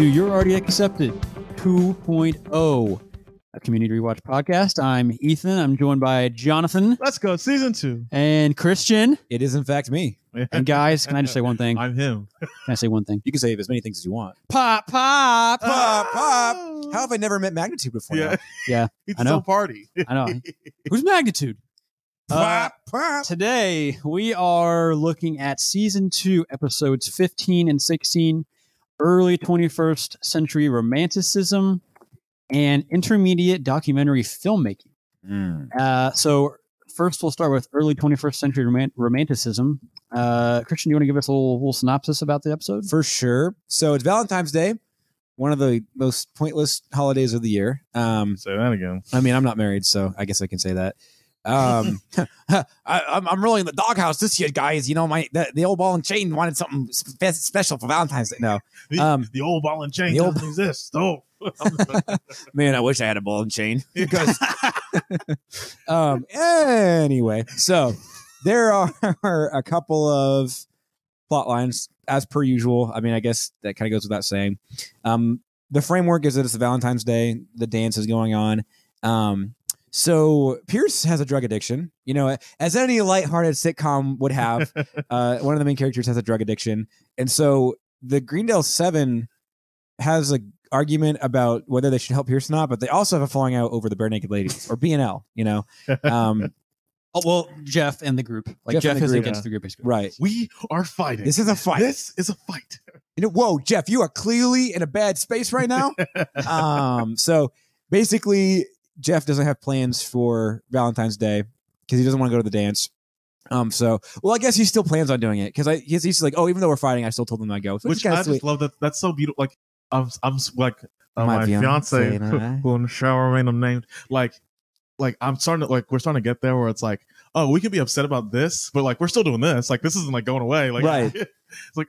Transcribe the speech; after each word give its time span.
to 0.00 0.06
You're 0.06 0.30
Already 0.30 0.54
Accepted 0.54 1.12
2.0, 1.56 3.00
a 3.52 3.60
community 3.60 3.92
rewatch 3.92 4.22
podcast. 4.22 4.82
I'm 4.82 5.12
Ethan. 5.20 5.58
I'm 5.58 5.76
joined 5.76 6.00
by 6.00 6.30
Jonathan 6.30 6.96
Let's 6.98 7.18
go, 7.18 7.36
season 7.36 7.74
two. 7.74 8.06
and 8.10 8.56
Christian. 8.56 9.18
It 9.28 9.42
is 9.42 9.54
in 9.54 9.62
fact 9.64 9.90
me. 9.90 10.18
And 10.52 10.64
guys, 10.64 11.04
can 11.04 11.16
I 11.16 11.20
just 11.20 11.34
say 11.34 11.42
one 11.42 11.58
thing? 11.58 11.76
Can 11.76 11.84
I'm 11.84 11.94
him. 11.94 12.28
Can 12.40 12.48
I 12.68 12.74
say 12.76 12.88
one 12.88 13.04
thing? 13.04 13.20
You 13.26 13.32
can 13.32 13.40
say 13.40 13.54
as 13.54 13.68
many 13.68 13.82
things 13.82 13.98
as 13.98 14.06
you 14.06 14.12
want. 14.12 14.36
Pop, 14.48 14.86
pop. 14.86 15.60
Pop, 15.60 16.10
pop. 16.12 16.56
How 16.94 17.00
have 17.00 17.12
I 17.12 17.18
never 17.18 17.38
met 17.38 17.52
magnitude 17.52 17.92
before? 17.92 18.16
Yeah, 18.16 18.30
now? 18.30 18.36
Yeah, 18.66 18.86
it's 19.06 19.20
I 19.20 19.24
know. 19.24 19.36
a 19.36 19.42
party. 19.42 19.90
I 20.08 20.14
know. 20.14 20.40
Who's 20.90 21.04
magnitude? 21.04 21.58
Uh, 22.32 22.36
Pop, 22.36 22.72
pop. 22.90 23.26
Today, 23.26 23.98
we 24.02 24.32
are 24.32 24.94
looking 24.94 25.38
at 25.38 25.60
season 25.60 26.08
two, 26.08 26.46
episodes 26.48 27.06
15 27.06 27.68
and 27.68 27.82
16 27.82 28.46
early 29.00 29.38
21st 29.38 30.16
century 30.22 30.68
romanticism 30.68 31.80
and 32.50 32.84
intermediate 32.90 33.64
documentary 33.64 34.22
filmmaking. 34.22 34.90
Mm. 35.28 35.68
Uh, 35.78 36.12
so, 36.12 36.56
first, 36.94 37.22
we'll 37.22 37.32
start 37.32 37.52
with 37.52 37.68
early 37.72 37.94
21st 37.94 38.34
century 38.34 38.64
romant- 38.64 38.92
romanticism. 38.96 39.80
Uh, 40.12 40.62
Christian, 40.62 40.90
do 40.90 40.92
you 40.92 40.96
want 40.96 41.02
to 41.02 41.06
give 41.06 41.16
us 41.16 41.28
a 41.28 41.32
little, 41.32 41.54
little 41.54 41.72
synopsis 41.72 42.22
about 42.22 42.42
the 42.42 42.52
episode? 42.52 42.88
For 42.88 43.02
sure. 43.02 43.54
So 43.68 43.94
it's 43.94 44.04
Valentine's 44.04 44.52
Day, 44.52 44.74
one 45.36 45.52
of 45.52 45.58
the 45.58 45.84
most 45.94 46.34
pointless 46.34 46.82
holidays 46.92 47.32
of 47.32 47.42
the 47.42 47.50
year. 47.50 47.82
Um, 47.94 48.36
Say 48.36 48.56
that 48.56 48.72
again. 48.72 49.02
I 49.12 49.20
mean, 49.20 49.34
I'm 49.34 49.44
not 49.44 49.56
married, 49.56 49.84
so 49.84 50.12
I 50.18 50.24
guess 50.24 50.42
I 50.42 50.46
can 50.46 50.58
say 50.58 50.72
that. 50.72 50.96
Um, 51.44 52.00
I, 52.48 52.64
I'm, 52.86 53.28
I'm 53.28 53.42
really 53.42 53.60
in 53.60 53.66
the 53.66 53.72
doghouse 53.72 54.18
this 54.20 54.38
year, 54.40 54.48
guys. 54.50 54.88
You 54.88 54.94
know, 54.94 55.06
my 55.06 55.28
the, 55.32 55.50
the 55.54 55.64
old 55.64 55.78
ball 55.78 55.94
and 55.94 56.04
chain 56.04 56.34
wanted 56.34 56.56
something 56.56 56.88
spe- 56.92 57.24
special 57.34 57.78
for 57.78 57.86
Valentine's 57.88 58.30
Day. 58.30 58.36
No, 58.40 58.58
The, 58.90 58.98
Um, 58.98 59.28
the 59.32 59.40
old 59.40 59.62
ball 59.62 59.82
and 59.82 59.92
chain 59.92 60.12
the 60.12 60.20
old- 60.20 60.34
doesn't 60.34 60.48
exist. 60.48 60.94
Oh, 60.94 61.24
man, 62.52 62.74
I 62.74 62.80
wish 62.80 63.00
I 63.00 63.06
had 63.06 63.16
a 63.16 63.20
ball 63.22 63.40
and 63.42 63.50
chain 63.50 63.82
because 63.94 64.38
um 65.88 66.24
anyway 66.34 67.44
so 67.56 67.94
there 68.44 68.72
are 68.72 69.56
a 69.56 69.62
couple 69.62 70.08
of 70.08 70.52
plot 71.28 71.48
lines 71.48 71.88
as 72.08 72.26
per 72.26 72.42
usual 72.42 72.90
i 72.94 73.00
mean 73.00 73.12
i 73.14 73.20
guess 73.20 73.52
that 73.62 73.74
kind 73.76 73.86
of 73.92 73.96
goes 73.96 74.04
without 74.04 74.24
saying 74.24 74.58
um 75.04 75.40
the 75.70 75.80
framework 75.80 76.24
is 76.26 76.34
that 76.34 76.44
it's 76.44 76.54
valentine's 76.56 77.04
day 77.04 77.40
the 77.54 77.66
dance 77.66 77.96
is 77.96 78.06
going 78.06 78.34
on 78.34 78.64
um 79.02 79.54
so 79.90 80.58
pierce 80.66 81.04
has 81.04 81.20
a 81.20 81.24
drug 81.24 81.44
addiction 81.44 81.90
you 82.04 82.14
know 82.14 82.36
as 82.58 82.76
any 82.76 83.00
lighthearted 83.00 83.54
sitcom 83.54 84.18
would 84.18 84.32
have 84.32 84.72
uh 85.10 85.38
one 85.38 85.54
of 85.54 85.58
the 85.58 85.64
main 85.64 85.76
characters 85.76 86.06
has 86.06 86.16
a 86.16 86.22
drug 86.22 86.40
addiction 86.40 86.86
and 87.18 87.30
so 87.30 87.74
the 88.02 88.20
greendale 88.20 88.62
seven 88.62 89.28
has 89.98 90.32
a 90.32 90.40
argument 90.72 91.18
about 91.20 91.64
whether 91.66 91.90
they 91.90 91.98
should 91.98 92.14
help 92.14 92.28
Pierce 92.28 92.48
or 92.48 92.54
not, 92.54 92.68
but 92.68 92.78
they 92.78 92.88
also 92.88 93.16
have 93.16 93.22
a 93.22 93.26
falling 93.26 93.54
out 93.54 93.72
over 93.72 93.88
the 93.88 93.96
Barenaked 93.96 94.30
Ladies 94.30 94.70
or 94.70 94.76
BNL, 94.76 95.24
you 95.34 95.44
know. 95.44 95.66
Um, 96.04 96.54
Oh, 97.12 97.22
well, 97.26 97.48
Jeff 97.64 98.02
and 98.02 98.16
the 98.16 98.22
group. 98.22 98.48
Like, 98.64 98.74
Jeff 98.74 98.82
Jeff, 98.82 99.02
is 99.02 99.10
group, 99.10 99.22
against 99.22 99.38
yeah. 99.38 99.42
the 99.42 99.48
group, 99.50 99.62
basically. 99.64 99.88
right. 99.88 100.14
we 100.20 100.48
are 100.70 100.84
fighting. 100.84 101.24
This 101.24 101.40
is 101.40 101.48
a 101.48 101.56
fight. 101.56 101.80
This 101.80 102.14
is 102.16 102.28
a 102.28 102.34
fight. 102.34 102.78
You 103.16 103.22
know, 103.22 103.30
whoa, 103.30 103.58
Jeff, 103.58 103.88
you 103.88 104.00
are 104.02 104.08
clearly 104.08 104.72
in 104.72 104.82
a 104.82 104.86
bad 104.86 105.18
space 105.18 105.52
right 105.52 105.68
now. 105.68 105.92
um, 106.48 107.16
so 107.16 107.52
basically, 107.90 108.66
Jeff 109.00 109.26
doesn't 109.26 109.46
have 109.46 109.60
plans 109.60 110.02
for 110.02 110.62
Valentine's 110.70 111.16
Day 111.16 111.44
because 111.86 111.98
he 111.98 112.04
doesn't 112.04 112.20
want 112.20 112.30
to 112.30 112.34
go 112.36 112.42
to 112.42 112.48
the 112.48 112.56
dance. 112.56 112.90
Um, 113.50 113.70
so 113.70 113.98
well, 114.22 114.34
I 114.34 114.38
guess 114.38 114.54
he 114.54 114.64
still 114.64 114.84
plans 114.84 115.10
on 115.10 115.18
doing 115.18 115.40
it 115.40 115.46
because 115.46 115.66
I 115.66 115.76
he's, 115.78 116.02
he's 116.02 116.22
like, 116.22 116.34
oh, 116.36 116.48
even 116.48 116.60
though 116.60 116.68
we're 116.68 116.76
fighting, 116.76 117.04
I 117.04 117.10
still 117.10 117.24
told 117.26 117.40
him 117.40 117.50
I'd 117.50 117.62
go, 117.62 117.74
which, 117.74 117.84
Which 117.84 118.06
I 118.06 118.22
sweet. 118.22 118.34
just 118.34 118.44
love 118.44 118.60
that. 118.60 118.78
That's 118.80 119.00
so 119.00 119.12
beautiful. 119.12 119.42
Like 119.42 119.56
I'm, 119.90 120.08
I'm 120.22 120.36
like 120.56 120.76
uh, 121.16 121.26
My 121.26 121.38
my, 121.38 121.44
fiancé 121.46 121.60
fiance, 121.60 122.16
and 122.16 122.24
I. 122.24 122.56
who 122.58 122.74
in 122.76 122.82
the 122.82 122.88
shower 122.88 123.32
random 123.32 123.58
named. 123.58 123.86
Like, 124.08 124.34
like 124.98 125.16
I'm 125.20 125.36
starting 125.36 125.66
to 125.66 125.72
like 125.72 125.90
we're 125.90 125.98
starting 125.98 126.22
to 126.22 126.28
get 126.28 126.42
there 126.42 126.56
where 126.56 126.68
it's 126.68 126.82
like, 126.82 127.00
oh, 127.34 127.50
we 127.50 127.60
can 127.60 127.72
be 127.72 127.78
upset 127.78 128.04
about 128.04 128.30
this, 128.30 128.70
but 128.72 128.84
like 128.84 129.00
we're 129.00 129.08
still 129.08 129.24
doing 129.24 129.40
this. 129.40 129.70
Like 129.70 129.80
this 129.82 129.96
isn't 129.96 130.12
like 130.12 130.24
going 130.24 130.42
away. 130.42 130.70
Like, 130.70 130.84
Right. 130.84 131.14
it's 131.14 131.76
like 131.76 131.88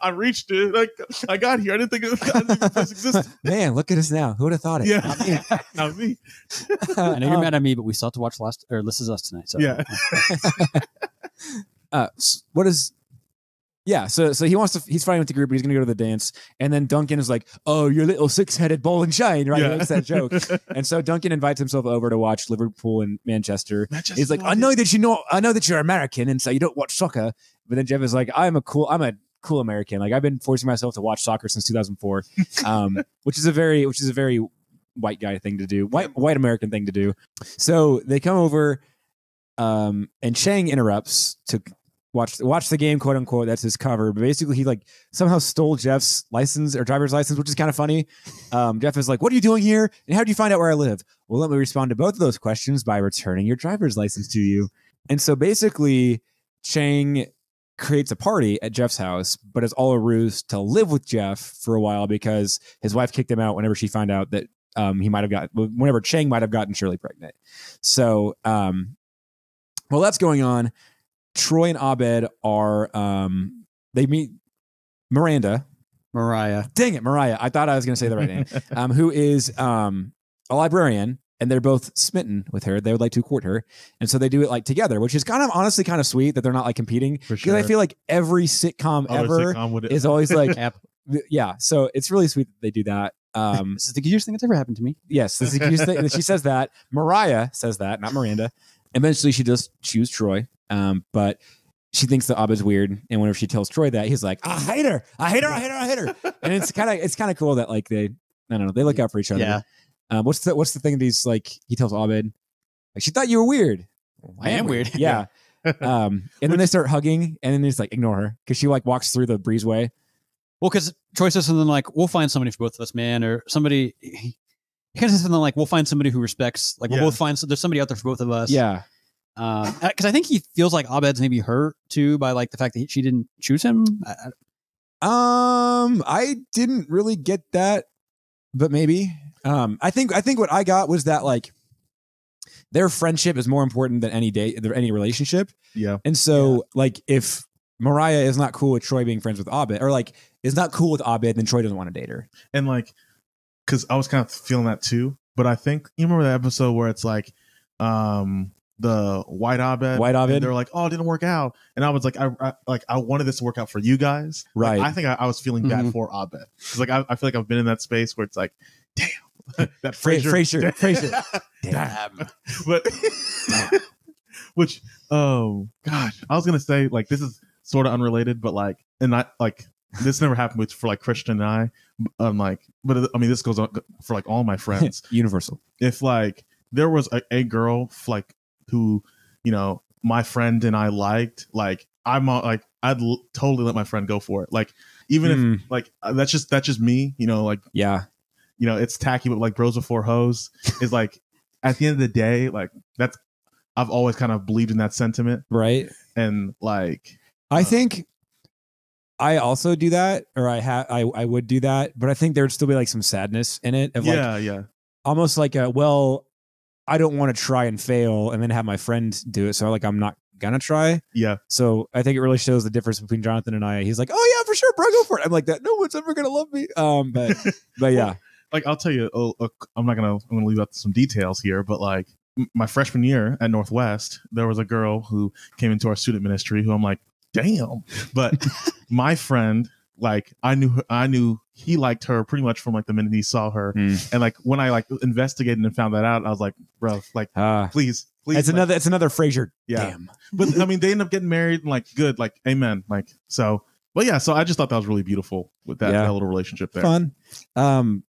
I 0.00 0.10
reached 0.10 0.50
it. 0.50 0.74
Like 0.74 0.90
I 1.28 1.36
got 1.36 1.60
here. 1.60 1.74
I 1.74 1.78
didn't 1.78 1.90
think 1.90 2.04
it, 2.04 2.34
I 2.34 2.40
didn't 2.40 2.56
think 2.58 2.72
this 2.72 2.90
existed. 2.92 3.26
Man, 3.44 3.74
look 3.74 3.90
at 3.90 3.98
us 3.98 4.10
now. 4.10 4.34
Who 4.34 4.44
would 4.44 4.52
have 4.52 4.62
thought 4.62 4.80
it? 4.82 4.86
Yeah, 4.88 5.58
not 5.74 5.96
me. 5.96 6.18
I 6.96 7.18
know 7.18 7.26
you're 7.26 7.36
Um, 7.36 7.40
mad 7.42 7.54
at 7.54 7.62
me, 7.62 7.74
but 7.74 7.82
we 7.82 7.92
still 7.94 8.08
have 8.08 8.14
to 8.14 8.20
watch 8.20 8.40
last, 8.40 8.64
or 8.70 8.82
This 8.82 9.00
Is 9.00 9.10
Us 9.10 9.22
tonight. 9.22 9.48
So, 9.48 9.58
Yeah. 9.58 9.82
uh 11.92 12.06
what 12.52 12.66
is 12.66 12.92
yeah 13.86 14.06
so 14.06 14.32
so 14.32 14.44
he 14.46 14.54
wants 14.54 14.74
to 14.74 14.92
he's 14.92 15.04
fighting 15.04 15.18
with 15.20 15.26
the 15.26 15.34
group 15.34 15.48
but 15.48 15.54
he's 15.54 15.62
gonna 15.62 15.74
go 15.74 15.80
to 15.80 15.86
the 15.86 15.94
dance 15.94 16.32
and 16.60 16.72
then 16.72 16.86
duncan 16.86 17.18
is 17.18 17.28
like 17.30 17.48
oh 17.66 17.88
your 17.88 18.04
little 18.06 18.28
six-headed 18.28 18.80
ball 18.82 19.02
and 19.02 19.12
shine 19.14 19.48
right 19.48 19.58
he 19.60 19.64
Yeah. 19.68 19.76
makes 19.76 19.88
that 19.88 20.04
joke 20.04 20.32
and 20.68 20.86
so 20.86 21.00
duncan 21.02 21.32
invites 21.32 21.58
himself 21.58 21.86
over 21.86 22.10
to 22.10 22.18
watch 22.18 22.48
liverpool 22.50 23.00
and 23.00 23.18
manchester 23.24 23.88
Manchester 23.90 24.20
he's 24.20 24.30
like 24.30 24.42
i 24.44 24.54
know 24.54 24.72
that 24.74 24.92
you 24.92 24.98
know 25.00 25.24
i 25.32 25.40
know 25.40 25.52
that 25.52 25.66
you're 25.68 25.80
american 25.80 26.28
and 26.28 26.40
so 26.40 26.50
you 26.50 26.60
don't 26.60 26.76
watch 26.76 26.94
soccer 26.94 27.32
but 27.66 27.76
then 27.76 27.86
jeff 27.86 28.02
is 28.02 28.14
like 28.14 28.30
i'm 28.36 28.54
a 28.54 28.62
cool 28.62 28.86
i'm 28.90 29.02
a 29.02 29.14
cool 29.42 29.60
american. 29.60 30.00
Like 30.00 30.12
i've 30.12 30.22
been 30.22 30.38
forcing 30.38 30.66
myself 30.66 30.94
to 30.94 31.00
watch 31.00 31.22
soccer 31.22 31.48
since 31.48 31.64
2004 31.66 32.24
um 32.64 33.02
which 33.24 33.38
is 33.38 33.46
a 33.46 33.52
very 33.52 33.86
which 33.86 34.00
is 34.00 34.08
a 34.08 34.12
very 34.12 34.40
white 34.94 35.20
guy 35.20 35.38
thing 35.38 35.58
to 35.58 35.66
do 35.66 35.86
white 35.86 36.16
white 36.16 36.36
american 36.36 36.70
thing 36.70 36.86
to 36.86 36.92
do. 36.92 37.14
So 37.42 38.00
they 38.04 38.20
come 38.20 38.36
over 38.36 38.80
um 39.58 40.08
and 40.22 40.34
chang 40.36 40.68
interrupts 40.68 41.36
to 41.48 41.62
watch 42.12 42.40
watch 42.40 42.68
the 42.68 42.76
game 42.76 42.98
quote 42.98 43.16
unquote. 43.16 43.46
That's 43.46 43.62
his 43.62 43.76
cover. 43.76 44.12
But 44.12 44.20
basically 44.20 44.56
he 44.56 44.64
like 44.64 44.82
somehow 45.12 45.38
stole 45.38 45.76
jeff's 45.76 46.24
license 46.30 46.74
or 46.76 46.84
driver's 46.84 47.12
license 47.12 47.38
which 47.38 47.48
is 47.48 47.54
kind 47.54 47.70
of 47.70 47.76
funny. 47.76 48.06
Um 48.52 48.80
jeff 48.80 48.96
is 48.96 49.08
like 49.08 49.22
what 49.22 49.32
are 49.32 49.34
you 49.34 49.40
doing 49.40 49.62
here? 49.62 49.90
And 50.06 50.14
how 50.14 50.22
did 50.22 50.28
you 50.28 50.34
find 50.34 50.52
out 50.52 50.58
where 50.58 50.70
i 50.70 50.74
live? 50.74 51.02
Well 51.28 51.40
let 51.40 51.50
me 51.50 51.56
respond 51.56 51.90
to 51.90 51.96
both 51.96 52.14
of 52.14 52.20
those 52.20 52.38
questions 52.38 52.82
by 52.84 52.98
returning 52.98 53.46
your 53.46 53.56
driver's 53.56 53.96
license 53.96 54.28
to 54.28 54.40
you. 54.40 54.68
And 55.08 55.20
so 55.20 55.36
basically 55.36 56.22
chang 56.62 57.26
creates 57.80 58.10
a 58.10 58.16
party 58.16 58.60
at 58.62 58.70
jeff's 58.70 58.96
house 58.96 59.36
but 59.36 59.64
it's 59.64 59.72
all 59.72 59.92
a 59.92 59.98
ruse 59.98 60.42
to 60.42 60.60
live 60.60 60.92
with 60.92 61.04
jeff 61.04 61.40
for 61.40 61.74
a 61.74 61.80
while 61.80 62.06
because 62.06 62.60
his 62.80 62.94
wife 62.94 63.10
kicked 63.10 63.30
him 63.30 63.40
out 63.40 63.56
whenever 63.56 63.74
she 63.74 63.88
found 63.88 64.10
out 64.10 64.30
that 64.30 64.46
um 64.76 65.00
he 65.00 65.08
might 65.08 65.24
have 65.24 65.30
got 65.30 65.50
whenever 65.54 66.00
chang 66.00 66.28
might 66.28 66.42
have 66.42 66.50
gotten 66.50 66.74
shirley 66.74 66.96
pregnant 66.96 67.34
so 67.80 68.36
um 68.44 68.96
well 69.90 70.00
that's 70.00 70.18
going 70.18 70.42
on 70.42 70.70
Troy 71.34 71.68
and 71.68 71.78
Abed 71.78 72.28
are 72.42 72.94
um 72.96 73.64
they 73.94 74.06
meet 74.06 74.30
Miranda. 75.10 75.66
Mariah. 76.12 76.64
Dang 76.74 76.94
it, 76.94 77.04
Mariah. 77.04 77.36
I 77.40 77.50
thought 77.50 77.68
I 77.68 77.76
was 77.76 77.86
gonna 77.86 77.96
say 77.96 78.08
the 78.08 78.16
right 78.16 78.28
name. 78.28 78.44
Um, 78.72 78.90
who 78.90 79.10
is 79.10 79.56
um 79.58 80.12
a 80.48 80.56
librarian, 80.56 81.19
and 81.40 81.50
they're 81.50 81.60
both 81.60 81.96
smitten 81.96 82.44
with 82.52 82.64
her. 82.64 82.80
They 82.80 82.92
would 82.92 83.00
like 83.00 83.12
to 83.12 83.22
court 83.22 83.44
her. 83.44 83.64
And 84.00 84.08
so 84.10 84.18
they 84.18 84.28
do 84.28 84.42
it 84.42 84.50
like 84.50 84.64
together, 84.64 85.00
which 85.00 85.14
is 85.14 85.24
kind 85.24 85.42
of 85.42 85.50
honestly 85.54 85.84
kind 85.84 86.00
of 86.00 86.06
sweet 86.06 86.34
that 86.34 86.42
they're 86.42 86.52
not 86.52 86.66
like 86.66 86.76
competing. 86.76 87.18
For 87.18 87.34
Because 87.36 87.54
I 87.54 87.62
feel 87.62 87.78
like 87.78 87.96
every 88.08 88.44
sitcom 88.44 89.06
Other 89.08 89.24
ever 89.24 89.54
sitcom 89.54 89.70
would- 89.72 89.90
is 89.92 90.04
always 90.06 90.32
like 90.32 90.56
yeah. 91.30 91.54
So 91.58 91.90
it's 91.94 92.10
really 92.10 92.28
sweet 92.28 92.48
that 92.48 92.60
they 92.60 92.70
do 92.70 92.84
that. 92.84 93.14
Um 93.34 93.74
This 93.74 93.86
is 93.88 93.94
the 93.94 94.02
cutest 94.02 94.26
thing 94.26 94.34
that's 94.34 94.44
ever 94.44 94.54
happened 94.54 94.76
to 94.76 94.82
me. 94.82 94.96
Yes, 95.08 95.38
this 95.38 95.54
is 95.54 95.60
a 95.60 95.68
cute 95.68 95.80
thing. 95.80 96.08
She 96.08 96.22
says 96.22 96.42
that. 96.44 96.70
Mariah 96.92 97.48
says 97.52 97.78
that, 97.78 98.00
not 98.00 98.12
Miranda. 98.12 98.50
Eventually, 98.94 99.30
she 99.32 99.44
does 99.44 99.70
choose 99.82 100.10
Troy, 100.10 100.48
um, 100.68 101.04
but 101.12 101.40
she 101.92 102.06
thinks 102.06 102.26
that 102.26 102.40
Abed's 102.42 102.62
weird. 102.62 103.00
And 103.08 103.20
whenever 103.20 103.34
she 103.36 103.46
tells 103.46 103.68
Troy 103.68 103.88
that, 103.90 104.08
he's 104.08 104.22
like, 104.24 104.40
"I 104.42 104.58
hate 104.58 104.84
her. 104.84 105.04
I 105.18 105.30
hate 105.30 105.44
her. 105.44 105.48
I 105.48 105.60
hate 105.60 105.70
her. 105.70 105.76
I 105.76 105.86
hate 105.86 105.98
her." 105.98 106.16
And 106.42 106.52
it's 106.52 106.72
kind 106.72 106.90
of 106.90 106.96
it's 107.04 107.14
kind 107.14 107.30
of 107.30 107.36
cool 107.36 107.54
that 107.56 107.68
like 107.68 107.88
they, 107.88 108.06
I 108.06 108.56
don't 108.58 108.66
know, 108.66 108.72
they 108.72 108.82
look 108.82 108.98
out 108.98 109.12
for 109.12 109.20
each 109.20 109.30
other. 109.30 109.40
Yeah. 109.40 109.60
Um, 110.10 110.24
what's 110.24 110.40
the 110.40 110.54
what's 110.56 110.72
the 110.72 110.80
thing 110.80 110.98
he's 111.00 111.24
like? 111.24 111.50
He 111.68 111.76
tells 111.76 111.92
Abed, 111.92 112.32
like, 112.94 113.02
"She 113.02 113.10
thought 113.10 113.28
you 113.28 113.38
were 113.38 113.46
weird." 113.46 113.86
I 114.40 114.50
am 114.50 114.66
weird. 114.66 114.90
Yeah. 114.98 115.26
um, 115.80 116.30
and 116.42 116.50
then 116.50 116.58
they 116.58 116.66
start 116.66 116.88
hugging, 116.88 117.36
and 117.42 117.52
then 117.52 117.62
just 117.64 117.78
like 117.78 117.92
ignore 117.92 118.16
her 118.16 118.36
because 118.44 118.56
she 118.56 118.66
like 118.66 118.84
walks 118.86 119.12
through 119.12 119.26
the 119.26 119.38
breezeway. 119.38 119.90
Well, 120.60 120.70
because 120.70 120.92
Troy 121.16 121.28
says 121.28 121.46
something 121.46 121.66
like, 121.66 121.94
"We'll 121.94 122.08
find 122.08 122.30
somebody 122.30 122.50
for 122.50 122.58
both 122.58 122.74
of 122.76 122.80
us, 122.80 122.94
man," 122.94 123.22
or 123.24 123.42
somebody. 123.46 123.94
He, 124.00 124.36
he 124.94 124.98
kind 124.98 125.04
of 125.04 125.10
says 125.12 125.22
something 125.22 125.38
like, 125.40 125.56
"We'll 125.56 125.66
find 125.66 125.86
somebody 125.86 126.10
who 126.10 126.18
respects. 126.20 126.76
Like 126.80 126.90
we'll 126.90 127.00
both 127.06 127.16
find. 127.16 127.36
There's 127.36 127.60
somebody 127.60 127.80
out 127.80 127.88
there 127.88 127.96
for 127.96 128.04
both 128.10 128.20
of 128.20 128.30
us." 128.30 128.50
Yeah. 128.50 128.82
Because 129.36 130.04
I 130.06 130.12
think 130.12 130.26
he 130.26 130.42
feels 130.56 130.72
like 130.72 130.86
Abed's 130.90 131.20
maybe 131.20 131.38
hurt 131.38 131.76
too 131.88 132.18
by 132.18 132.32
like 132.32 132.50
the 132.50 132.56
fact 132.56 132.74
that 132.74 132.80
he, 132.80 132.86
she 132.88 133.00
didn't 133.02 133.28
choose 133.40 133.62
him. 133.62 133.84
I, 134.06 134.10
I- 134.12 135.84
Um, 135.84 136.02
I 136.06 136.36
didn't 136.52 136.88
really 136.90 137.16
get 137.16 137.40
that, 137.52 137.86
but 138.54 138.70
maybe. 138.70 139.12
Um, 139.44 139.78
I 139.80 139.90
think 139.90 140.12
I 140.14 140.20
think 140.20 140.38
what 140.38 140.52
I 140.52 140.64
got 140.64 140.88
was 140.88 141.04
that 141.04 141.24
like 141.24 141.52
their 142.72 142.88
friendship 142.88 143.36
is 143.36 143.48
more 143.48 143.62
important 143.62 144.00
than 144.00 144.10
any 144.10 144.30
date, 144.30 144.58
any 144.74 144.92
relationship, 144.92 145.50
yeah. 145.74 145.98
and 146.04 146.16
so 146.16 146.64
like 146.74 147.00
if 147.06 147.42
Mariah 147.78 148.20
is 148.24 148.36
not 148.36 148.52
cool 148.52 148.72
with 148.72 148.82
Troy 148.82 149.04
being 149.04 149.20
friends 149.20 149.38
with 149.38 149.48
Abed, 149.48 149.80
or 149.82 149.90
like 149.90 150.12
is 150.42 150.54
not 150.56 150.72
cool 150.72 150.90
with 150.90 151.02
Abed, 151.06 151.36
then 151.36 151.46
Troy 151.46 151.62
doesn't 151.62 151.76
want 151.76 151.92
to 151.92 151.98
date 152.00 152.08
her. 152.10 152.28
and 152.52 152.66
like 152.66 152.92
because 153.66 153.86
i 153.88 153.94
was 153.96 154.08
kind 154.08 154.24
of 154.24 154.32
feeling 154.32 154.64
that 154.64 154.82
too 154.82 155.16
but 155.36 155.46
i 155.46 155.54
think 155.54 155.88
you 155.96 156.04
remember 156.04 156.24
that 156.24 156.34
episode 156.34 156.72
where 156.72 156.88
it's 156.88 157.04
like 157.04 157.32
um 157.78 158.50
the 158.80 159.22
white 159.28 159.60
Abed. 159.60 159.98
White 160.00 160.14
Abed. 160.14 160.36
And 160.36 160.42
They're 160.44 160.54
like, 160.54 160.70
"Oh, 160.72 160.86
it 160.86 160.90
didn't 160.90 161.04
work 161.04 161.22
out," 161.22 161.54
and 161.76 161.84
I 161.84 161.90
was 161.90 162.02
like, 162.02 162.16
"I, 162.16 162.30
I 162.40 162.54
like 162.66 162.82
I 162.88 162.96
wanted 162.96 163.24
this 163.24 163.36
to 163.38 163.44
work 163.44 163.58
out 163.58 163.68
for 163.68 163.78
you 163.78 163.98
guys." 163.98 164.46
Like, 164.54 164.70
Right. 164.70 164.80
I 164.80 164.90
think 164.90 165.06
I, 165.06 165.16
I 165.20 165.26
was 165.26 165.38
feeling 165.38 165.68
bad 165.68 165.84
Mhm. 165.84 165.92
for 165.92 166.08
Abed 166.10 166.46
because 166.56 166.80
like 166.80 166.88
I, 166.88 167.04
I 167.06 167.16
feel 167.16 167.26
like 167.26 167.34
I've 167.34 167.46
been 167.46 167.58
in 167.58 167.66
that 167.66 167.82
space 167.82 168.16
where 168.16 168.24
it's 168.24 168.38
like, 168.38 168.54
damn, 168.96 169.08
that 169.82 169.94
Fra- 169.94 170.16
Frasier, 170.16 170.72
Frasier, 170.72 171.22
Frasier. 171.32 171.40
Damn. 171.62 172.28
but 172.66 173.80
which 174.54 174.80
oh 175.10 175.68
gosh 175.84 176.22
i 176.28 176.34
was 176.36 176.44
gonna 176.46 176.60
say 176.60 176.88
like 176.88 177.08
this 177.08 177.20
is 177.20 177.40
sort 177.62 177.86
of 177.86 177.92
unrelated 177.92 178.40
but 178.40 178.54
like 178.54 178.78
and 179.00 179.14
I 179.14 179.26
like 179.38 179.64
this 180.02 180.20
never 180.20 180.34
happened 180.34 180.58
with 180.60 180.72
for 180.72 180.86
like 180.86 181.00
christian 181.00 181.40
and 181.40 181.48
i 181.48 181.70
i'm 182.18 182.38
like 182.38 182.60
but 182.84 183.08
i 183.14 183.18
mean 183.18 183.28
this 183.30 183.42
goes 183.42 183.58
on 183.58 183.68
for 184.02 184.14
like 184.14 184.28
all 184.28 184.44
my 184.44 184.56
friends 184.56 185.02
Universal. 185.10 185.60
if 185.80 186.02
like 186.02 186.44
there 186.72 186.88
was 186.88 187.08
a, 187.12 187.22
a 187.30 187.42
girl 187.44 187.90
like 188.08 188.34
who 188.68 189.02
you 189.44 189.52
know 189.52 189.82
my 190.02 190.22
friend 190.22 190.64
and 190.64 190.76
i 190.76 190.88
liked 190.88 191.46
like 191.52 191.86
i'm 192.06 192.28
uh, 192.28 192.40
like 192.42 192.62
i'd 192.82 193.00
l- 193.00 193.22
totally 193.34 193.64
let 193.64 193.74
my 193.74 193.84
friend 193.84 194.08
go 194.08 194.18
for 194.20 194.42
it 194.42 194.52
like 194.52 194.72
even 195.08 195.30
if 195.30 195.38
Mm, 195.38 195.60
like 195.70 195.90
uh, 196.02 196.12
that's 196.12 196.30
just 196.30 196.48
that's 196.50 196.66
just 196.66 196.80
me 196.80 197.14
you 197.18 197.26
know 197.26 197.44
like 197.44 197.60
yeah. 197.72 198.04
You 198.60 198.66
know 198.66 198.76
it's 198.76 198.96
tacky 198.96 199.28
but 199.28 199.38
like 199.38 199.56
bros 199.56 199.74
before 199.74 200.02
hoes 200.02 200.50
is 200.80 200.92
like 200.92 201.20
at 201.64 201.76
the 201.78 201.86
end 201.86 201.94
of 201.94 201.98
the 201.98 202.06
day 202.08 202.48
like 202.50 202.70
that's 202.98 203.18
i've 203.76 203.90
always 203.90 204.14
kind 204.14 204.30
of 204.30 204.46
believed 204.46 204.70
in 204.70 204.76
that 204.76 204.94
sentiment 204.94 205.42
Right. 205.50 205.88
and 206.14 206.54
like 206.60 207.18
I 207.50 207.62
Uh, 207.62 207.64
think 207.64 208.06
I 209.18 209.36
also 209.36 209.74
do 209.74 209.90
that, 209.90 210.24
or 210.34 210.48
I 210.48 210.60
have 210.60 210.86
I, 210.88 211.00
I 211.02 211.24
would 211.26 211.46
do 211.46 211.60
that, 211.60 211.92
but 211.98 212.08
I 212.08 212.14
think 212.14 212.34
there'd 212.34 212.52
still 212.52 212.68
be 212.68 212.74
like 212.74 212.88
some 212.88 213.02
sadness 213.02 213.60
in 213.62 213.74
it 213.74 213.94
of 213.94 214.06
like 214.06 214.16
yeah 214.16 214.36
yeah 214.38 214.62
almost 215.04 215.36
like 215.36 215.56
a 215.56 215.68
well, 215.68 216.24
I 216.86 216.96
don't 216.96 217.18
want 217.18 217.34
to 217.34 217.42
try 217.42 217.66
and 217.66 217.78
fail 217.80 218.30
and 218.30 218.42
then 218.42 218.48
have 218.50 218.64
my 218.64 218.76
friend 218.78 219.12
do 219.30 219.48
it. 219.48 219.54
So 219.54 219.70
like 219.70 219.84
I'm 219.84 219.98
not 219.98 220.16
gonna 220.38 220.58
try. 220.58 221.02
yeah 221.12 221.36
So 221.48 221.90
I 221.92 222.02
think 222.02 222.16
it 222.16 222.20
really 222.22 222.38
shows 222.38 222.64
the 222.64 222.70
difference 222.70 222.98
between 222.98 223.22
Jonathan 223.22 223.52
and 223.52 223.62
I. 223.64 223.82
He's 223.84 223.98
like, 223.98 224.08
Oh 224.10 224.34
yeah, 224.38 224.46
for 224.46 224.54
sure, 224.54 224.72
bro, 224.74 224.86
go 224.90 225.04
for 225.04 225.18
it. 225.18 225.26
I'm 225.26 225.32
like 225.32 225.46
that, 225.46 225.62
no 225.62 225.74
one's 225.74 225.94
ever 225.94 226.14
gonna 226.14 226.30
love 226.30 226.50
me. 226.52 226.66
Um 226.76 227.12
but 227.12 227.36
but 227.78 227.92
yeah. 227.92 228.14
Like 228.52 228.66
i'll 228.66 228.76
tell 228.76 228.92
you 228.92 229.10
oh, 229.14 229.34
i'm 229.76 229.86
not 229.86 229.94
gonna 229.96 230.14
i'm 230.14 230.20
gonna 230.30 230.46
leave 230.46 230.58
out 230.60 230.74
some 230.74 230.92
details 230.92 231.40
here 231.40 231.62
but 231.62 231.80
like 231.80 232.06
my 232.54 232.66
freshman 232.66 233.02
year 233.04 233.36
at 233.40 233.50
northwest 233.50 234.20
there 234.32 234.46
was 234.46 234.58
a 234.58 234.64
girl 234.64 235.00
who 235.02 235.32
came 235.56 235.70
into 235.72 235.88
our 235.88 235.96
student 235.96 236.22
ministry 236.22 236.62
who 236.62 236.72
i'm 236.72 236.82
like 236.82 236.98
damn 237.32 237.82
but 238.14 238.44
my 238.90 239.14
friend 239.14 239.68
like 239.98 240.32
i 240.42 240.54
knew 240.54 240.68
her, 240.70 240.82
i 240.88 241.06
knew 241.06 241.38
he 241.52 241.76
liked 241.76 242.04
her 242.04 242.24
pretty 242.24 242.42
much 242.42 242.58
from 242.60 242.72
like 242.72 242.86
the 242.86 242.92
minute 242.92 243.12
he 243.12 243.22
saw 243.22 243.50
her 243.50 243.72
Mm. 243.76 244.12
and 244.12 244.20
like 244.20 244.36
when 244.44 244.58
i 244.60 244.70
like 244.70 244.86
investigated 245.02 245.58
and 245.58 245.76
found 245.76 245.94
that 245.94 246.04
out 246.04 246.24
i 246.26 246.30
was 246.30 246.40
like 246.40 246.54
bro 246.78 247.00
like 247.14 247.28
Uh, 247.36 247.68
please 247.68 248.06
please 248.24 248.38
it's 248.38 248.48
like, 248.48 248.54
another 248.54 248.74
it's 248.74 248.86
another 248.86 249.08
Frasier. 249.08 249.50
Yeah. 249.66 249.90
Damn. 249.90 250.10
but 250.32 250.58
I 250.60 250.64
mean, 250.70 250.80
they 250.80 250.90
end 250.92 251.00
up 251.02 251.10
getting 251.10 251.28
married 251.28 251.60
and 251.60 251.70
like 251.70 251.86
good, 251.94 252.18
like 252.18 252.34
amen, 252.46 252.84
like 252.88 253.08
so. 253.28 253.64
But 253.94 254.04
yeah, 254.06 254.18
so 254.18 254.34
I 254.34 254.44
just 254.44 254.56
thought 254.58 254.68
that 254.68 254.76
was 254.76 254.86
really 254.86 255.02
beautiful 255.02 255.50
with 255.64 255.78
that, 255.78 255.92
Yeah. 255.92 256.02
that 256.02 256.12
little 256.12 256.28
relationship 256.28 256.70
there. 256.72 256.82
fun. 256.82 257.12
Um, 257.56 258.04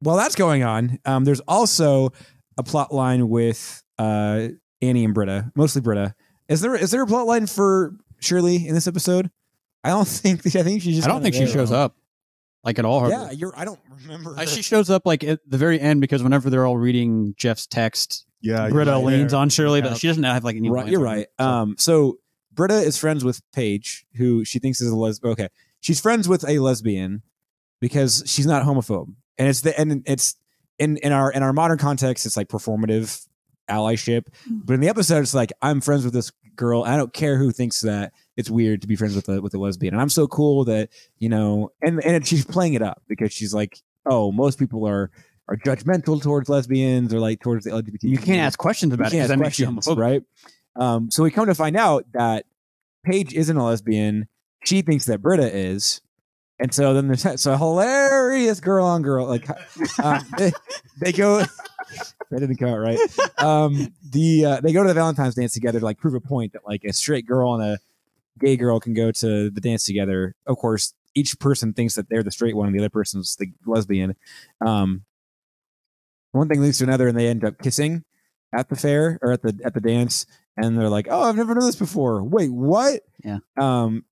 while 0.00 0.16
that's 0.16 0.34
going 0.34 0.62
on, 0.62 0.98
um, 1.04 1.24
there's 1.24 1.40
also 1.40 2.10
a 2.56 2.62
plot 2.62 2.92
line 2.92 3.28
with 3.28 3.82
uh, 3.98 4.48
Annie 4.82 5.04
and 5.04 5.14
Britta, 5.14 5.50
mostly 5.56 5.80
Britta. 5.80 6.14
Is 6.48 6.60
there 6.60 6.74
is 6.74 6.90
there 6.90 7.02
a 7.02 7.06
plot 7.06 7.26
line 7.26 7.46
for 7.46 7.94
Shirley 8.20 8.66
in 8.66 8.74
this 8.74 8.86
episode? 8.86 9.30
I 9.84 9.90
don't 9.90 10.06
think. 10.08 10.44
I 10.46 10.62
think 10.62 10.82
she 10.82 10.92
just. 10.92 11.06
I 11.06 11.10
don't 11.10 11.22
think 11.22 11.34
she 11.34 11.46
shows 11.46 11.70
up 11.72 11.96
like 12.64 12.78
at 12.78 12.84
all. 12.84 13.00
hardly. 13.00 13.16
Yeah, 13.16 13.30
you're. 13.32 13.52
I 13.56 13.64
don't 13.64 13.80
remember. 14.02 14.32
Uh, 14.32 14.40
her. 14.40 14.46
she 14.46 14.62
shows 14.62 14.90
up 14.90 15.02
like 15.06 15.22
at 15.24 15.40
the 15.48 15.58
very 15.58 15.80
end 15.80 16.00
because 16.00 16.22
whenever 16.22 16.50
they're 16.50 16.66
all 16.66 16.76
reading 16.78 17.34
Jeff's 17.36 17.66
text, 17.66 18.26
Yeah, 18.40 18.68
Britta 18.68 18.92
right 18.92 19.04
leans 19.04 19.32
there. 19.32 19.40
on 19.40 19.48
Shirley, 19.50 19.80
Yeah. 19.80 19.88
but 19.90 19.98
she 19.98 20.06
doesn't 20.08 20.22
have 20.24 20.42
like 20.44 20.56
any. 20.56 20.70
right, 20.70 20.88
you're 20.88 21.00
right. 21.00 21.26
her, 21.38 21.44
so- 21.44 21.48
Um, 21.48 21.74
so 21.78 22.18
Britta 22.52 22.74
is 22.80 22.96
friends 22.98 23.24
with 23.24 23.40
Paige, 23.52 24.04
who 24.16 24.44
she 24.44 24.58
thinks 24.58 24.80
is 24.80 24.90
a 24.90 24.96
lesbian. 24.96 25.32
Okay, 25.32 25.48
she's 25.80 26.00
friends 26.00 26.28
with 26.28 26.48
a 26.48 26.58
lesbian 26.58 27.22
because 27.80 28.24
she's 28.26 28.46
not 28.46 28.64
homophobe, 28.64 29.14
and 29.38 29.48
it's 29.48 29.60
the 29.62 29.78
and 29.78 30.02
it's 30.06 30.36
in 30.78 30.96
in 30.98 31.12
our 31.12 31.30
in 31.32 31.42
our 31.42 31.52
modern 31.52 31.78
context, 31.78 32.26
it's 32.26 32.36
like 32.36 32.48
performative 32.48 33.26
allyship. 33.70 34.24
But 34.48 34.74
in 34.74 34.80
the 34.80 34.88
episode, 34.88 35.20
it's 35.20 35.34
like 35.34 35.52
I'm 35.62 35.80
friends 35.80 36.04
with 36.04 36.14
this 36.14 36.30
girl. 36.56 36.82
I 36.84 36.96
don't 36.96 37.12
care 37.12 37.36
who 37.38 37.52
thinks 37.52 37.80
that 37.82 38.12
it's 38.36 38.50
weird 38.50 38.82
to 38.82 38.88
be 38.88 38.96
friends 38.96 39.14
with 39.14 39.28
a 39.28 39.40
with 39.40 39.54
a 39.54 39.58
lesbian, 39.58 39.94
and 39.94 40.00
I'm 40.00 40.08
so 40.10 40.26
cool 40.26 40.64
that 40.66 40.90
you 41.18 41.28
know. 41.28 41.70
And 41.82 42.04
and 42.04 42.26
she's 42.26 42.44
playing 42.44 42.74
it 42.74 42.82
up 42.82 43.02
because 43.08 43.32
she's 43.32 43.54
like, 43.54 43.78
oh, 44.06 44.32
most 44.32 44.58
people 44.58 44.86
are 44.86 45.10
are 45.48 45.56
judgmental 45.56 46.20
towards 46.22 46.48
lesbians 46.48 47.14
or 47.14 47.20
like 47.20 47.40
towards 47.40 47.64
the 47.64 47.70
LGBT. 47.70 48.02
you 48.02 48.18
can't 48.18 48.40
ask 48.40 48.58
questions 48.58 48.92
about 48.92 49.12
it 49.12 49.16
You 49.16 49.22
because 49.22 49.30
can't 49.30 49.40
makes 49.40 49.58
you 49.58 49.66
questions, 49.66 49.96
homophobic. 49.96 49.98
right? 49.98 50.22
Um, 50.76 51.10
so 51.10 51.22
we 51.22 51.30
come 51.30 51.46
to 51.46 51.54
find 51.54 51.76
out 51.76 52.04
that 52.12 52.44
Paige 53.04 53.32
isn't 53.34 53.56
a 53.56 53.64
lesbian. 53.64 54.28
She 54.64 54.82
thinks 54.82 55.06
that 55.06 55.22
Britta 55.22 55.50
is. 55.56 56.00
And 56.60 56.74
so 56.74 56.92
then 56.92 57.06
there's 57.06 57.40
so 57.40 57.56
hilarious 57.56 58.60
girl 58.60 58.86
on 58.86 59.02
girl. 59.02 59.26
Like 59.26 59.48
uh, 60.02 60.20
they, 60.36 60.52
they 61.00 61.12
go 61.12 61.38
that 62.30 62.40
didn't 62.40 62.56
come 62.56 62.68
out 62.68 62.78
right. 62.78 62.98
Um, 63.38 63.94
the 64.10 64.44
uh, 64.44 64.60
they 64.60 64.72
go 64.72 64.82
to 64.82 64.88
the 64.88 64.94
Valentine's 64.94 65.36
dance 65.36 65.52
together 65.52 65.78
to 65.78 65.84
like 65.84 65.98
prove 65.98 66.14
a 66.14 66.20
point 66.20 66.52
that 66.54 66.66
like 66.66 66.84
a 66.84 66.92
straight 66.92 67.26
girl 67.26 67.54
and 67.54 67.62
a 67.62 67.78
gay 68.38 68.56
girl 68.56 68.80
can 68.80 68.94
go 68.94 69.10
to 69.12 69.50
the 69.50 69.60
dance 69.60 69.84
together. 69.84 70.34
Of 70.46 70.58
course, 70.58 70.94
each 71.14 71.38
person 71.38 71.72
thinks 71.72 71.94
that 71.94 72.08
they're 72.08 72.22
the 72.22 72.30
straight 72.30 72.56
one 72.56 72.66
and 72.66 72.74
the 72.74 72.80
other 72.80 72.90
person's 72.90 73.36
the 73.36 73.52
lesbian. 73.66 74.16
Um, 74.64 75.04
one 76.32 76.48
thing 76.48 76.60
leads 76.60 76.78
to 76.78 76.84
another, 76.84 77.08
and 77.08 77.18
they 77.18 77.28
end 77.28 77.44
up 77.44 77.58
kissing 77.58 78.04
at 78.52 78.68
the 78.68 78.76
fair 78.76 79.18
or 79.22 79.32
at 79.32 79.42
the 79.42 79.58
at 79.64 79.74
the 79.74 79.80
dance, 79.80 80.26
and 80.56 80.78
they're 80.78 80.88
like, 80.90 81.06
"Oh, 81.10 81.22
I've 81.22 81.36
never 81.36 81.54
done 81.54 81.64
this 81.66 81.76
before." 81.76 82.22
Wait, 82.22 82.52
what? 82.52 83.02
Yeah. 83.24 83.38
Um, 83.56 84.04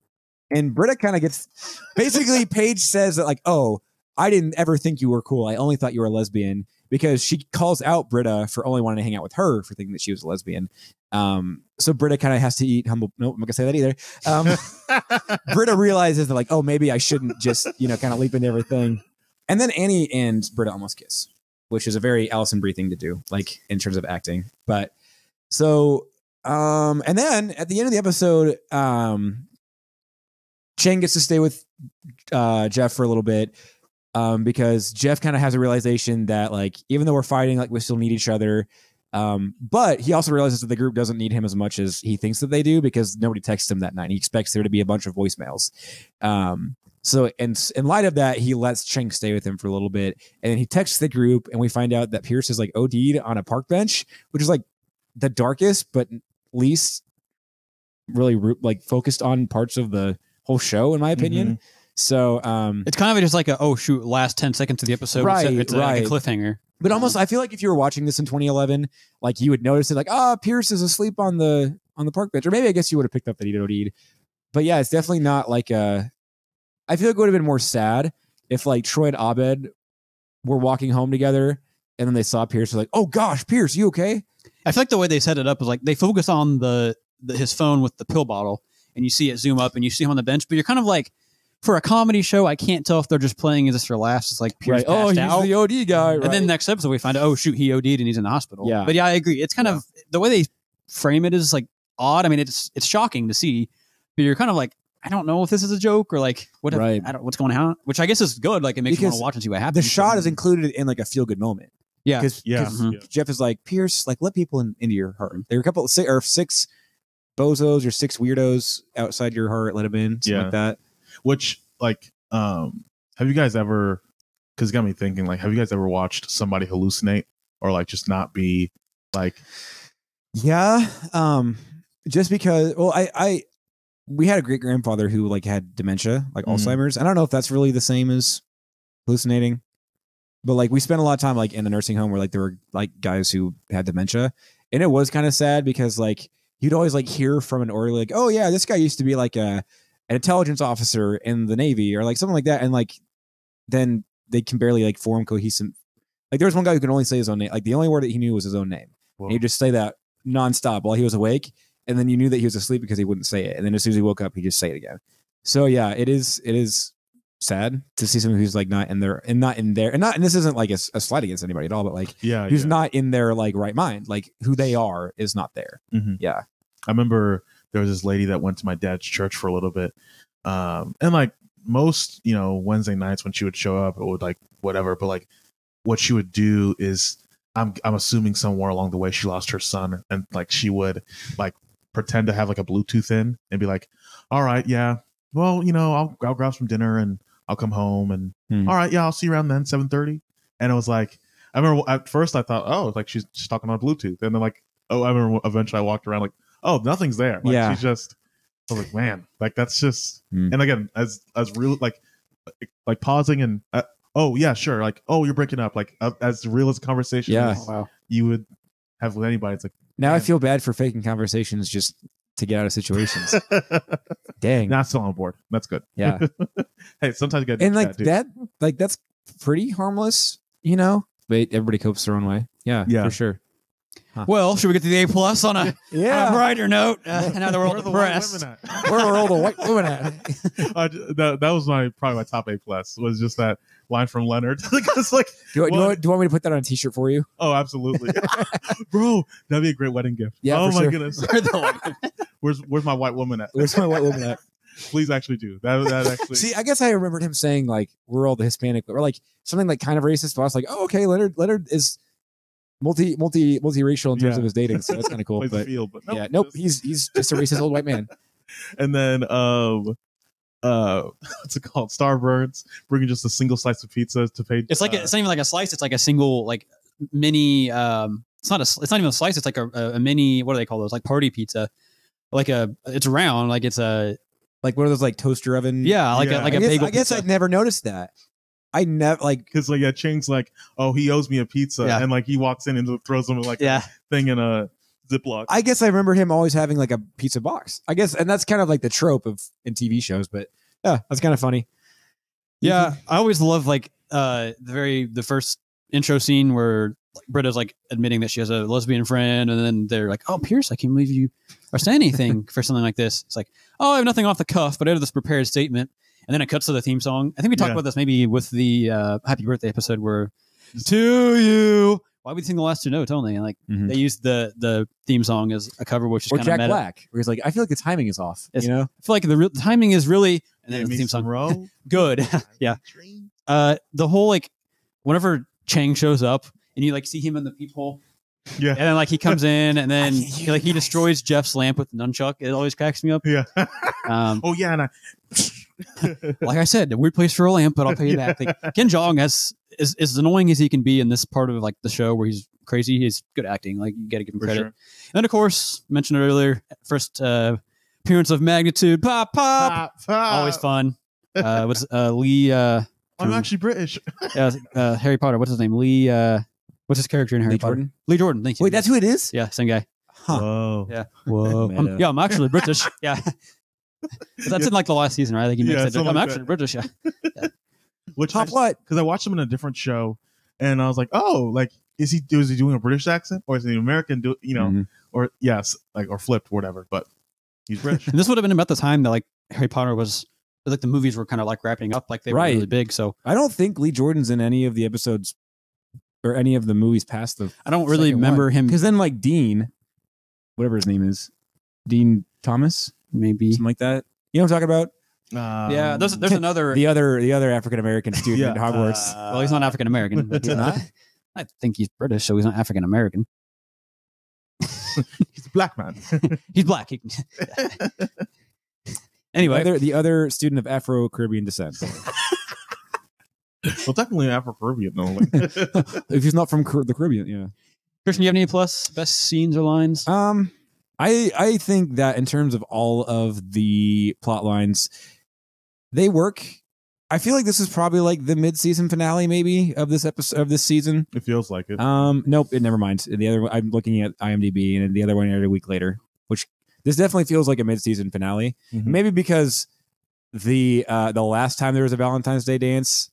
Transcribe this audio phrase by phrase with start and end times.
[0.51, 1.47] and Britta kind of gets
[1.95, 3.81] basically Paige says that like, "Oh,
[4.17, 5.47] I didn't ever think you were cool.
[5.47, 8.97] I only thought you were a lesbian." Because she calls out Britta for only wanting
[8.97, 10.69] to hang out with her for thinking that she was a lesbian.
[11.11, 13.11] Um, so Britta kind of has to eat humble.
[13.17, 13.95] Nope, I'm not gonna say that either.
[14.25, 18.33] Um, Britta realizes that like, oh, maybe I shouldn't just you know kind of leap
[18.33, 19.01] into everything.
[19.49, 21.27] And then Annie and Britta almost kiss,
[21.69, 24.45] which is a very Alison Brie thing to do, like in terms of acting.
[24.65, 24.93] But
[25.49, 26.07] so,
[26.43, 29.47] um, and then at the end of the episode, um,
[30.77, 31.65] Chang gets to stay with
[32.31, 33.55] uh, Jeff for a little bit
[34.13, 37.71] um, because Jeff kind of has a realization that like even though we're fighting, like
[37.71, 38.67] we still need each other.
[39.13, 42.17] Um, but he also realizes that the group doesn't need him as much as he
[42.17, 44.11] thinks that they do because nobody texts him that night.
[44.11, 45.71] He expects there to be a bunch of voicemails.
[46.21, 49.71] Um, so in in light of that, he lets Chang stay with him for a
[49.71, 52.59] little bit, and then he texts the group, and we find out that Pierce is
[52.59, 54.61] like OD'd on a park bench, which is like
[55.15, 56.09] the darkest but
[56.51, 57.03] least
[58.09, 60.17] really like focused on parts of the
[60.47, 61.59] whole show, in my opinion.
[61.95, 64.93] So, um, It's kind of just like a oh shoot, last ten seconds of the
[64.93, 65.25] episode.
[65.25, 66.57] Right, it's a, it's a, like a cliffhanger.
[66.79, 68.87] But almost, I feel like if you were watching this in 2011,
[69.21, 72.31] like you would notice it, like, ah, Pierce is asleep on the on the park
[72.31, 73.93] bench, or maybe I guess you would have picked up that he did need.
[74.53, 76.11] But yeah, it's definitely not like a.
[76.87, 78.13] I feel like it would have been more sad
[78.49, 79.69] if like Troy and Abed
[80.45, 81.61] were walking home together,
[81.99, 84.23] and then they saw Pierce, they're like, oh gosh, Pierce, you okay?
[84.65, 86.95] I feel like the way they set it up is like they focus on the,
[87.21, 88.63] the his phone with the pill bottle,
[88.97, 90.47] and you see it zoom up, and you see him on the bench.
[90.49, 91.13] But you're kind of like,
[91.61, 94.31] for a comedy show, I can't tell if they're just playing as this for laughs.
[94.31, 95.41] It's like Pierce Oh, passed he's out.
[95.43, 96.23] the OD guy, right?
[96.25, 98.29] And then next episode, we find out, oh shoot, he OD'd and he's in the
[98.29, 98.69] hospital.
[98.69, 98.83] Yeah.
[98.85, 99.41] But yeah, I agree.
[99.41, 100.45] It's kind of the way they
[100.89, 101.65] frame it is like
[101.97, 102.25] odd.
[102.25, 103.69] I mean, it's it's shocking to see,
[104.15, 104.73] but you're kind of like,
[105.03, 106.73] I don't know if this is a joke or like what.
[106.75, 107.01] Right.
[107.05, 107.75] I don't what's going on.
[107.85, 108.61] Which I guess is good.
[108.61, 109.83] Like it makes you want to watch and see what happens.
[109.83, 111.71] the shot is included in like a feel good moment.
[112.05, 112.19] Yeah.
[112.21, 112.65] because Yeah.
[112.65, 113.09] Mhm.
[113.09, 115.37] Jeff is like Pierce, like let people in, into your heart.
[115.49, 116.67] There are a couple of six, or six
[117.37, 119.75] bozos or six weirdos outside your heart.
[119.75, 120.41] Let them in, something Yeah.
[120.43, 120.79] like that.
[121.23, 122.83] Which like um
[123.15, 124.01] have you guys ever
[124.55, 127.23] because got me thinking like have you guys ever watched somebody hallucinate
[127.61, 128.71] or like just not be
[129.15, 129.35] like
[130.33, 130.87] Yeah.
[131.13, 131.57] Um,
[132.07, 133.43] just because, well, I, I,
[134.07, 136.55] we had a great grandfather who like had dementia, like Mhm.
[136.55, 136.97] Alzheimer's.
[136.97, 138.41] I don't know if that's really the same as
[139.05, 139.61] hallucinating,
[140.43, 142.31] but like we spent a lot of time like in the nursing home where like
[142.31, 144.31] there were like guys who had dementia,
[144.71, 146.29] and it was kind of sad because like
[146.59, 149.15] you'd always like hear from an orderly like, oh yeah, this guy used to be
[149.15, 149.63] like a
[150.09, 152.93] an intelligence officer in the Navy or like something like that, and like
[153.67, 155.67] then they can barely like form cohesive.
[156.31, 157.51] Like there was one guy who could only say his own name.
[157.51, 158.87] Like the only word that he knew was his own name.
[159.19, 159.95] And he'd just say that
[160.27, 161.53] nonstop while he was awake.
[161.87, 163.55] And then you knew that he was asleep because he wouldn't say it.
[163.55, 164.99] And then as soon as he woke up, he'd just say it again.
[165.43, 166.91] So yeah, it is it is
[167.39, 170.15] sad to see someone who's like not in there and not in there and not
[170.15, 172.63] and this isn't like a, a slight against anybody at all, but like yeah, who's
[172.63, 172.69] yeah.
[172.69, 174.07] not in their like right mind.
[174.07, 175.81] Like who they are is not there.
[175.93, 176.17] Mhm.
[176.19, 176.43] Yeah.
[176.87, 179.71] I remember there was this lady that went to my dad's church for a little
[179.71, 179.93] bit.
[180.45, 181.33] Um, and like
[181.65, 185.07] most, you know, Wednesday nights when she would show up, it would like whatever, but
[185.07, 185.27] like
[185.83, 187.17] what she would do is
[187.55, 191.03] I'm I'm assuming somewhere along the way she lost her son and like she would
[191.37, 191.53] like
[191.93, 193.89] pretend to have like a Bluetooth in and be like,
[194.31, 194.97] All right, yeah,
[195.33, 198.67] well, you know, I'll I'll grab some dinner and I'll come home and Hmm.
[198.69, 200.21] all right, yeah, I'll see you around then, seven thirty.
[200.59, 201.19] And it was like
[201.53, 204.41] I remember at first I thought, oh, like she's just talking on Bluetooth, and then
[204.41, 206.31] like, oh, I remember eventually I walked around like,
[206.63, 207.41] oh, nothing's there.
[207.43, 207.71] Like, Yeah.
[207.73, 208.15] she's just.
[208.69, 210.23] I was like, man, like that's just.
[210.31, 210.49] Hmm.
[210.53, 211.99] And again, as as real like,
[212.85, 213.83] like pausing and uh,
[214.15, 217.33] oh yeah, sure, like oh you're breaking up, like uh, as real as a conversation
[217.33, 217.55] Yeah.
[217.67, 217.87] wow.
[218.09, 218.45] you would
[219.01, 219.55] have with anybody.
[219.55, 221.95] It's like Now I feel bad for faking conversations just
[222.37, 223.33] to get out of situations.
[224.39, 224.69] Dang.
[224.69, 225.35] not still on board.
[225.51, 225.83] That's good.
[225.95, 226.19] Yeah.
[227.01, 228.27] Hey, sometimes you get and like that
[228.61, 228.97] like that's
[229.41, 231.05] pretty harmless, you know?
[231.27, 232.47] But everybody copes their own way.
[232.63, 233.03] Yeah, Yeah.
[233.03, 233.41] for sure.
[234.25, 237.01] Well, should we get to the A plus on a, on a brighter note?
[237.05, 238.41] Uh, now that we're all the white depressed.
[238.41, 238.89] women at?
[238.89, 240.13] Where are all the white women at?
[240.75, 244.07] I j- that, that was my probably my top A plus was just that line
[244.07, 244.59] from Leonard.
[244.73, 246.57] it's like, Do, you- do, you want, do you want me to put that on
[246.59, 247.25] a t-shirt for you?
[247.39, 248.09] oh, absolutely,
[248.91, 250.37] bro, that'd be a great wedding gift.
[250.41, 250.91] Yeah, Oh my sure.
[250.91, 251.25] goodness.
[252.39, 253.49] Where's where's my white woman at?
[253.53, 254.39] Where's my white woman at?
[254.91, 255.77] Please actually do that.
[255.89, 256.35] That actually.
[256.35, 259.67] See, I guess I remembered him saying like we're all the Hispanic, or like something
[259.67, 260.35] like kind of racist.
[260.35, 261.33] But I was like, oh, okay, Leonard.
[261.35, 261.97] Leonard is
[262.79, 264.37] multi multi multiracial in terms Yeah.
[264.37, 265.47] of his dating, so that's kind of cool.
[265.49, 268.07] But field, but yeah, nope, just- he's he's just a racist old white man.
[268.77, 269.97] and then um
[270.63, 271.03] uh
[271.41, 274.93] what's it called starburns bringing just a single slice of pizza to pay It's like
[274.93, 275.71] uh, a, it's not even like a slice.
[275.73, 276.67] It's like a single like
[277.11, 277.69] mini.
[277.71, 278.63] Um, it's not a.
[278.63, 279.37] It's not even a slice.
[279.37, 280.41] It's like a, a, a mini.
[280.43, 280.91] What do they call those?
[280.91, 281.69] Like party pizza.
[282.31, 282.75] Like a.
[282.85, 283.49] It's round.
[283.49, 284.17] Like it's a.
[284.63, 285.85] Like one of those like toaster oven.
[285.85, 286.15] Yeah.
[286.15, 286.41] Like Yeah.
[286.41, 286.87] a like I a guess, bagel.
[286.87, 287.17] I guess pizza.
[287.17, 288.11] I'd never noticed that.
[288.73, 289.45] I never like.
[289.45, 291.99] because like yeah chang's like oh he owes me a pizza Yeah.
[292.01, 293.77] and like he walks in and throws him like Yeah.
[293.79, 294.69] a thing in a
[295.09, 297.81] ziploc I guess I remember him always having like a pizza box.
[297.87, 300.27] I guess, and that's kind of like the trope of in TV shows.
[300.27, 300.47] But
[300.83, 301.67] yeah, that's kind of funny.
[302.61, 305.59] Yeah, I always love like uh the very the first
[305.91, 309.87] intro scene where like, Britta's like admitting that she has a lesbian friend, and then
[309.87, 311.29] they're like, "Oh, Pierce, I can't believe you
[311.73, 313.47] are saying anything for something like this." It's like,
[313.79, 315.91] "Oh, I have nothing off the cuff, but I have this prepared statement."
[316.27, 317.33] And then it cuts to the theme song.
[317.37, 317.73] I think we talked Yeah.
[317.73, 320.31] about this maybe with the uh, Happy Birthday episode where
[320.87, 323.35] "To You." Why would you sing the last two notes only?
[323.35, 323.87] And like Mhm.
[323.87, 326.67] they used the the theme song as a cover, which is Or kind Jack meta.
[326.67, 328.49] Black, where he's like, I feel like the timing is off.
[328.53, 330.89] It's- you know, I feel like the real the timing is really and then Give
[330.89, 331.67] the me theme song row.
[331.87, 332.27] good.
[332.59, 332.75] yeah.
[333.47, 334.51] uh the whole like
[335.03, 338.01] whenever Chang shows up and you like see him in the peephole
[338.59, 340.83] yeah and then like he comes in and then he, like he you guys.
[340.83, 342.33] destroys Jeff's lamp with the nunchuck.
[342.41, 343.21] It always cracks me up.
[343.25, 343.45] yeah
[344.09, 344.89] Um oh yeah and I,
[346.41, 348.39] like I said, a weird place for a lamp, but I'll pay you back.
[348.39, 351.57] Like, Ken Jeong has is as annoying as he can be in this part of
[351.57, 352.99] like the show where he's crazy.
[352.99, 353.77] He's good acting.
[353.79, 354.59] Like you got to give him for credit.
[354.61, 354.73] sure
[355.13, 357.57] And of course, mentioned earlier, first uh,
[358.05, 359.01] appearance of Magnitude.
[359.01, 359.71] Pop pop.
[359.71, 360.33] Pop, pop.
[360.33, 360.95] Always fun.
[361.37, 362.51] Uh, what's uh, Lee?
[362.51, 362.81] Uh,
[363.19, 363.99] I'm actually British
[364.35, 365.37] uh, uh, Harry Potter.
[365.37, 365.71] What's his name?
[365.75, 366.09] Lee.
[366.09, 366.39] Uh,
[366.87, 367.75] what's his character in Harry Lee Potter?
[367.75, 367.91] Jordan.
[368.07, 368.43] Lee Jordan.
[368.43, 368.63] Thank you.
[368.63, 369.29] Wait, that's who it is.
[369.35, 369.85] yeah, same guy.
[370.09, 370.39] Huh.
[370.39, 371.03] Whoa Yeah.
[371.25, 371.69] Whoa.
[371.77, 372.87] I'm, yeah, I'm actually British.
[373.03, 373.19] Yeah.
[374.49, 375.45] That's in like the last season, right?
[375.45, 375.93] I think he Yeah, makes it.
[375.93, 376.45] something I'm like actually that.
[376.45, 376.73] British.
[376.73, 377.47] Yeah.
[378.15, 378.79] Which Top what?
[378.79, 380.17] because I watched him in a different show
[380.59, 383.57] and I was like oh like is he is he doing a British accent or
[383.57, 384.87] is he an American do you know Mhm.
[385.11, 387.05] or yes like or flipped whatever but
[387.67, 390.25] he's British And this would have been about the time that like Harry Potter was
[390.65, 392.91] like the movies were kind of like wrapping up, like they were really big.
[392.91, 395.33] So I don't think Lee Jordan's in any of the episodes
[396.25, 398.67] or any of the movies past the I don't really remember him.
[398.67, 399.69] because then like Dean,
[400.57, 401.31] whatever his name is,
[401.87, 403.51] Dean Thomas, Maybe.
[403.53, 404.03] something like that.
[404.33, 404.89] You know what I'm talking about?
[405.33, 405.97] Um, yeah.
[405.97, 406.73] There's there's another.
[406.75, 409.11] The other the other African American student Yeah, at Hogwarts.
[409.13, 410.29] uh, well, he's not African American.
[410.43, 410.77] He's not?
[411.35, 413.27] I think he's British, so he's not African American.
[415.33, 415.95] He's a black man.
[416.53, 416.89] He's black.
[416.89, 416.99] He-
[419.33, 421.75] anyway, the other, the other student of Afro Caribbean descent.
[423.85, 425.05] well, definitely Afro Caribbean, no.
[425.05, 425.29] Like,
[426.09, 427.47] if he's not from Car- the Caribbean, yeah.
[428.03, 430.07] Christian, do you have any plus best scenes or lines?
[430.07, 430.51] Um,
[430.97, 434.89] I I think that in terms of all of the plot lines,
[435.91, 436.43] they work.
[437.09, 440.49] I feel like this is probably like the mid-season finale, maybe of this episode of
[440.49, 441.07] this season.
[441.15, 441.79] it feels like it.
[441.79, 443.05] Um, nope, it never mind.
[443.07, 445.99] The other, one- I'm looking at IMDb, and the other one aired a week later,
[446.27, 446.47] which
[446.83, 448.55] this definitely feels like a mid-season finale.
[448.73, 448.85] Mhm.
[448.87, 449.67] Maybe because
[450.33, 453.09] the uh the last time there was a Valentine's Day dance,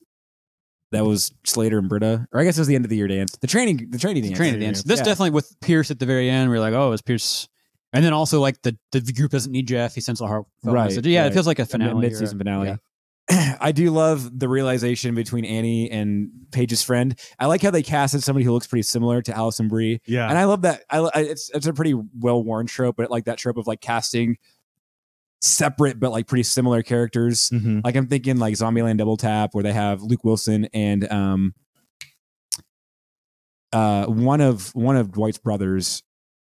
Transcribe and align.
that 0.91 1.05
was 1.05 1.31
Slater 1.45 1.77
and 1.79 1.87
Britta, 1.87 2.27
or 2.33 2.41
I 2.41 2.43
guess 2.43 2.57
it 2.57 2.61
was 2.61 2.67
the 2.67 2.75
end 2.75 2.83
of 2.85 2.89
the 2.89 2.97
year 2.97 3.07
dance. 3.07 3.35
The 3.37 3.47
training, 3.47 3.87
the 3.91 3.97
training 3.97 4.23
dance. 4.23 4.37
Training 4.37 4.59
dance. 4.59 4.83
This 4.83 4.99
Yeah. 4.99 5.05
definitely 5.05 5.31
with 5.31 5.55
Pierce 5.61 5.89
at 5.89 5.99
the 5.99 6.05
very 6.05 6.29
end. 6.29 6.49
We're 6.49 6.59
like, 6.59 6.73
oh, 6.73 6.91
is 6.91 7.01
Pierce? 7.01 7.47
And 7.95 8.03
then 8.03 8.13
also 8.13 8.41
like 8.41 8.61
the 8.61 8.77
the 8.91 9.13
group 9.13 9.31
doesn't 9.31 9.51
need 9.51 9.67
Jeff. 9.67 9.95
He 9.95 10.01
sends 10.01 10.19
a 10.19 10.27
heart. 10.27 10.45
Right, 10.63 10.85
message. 10.85 11.07
Yeah, 11.07 11.21
right. 11.21 11.31
it 11.31 11.33
feels 11.33 11.47
like 11.47 11.59
a 11.59 11.65
finale. 11.65 12.01
mid 12.01 12.15
season 12.15 12.37
finale. 12.37 12.67
yeah. 12.67 13.55
I 13.59 13.71
do 13.71 13.89
love 13.89 14.37
the 14.37 14.47
realization 14.47 15.15
between 15.15 15.45
Annie 15.45 15.89
and 15.89 16.29
Paige's 16.51 16.83
friend. 16.83 17.17
I 17.39 17.47
like 17.47 17.61
how 17.61 17.71
they 17.71 17.81
casted 17.81 18.21
somebody 18.21 18.45
who 18.45 18.51
looks 18.51 18.67
pretty 18.67 18.83
similar 18.83 19.21
to 19.23 19.35
Alison 19.35 19.67
Brie, 19.67 20.01
yeah. 20.05 20.29
and 20.29 20.37
I 20.37 20.43
love 20.43 20.61
that. 20.63 20.83
I, 20.89 20.99
I 20.99 21.11
it's 21.21 21.49
it's 21.53 21.65
a 21.65 21.73
pretty 21.73 21.93
well 22.19 22.43
worn 22.43 22.67
trope, 22.67 22.97
but 22.97 23.09
like 23.09 23.25
that 23.25 23.37
trope 23.37 23.57
of 23.57 23.65
like 23.65 23.81
casting 23.81 24.37
separate 25.41 25.99
but 25.99 26.11
like 26.11 26.27
pretty 26.27 26.43
similar 26.43 26.83
characters. 26.83 27.49
Mhm. 27.49 27.83
Like 27.83 27.95
I'm 27.95 28.07
thinking 28.07 28.37
like 28.37 28.55
Zombieland 28.55 28.97
Double 28.97 29.17
Tap, 29.17 29.53
where 29.53 29.63
they 29.63 29.73
have 29.73 30.01
Luke 30.01 30.23
Wilson 30.23 30.67
and 30.73 31.09
um 31.11 31.53
uh 33.71 34.05
one 34.05 34.41
of 34.41 34.73
one 34.75 34.97
of 34.97 35.11
Dwight's 35.11 35.37
brothers 35.37 36.03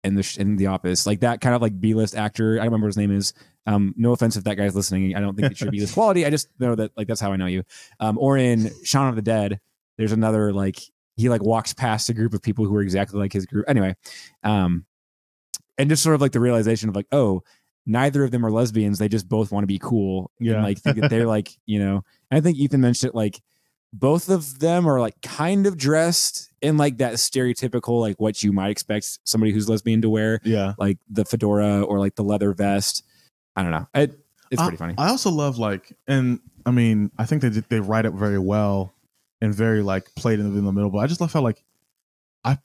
in 0.04 0.16
the 0.16 0.38
in 0.40 0.56
the 0.56 0.68
office, 0.68 1.06
like 1.06 1.20
that 1.22 1.42
kind 1.42 1.56
of 1.56 1.62
like 1.62 1.80
B 1.80 1.94
list 1.94 2.16
actor. 2.16 2.54
I 2.54 2.64
don't 2.64 2.66
remember 2.66 2.86
what 2.86 2.90
his 2.90 2.98
name 2.98 3.12
is. 3.12 3.34
Um, 3.68 3.94
no 3.96 4.12
offense 4.12 4.36
if 4.36 4.44
that 4.46 4.56
guy's 4.56 4.76
listening. 4.76 5.16
I 5.16 5.20
don't 5.20 5.36
think 5.36 5.52
it 5.52 5.58
should 5.58 5.72
be 5.72 5.80
this 5.80 5.94
quality. 5.96 6.26
I 6.26 6.30
just 6.30 6.50
know 6.60 6.76
that 6.76 6.92
like 6.98 7.08
that's 7.08 7.22
how 7.22 7.32
I 7.32 7.36
know 7.36 7.46
you. 7.46 7.64
Um, 8.00 8.18
or 8.18 8.38
in 8.38 8.72
Shaun 8.84 9.08
of 9.08 9.16
the 9.16 9.22
Dead, 9.22 9.60
there's 9.98 10.12
another 10.12 10.52
like 10.52 10.80
he 11.16 11.30
like 11.30 11.44
walks 11.44 11.74
past 11.74 12.10
a 12.10 12.14
group 12.14 12.34
of 12.34 12.42
people 12.42 12.66
who 12.66 12.76
are 12.76 12.82
exactly 12.82 13.20
like 13.20 13.34
his 13.34 13.46
group. 13.46 13.66
Anyway, 13.68 13.96
um, 14.44 14.86
and 15.78 15.90
just 15.90 16.04
sort 16.04 16.16
of 16.16 16.22
like 16.22 16.32
the 16.32 16.40
realization 16.40 16.90
of 16.90 16.96
like, 16.96 17.08
oh, 17.12 17.44
neither 17.86 18.24
of 18.24 18.32
them 18.32 18.46
are 18.46 18.52
lesbians. 18.52 19.00
They 19.00 19.08
just 19.08 19.28
both 19.30 19.52
want 19.52 19.64
to 19.64 19.68
be 19.68 19.80
cool. 19.80 20.32
Yeah. 20.40 20.54
And 20.54 20.64
like 20.64 20.80
think 20.80 20.98
that 20.98 21.10
they're 21.10 21.28
like, 21.28 21.50
you 21.66 21.80
know, 21.80 22.04
I 22.32 22.40
think 22.40 22.58
Ethan 22.58 22.82
mentioned 22.82 23.10
it 23.10 23.16
like 23.16 23.42
both 23.94 24.30
of 24.30 24.60
them 24.60 24.88
are 24.88 25.00
like 25.00 25.22
kind 25.22 25.68
of 25.68 25.78
dressed 25.78 26.52
in 26.62 26.78
like 26.78 27.00
that 27.00 27.16
stereotypical 27.16 28.00
like 28.00 28.20
what 28.20 28.42
you 28.44 28.54
might 28.54 28.70
expect 28.70 29.20
somebody 29.26 29.52
who's 29.52 29.68
lesbian 29.68 30.02
to 30.02 30.10
wear, 30.10 30.40
yeah. 30.44 30.74
like 30.78 30.98
the 31.10 31.26
fedora 31.26 31.82
or 31.84 32.00
like 32.00 32.16
the 32.16 32.24
leather 32.24 32.54
vest. 32.54 33.04
I 33.56 33.64
don't 33.64 33.72
know. 33.72 33.88
It, 33.94 34.18
it's 34.50 34.62
I- 34.62 34.66
pretty 34.66 34.78
funny. 34.78 34.94
I 34.98 35.10
also 35.10 35.30
love 35.30 35.58
like, 35.58 35.92
and 36.08 36.40
I 36.66 36.72
mean, 36.72 37.12
I 37.18 37.26
think 37.26 37.42
they 37.42 37.50
did, 37.50 37.66
they 37.70 37.80
write 37.80 38.06
it 38.06 38.12
very 38.14 38.40
well 38.40 38.94
and 39.42 39.54
very 39.54 39.82
like 39.82 40.14
played 40.16 40.40
in 40.40 40.52
the, 40.52 40.60
in 40.60 40.66
the 40.66 40.72
middle. 40.72 40.90
But 40.90 41.00
I 41.00 41.08
just 41.08 41.20
love 41.20 41.34
how 41.34 41.42
like, 41.42 41.64
I 42.46 42.58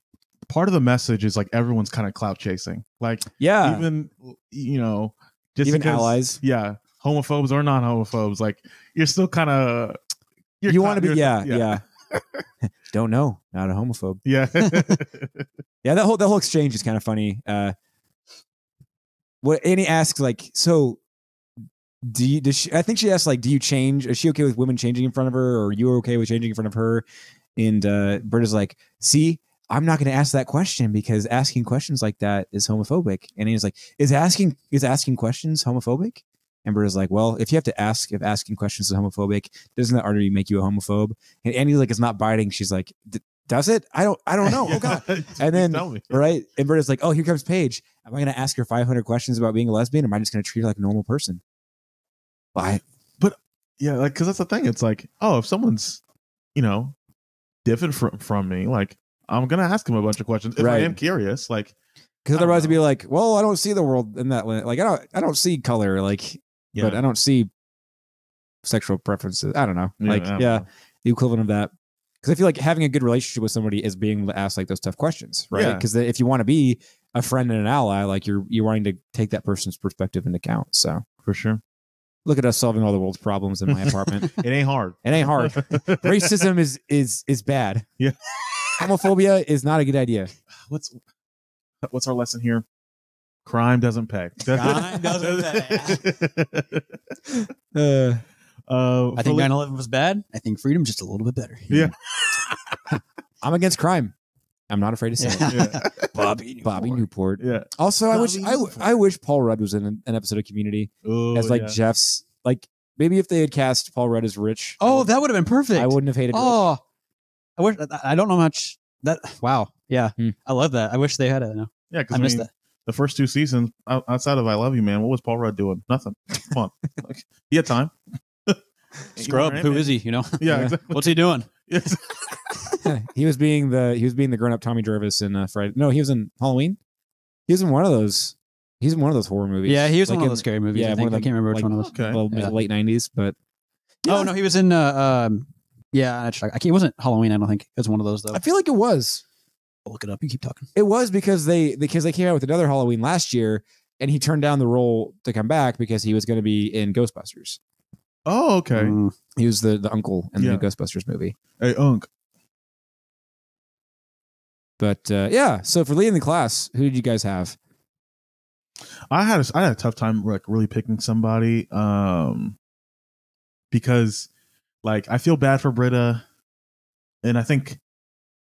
part 0.47 0.69
of 0.69 0.73
the 0.73 0.79
message 0.79 1.25
is 1.25 1.35
like 1.35 1.49
everyone's 1.51 1.89
kind 1.89 2.07
of 2.07 2.13
clout 2.13 2.37
chasing. 2.37 2.85
Like 3.01 3.21
yeah. 3.39 3.75
even 3.75 4.09
you 4.51 4.79
know, 4.79 5.13
just 5.57 5.67
Even 5.67 5.81
because- 5.81 5.99
allies. 5.99 6.39
yeah, 6.41 6.75
homophobes 7.03 7.51
or 7.51 7.63
non 7.63 7.83
homophobes, 7.83 8.39
like 8.39 8.59
you're 8.93 9.07
still 9.07 9.27
kind 9.27 9.49
of 9.49 9.95
you 10.71 10.81
want 10.81 11.01
to 11.01 11.09
be, 11.09 11.15
yeah, 11.15 11.43
yeah. 11.43 11.79
don't 12.93 13.11
know. 13.11 13.39
Not 13.53 13.69
a 13.69 13.73
homophobe. 13.73 14.19
yeah, 14.23 14.47
Yeah, 15.83 15.93
that 15.93 16.03
whole 16.05 16.17
that 16.17 16.27
whole 16.27 16.37
exchange 16.37 16.75
is 16.75 16.83
kind 16.83 16.97
of 16.97 17.03
funny. 17.03 17.41
Uh, 17.45 17.73
what 19.41 19.65
Annie 19.65 19.87
asks, 19.87 20.19
like, 20.19 20.49
so 20.53 20.99
do 22.11 22.27
you? 22.27 22.41
Does 22.41 22.57
she? 22.57 22.73
I 22.73 22.81
think 22.81 22.99
she 22.99 23.11
asked, 23.11 23.27
like, 23.27 23.41
do 23.41 23.49
you 23.49 23.59
change? 23.59 24.05
Is 24.05 24.17
she 24.17 24.29
okay 24.29 24.43
with 24.43 24.57
women 24.57 24.77
changing 24.77 25.05
in 25.05 25.11
front 25.11 25.27
of 25.27 25.33
her, 25.33 25.57
or 25.57 25.67
are 25.67 25.73
you 25.73 25.95
okay 25.97 26.17
with 26.17 26.27
changing 26.27 26.49
in 26.49 26.55
front 26.55 26.67
of 26.67 26.73
her? 26.73 27.05
And 27.57 27.85
uh, 27.85 28.19
Britta's 28.19 28.53
like, 28.53 28.77
see, 28.99 29.39
I'm 29.69 29.85
not 29.85 29.99
going 29.99 30.11
to 30.11 30.17
ask 30.17 30.31
that 30.33 30.47
question 30.47 30.91
because 30.91 31.25
asking 31.25 31.63
questions 31.63 32.01
like 32.01 32.19
that 32.19 32.47
is 32.51 32.67
homophobic. 32.67 33.25
And 33.37 33.49
he's 33.49 33.63
like, 33.63 33.75
is 33.97 34.11
asking 34.11 34.57
is 34.71 34.83
asking 34.83 35.15
questions 35.17 35.63
homophobic? 35.63 36.23
And 36.67 36.73
Britta's 36.75 36.95
like, 36.97 37.09
well, 37.09 37.37
if 37.37 37.51
you 37.51 37.55
have 37.55 37.63
to 37.63 37.81
ask 37.81 38.11
if 38.11 38.21
asking 38.21 38.57
questions 38.57 38.91
is 38.91 38.97
homophobic, 38.97 39.47
doesn't 39.77 39.95
that 39.95 40.03
already 40.03 40.29
make 40.29 40.49
you 40.49 40.59
a 40.59 40.61
homophobe? 40.61 41.11
And 41.45 41.55
Annie's 41.55 41.77
like, 41.77 41.89
it's 41.89 41.99
not 41.99 42.17
biting. 42.19 42.49
She's 42.49 42.71
like, 42.71 42.91
does 43.47 43.69
it? 43.69 43.85
I 43.93 44.03
don't, 44.03 44.19
I 44.27 44.35
don't 44.35 44.51
know. 44.51 44.67
Oh 44.69 44.77
god 44.79 45.01
And 45.39 45.55
then- 45.55 45.71
right? 46.11 46.43
And 46.57 46.67
Britta's 46.67 46.89
like, 46.89 46.99
"Oh, 47.01 47.11
here 47.11 47.23
comes 47.23 47.41
Paige. 47.43 47.81
Am 48.05 48.13
I 48.13 48.17
going 48.17 48.25
to 48.33 48.37
ask 48.37 48.57
her 48.57 48.65
500 48.65 49.05
questions 49.05 49.37
about 49.37 49.53
being 49.53 49.69
a 49.69 49.71
lesbian, 49.71 50.03
or 50.03 50.07
am 50.09 50.13
I 50.13 50.19
just 50.19 50.33
going 50.33 50.43
to 50.43 50.47
treat 50.49 50.63
her 50.63 50.67
like 50.67 50.77
a 50.77 50.81
normal 50.81 51.03
person?" 51.05 51.39
Why? 52.53 52.81
But 53.19 53.35
yeah, 53.79 53.93
like 53.95 54.13
because 54.13 54.27
that's 54.27 54.39
the 54.39 54.45
thing. 54.45 54.65
It's 54.65 54.81
like, 54.81 55.09
oh, 55.21 55.37
if 55.37 55.45
someone's 55.45 56.01
you 56.55 56.61
know 56.61 56.93
different 57.63 57.93
from 57.95 58.17
from 58.17 58.49
me, 58.49 58.67
like 58.67 58.97
I'm 59.29 59.47
gonna 59.47 59.63
ask 59.63 59.85
them 59.85 59.95
a 59.95 60.01
bunch 60.01 60.19
of 60.19 60.25
questions 60.25 60.55
if 60.57 60.63
Right. 60.65 60.81
I 60.81 60.85
am 60.85 60.95
curious. 60.95 61.49
Like, 61.49 61.73
Because 62.25 62.37
otherwise, 62.37 62.61
it'd 62.63 62.69
be 62.69 62.79
like, 62.79 63.05
"Well, 63.07 63.35
I 63.37 63.41
don't 63.41 63.57
see 63.57 63.71
the 63.73 63.83
world 63.83 64.17
in 64.17 64.29
that 64.29 64.45
way. 64.45 64.61
Like, 64.63 64.79
I 64.79 64.83
don't, 64.83 65.07
I 65.13 65.21
don't 65.21 65.37
see 65.37 65.57
color. 65.59 66.01
Like, 66.01 66.41
yeah, 66.73 66.83
but 66.83 66.95
I 66.95 67.01
don't 67.01 67.17
see 67.17 67.49
sexual 68.63 68.97
preferences. 68.97 69.53
I 69.55 69.65
don't 69.65 69.75
know. 69.75 69.93
Yeah, 69.99 70.09
like, 70.09 70.25
yeah, 70.39 70.59
the 71.03 71.11
equivalent 71.11 71.41
of 71.41 71.47
that. 71.47 71.71
Because 72.21 72.31
I 72.31 72.35
feel 72.35 72.45
like 72.45 72.57
having 72.57 72.83
a 72.83 72.89
good 72.89 73.03
relationship 73.03 73.43
with 73.43 73.51
somebody 73.51 73.83
is 73.83 73.95
being 73.95 74.19
able 74.19 74.33
to 74.33 74.39
ask 74.39 74.57
like 74.57 74.67
those 74.67 74.79
tough 74.79 74.97
questions, 74.97 75.47
right? 75.51 75.73
Because 75.75 75.95
if 75.95 76.19
you 76.19 76.25
want 76.25 76.39
to 76.41 76.45
be 76.45 76.79
a 77.13 77.21
friend 77.21 77.51
and 77.51 77.59
an 77.59 77.67
ally, 77.67 78.03
like 78.03 78.25
you're 78.25 78.43
you're 78.49 78.65
wanting 78.65 78.83
to 78.85 78.93
take 79.13 79.29
that 79.31 79.45
person's 79.45 79.77
perspective 79.77 80.25
into 80.25 80.37
account. 80.37 80.75
So 80.75 81.01
for 81.23 81.33
sure. 81.33 81.61
look 82.25 82.37
at 82.37 82.45
us 82.45 82.57
solving 82.57 82.83
all 82.83 82.91
the 82.91 82.99
world's 82.99 83.17
problems 83.17 83.61
in 83.61 83.71
my 83.71 83.83
apartment. 83.83 84.31
It 84.43 84.47
ain't 84.47 84.67
hard. 84.67 84.93
It 85.03 85.11
ain't 85.11 85.27
hard. 85.27 85.51
racism 85.51 86.57
is 86.57 86.79
is 86.89 87.23
is 87.27 87.41
bad. 87.43 87.85
Yeah. 87.97 88.11
Homophobia 88.79 89.43
is 89.47 89.63
not 89.63 89.79
a 89.79 89.85
good 89.85 89.95
idea. 89.95 90.27
what's 90.69 90.95
what's 91.91 92.07
our 92.07 92.13
lesson 92.13 92.41
here? 92.41 92.65
Crime 93.47 93.79
doesn't 93.79 94.07
pay. 94.07 94.29
Crime 94.45 95.01
doesn't 95.01 96.83
Uh, 97.75 98.13
Uh, 98.69 99.13
I 99.15 99.23
think 99.23 99.37
li- 99.37 99.43
9 99.43 99.51
11 99.51 99.75
was 99.77 99.87
bad. 99.87 100.25
I 100.35 100.39
think 100.39 100.59
freedom 100.59 100.83
just 100.83 101.01
a 101.01 101.05
little 101.05 101.25
bit 101.25 101.35
better. 101.35 101.57
Yeah. 101.69 101.87
I'm 103.41 103.53
against 103.53 103.77
crime. 103.79 104.13
I'm 104.69 104.81
not 104.81 104.91
afraid 104.93 105.11
to 105.11 105.15
say 105.15 105.29
it. 105.29 105.53
yeah, 105.53 105.79
Bobby. 106.13 106.59
Bobby 106.61 106.91
Newport. 106.91 107.39
yeah. 107.41 107.63
Also, 107.79 108.09
I 108.09 108.17
wish 108.19 108.35
Bobby 108.35 108.57
Newport. 108.57 108.77
I 108.81 108.93
wish 108.95 109.21
Paul 109.21 109.41
Rudd 109.41 109.61
was 109.61 109.73
in 109.73 109.85
an, 109.85 110.03
an 110.05 110.15
episode 110.15 110.39
of 110.39 110.43
Community 110.45 110.91
Ooh, 111.07 111.37
as 111.37 111.49
like 111.49 111.61
yeah. 111.61 111.67
Jeff's 111.69 112.25
like 112.43 112.67
maybe 112.97 113.17
if 113.19 113.29
they 113.29 113.39
had 113.39 113.51
cast 113.51 113.95
Paul 113.95 114.09
Rudd 114.09 114.25
as 114.25 114.37
Rich. 114.37 114.75
Oh, 114.81 114.97
would- 114.99 115.07
that 115.07 115.21
would 115.21 115.29
have 115.29 115.37
been 115.37 115.45
perfect. 115.49 115.79
I 115.79 115.87
wouldn't 115.87 116.07
have 116.09 116.17
hated. 116.17 116.33
Rich. 116.35 116.41
Oh, 116.43 116.77
I 117.57 117.61
wish. 117.61 117.77
I- 117.79 117.99
I 118.11 118.15
don't 118.15 118.27
know 118.27 118.35
much 118.35 118.77
that. 119.03 119.19
Wow. 119.41 119.69
Yeah, 119.87 120.09
Hmm. 120.17 120.31
I 120.45 120.51
love 120.51 120.73
that. 120.73 120.91
I 120.91 120.97
wish 120.97 121.15
they 121.15 121.29
had 121.29 121.41
it. 121.43 121.55
No, 121.55 121.67
yeah, 121.91 122.01
because 122.01 122.17
I 122.17 122.19
missed 122.19 122.37
that. 122.39 122.49
The 122.87 122.93
first 122.93 123.15
two 123.17 123.27
seasons 123.27 123.69
outside 123.87 124.39
of 124.39 124.47
I 124.47 124.55
Love 124.55 124.75
You, 124.75 124.81
man. 124.81 125.01
What 125.01 125.09
was 125.09 125.21
Paul 125.21 125.37
Rudd 125.37 125.55
doing? 125.55 125.83
Nothing. 125.89 126.15
Come 126.53 126.63
on, 126.63 126.69
like, 127.07 127.23
he 127.51 127.57
had 127.57 127.65
time. 127.67 127.91
Scrub. 129.15 129.53
Who 129.53 129.73
is 129.73 129.85
he? 129.87 129.97
You 129.97 130.11
know. 130.11 130.23
Yeah, 130.41 130.57
Yeah. 130.57 130.61
exactly. 130.63 130.95
What's 130.95 131.05
he 131.07 131.13
doing? 131.13 131.43
Yes. 131.67 131.95
he 133.13 133.25
was 133.25 133.37
being 133.37 133.69
the 133.69 133.95
he 133.95 134.03
was 134.05 134.13
being 134.13 134.29
the 134.31 134.37
grown 134.37 134.53
up 134.53 134.61
Tommy 134.61 134.81
Jarvis 134.81 135.21
in 135.21 135.35
uh, 135.35 135.47
Friday. 135.51 135.73
No, 135.75 135.89
he 135.89 135.99
was 135.99 136.09
in 136.09 136.31
Halloween. 136.39 136.77
He 137.47 137.53
was 137.53 137.61
in 137.61 137.69
one 137.69 137.85
of 137.85 137.91
those. 137.91 138.35
He's 138.79 138.93
in 138.93 138.99
one 138.99 139.09
of 139.09 139.15
those 139.15 139.27
horror 139.27 139.47
movies. 139.47 139.71
Yeah, 139.71 139.87
he 139.87 139.99
was 139.99 140.09
Like 140.09 140.17
one 140.17 140.23
of 140.23 140.27
in- 140.27 140.29
those 140.31 140.39
scary 140.39 140.59
movies. 140.59 140.81
yeah, 140.81 140.87
I, 140.87 140.89
one 140.91 140.97
think. 140.97 141.07
of 141.09 141.13
I 141.15 141.19
can't 141.19 141.33
remember 141.33 141.49
which 141.49 141.55
like- 141.55 141.63
one 141.63 141.73
it 141.73 141.77
was. 141.77 141.87
Okay. 141.89 142.11
well, 142.13 142.29
Yeah. 142.31 142.49
late 142.49 142.69
nineties, 142.69 143.09
but 143.13 143.35
Oh 144.07 144.23
no, 144.23 144.33
he 144.33 144.41
was 144.41 144.55
in. 144.55 144.71
Uh, 144.71 145.25
um, 145.27 145.47
yeah, 145.91 146.23
I 146.23 146.31
can't. 146.31 146.65
It 146.65 146.71
wasn't 146.71 146.95
Halloween. 146.99 147.31
I 147.33 147.37
don't 147.37 147.47
think 147.49 147.63
it 147.63 147.67
was 147.79 147.89
one 147.89 147.99
of 147.99 148.05
those 148.05 148.21
though. 148.23 148.33
I 148.33 148.39
feel 148.39 148.55
like 148.55 148.67
it 148.69 148.75
was. 148.75 149.25
I'll 149.87 149.93
look 149.93 150.03
it 150.03 150.09
up. 150.09 150.21
You 150.21 150.29
keep 150.29 150.41
talking. 150.41 150.67
It 150.75 150.83
was 150.83 151.09
because 151.09 151.45
they 151.45 151.75
because 151.77 152.03
they 152.03 152.11
came 152.11 152.27
out 152.27 152.33
with 152.33 152.43
another 152.43 152.67
Halloween 152.67 152.99
last 153.01 153.33
year, 153.33 153.63
and 153.99 154.11
he 154.11 154.19
turned 154.19 154.41
down 154.41 154.59
the 154.59 154.67
role 154.67 155.13
to 155.23 155.31
come 155.33 155.47
back 155.47 155.77
because 155.77 156.03
he 156.03 156.13
was 156.13 156.25
going 156.25 156.37
to 156.37 156.43
be 156.43 156.67
in 156.67 156.93
Ghostbusters. 156.93 157.59
Oh, 158.25 158.57
okay. 158.57 158.83
Mm. 158.83 159.15
He 159.37 159.45
was 159.45 159.61
the 159.61 159.77
the 159.77 159.91
uncle 159.91 160.29
in 160.35 160.41
the 160.41 160.47
Yeah. 160.47 160.53
new 160.55 160.59
Ghostbusters 160.59 161.07
movie. 161.07 161.35
Hey, 161.61 161.73
Unk. 161.75 162.05
But 164.79 165.09
uh, 165.09 165.29
yeah, 165.31 165.61
so 165.61 165.83
for 165.83 165.95
leading 165.95 166.13
the 166.13 166.19
class, 166.19 166.69
who 166.75 166.83
did 166.83 166.95
you 166.95 167.01
guys 167.01 167.23
have? 167.23 167.57
I 169.09 169.23
had 169.23 169.39
a, 169.39 169.45
I 169.57 169.63
had 169.63 169.71
a 169.71 169.75
tough 169.75 169.95
time 169.95 170.23
like 170.23 170.43
really 170.47 170.67
picking 170.67 170.99
somebody 170.99 171.67
um 171.71 172.59
because 173.71 174.29
like 174.83 175.09
I 175.09 175.17
feel 175.17 175.35
bad 175.37 175.61
for 175.61 175.71
Britta 175.71 176.23
and 177.23 177.37
I 177.39 177.43
think 177.43 177.79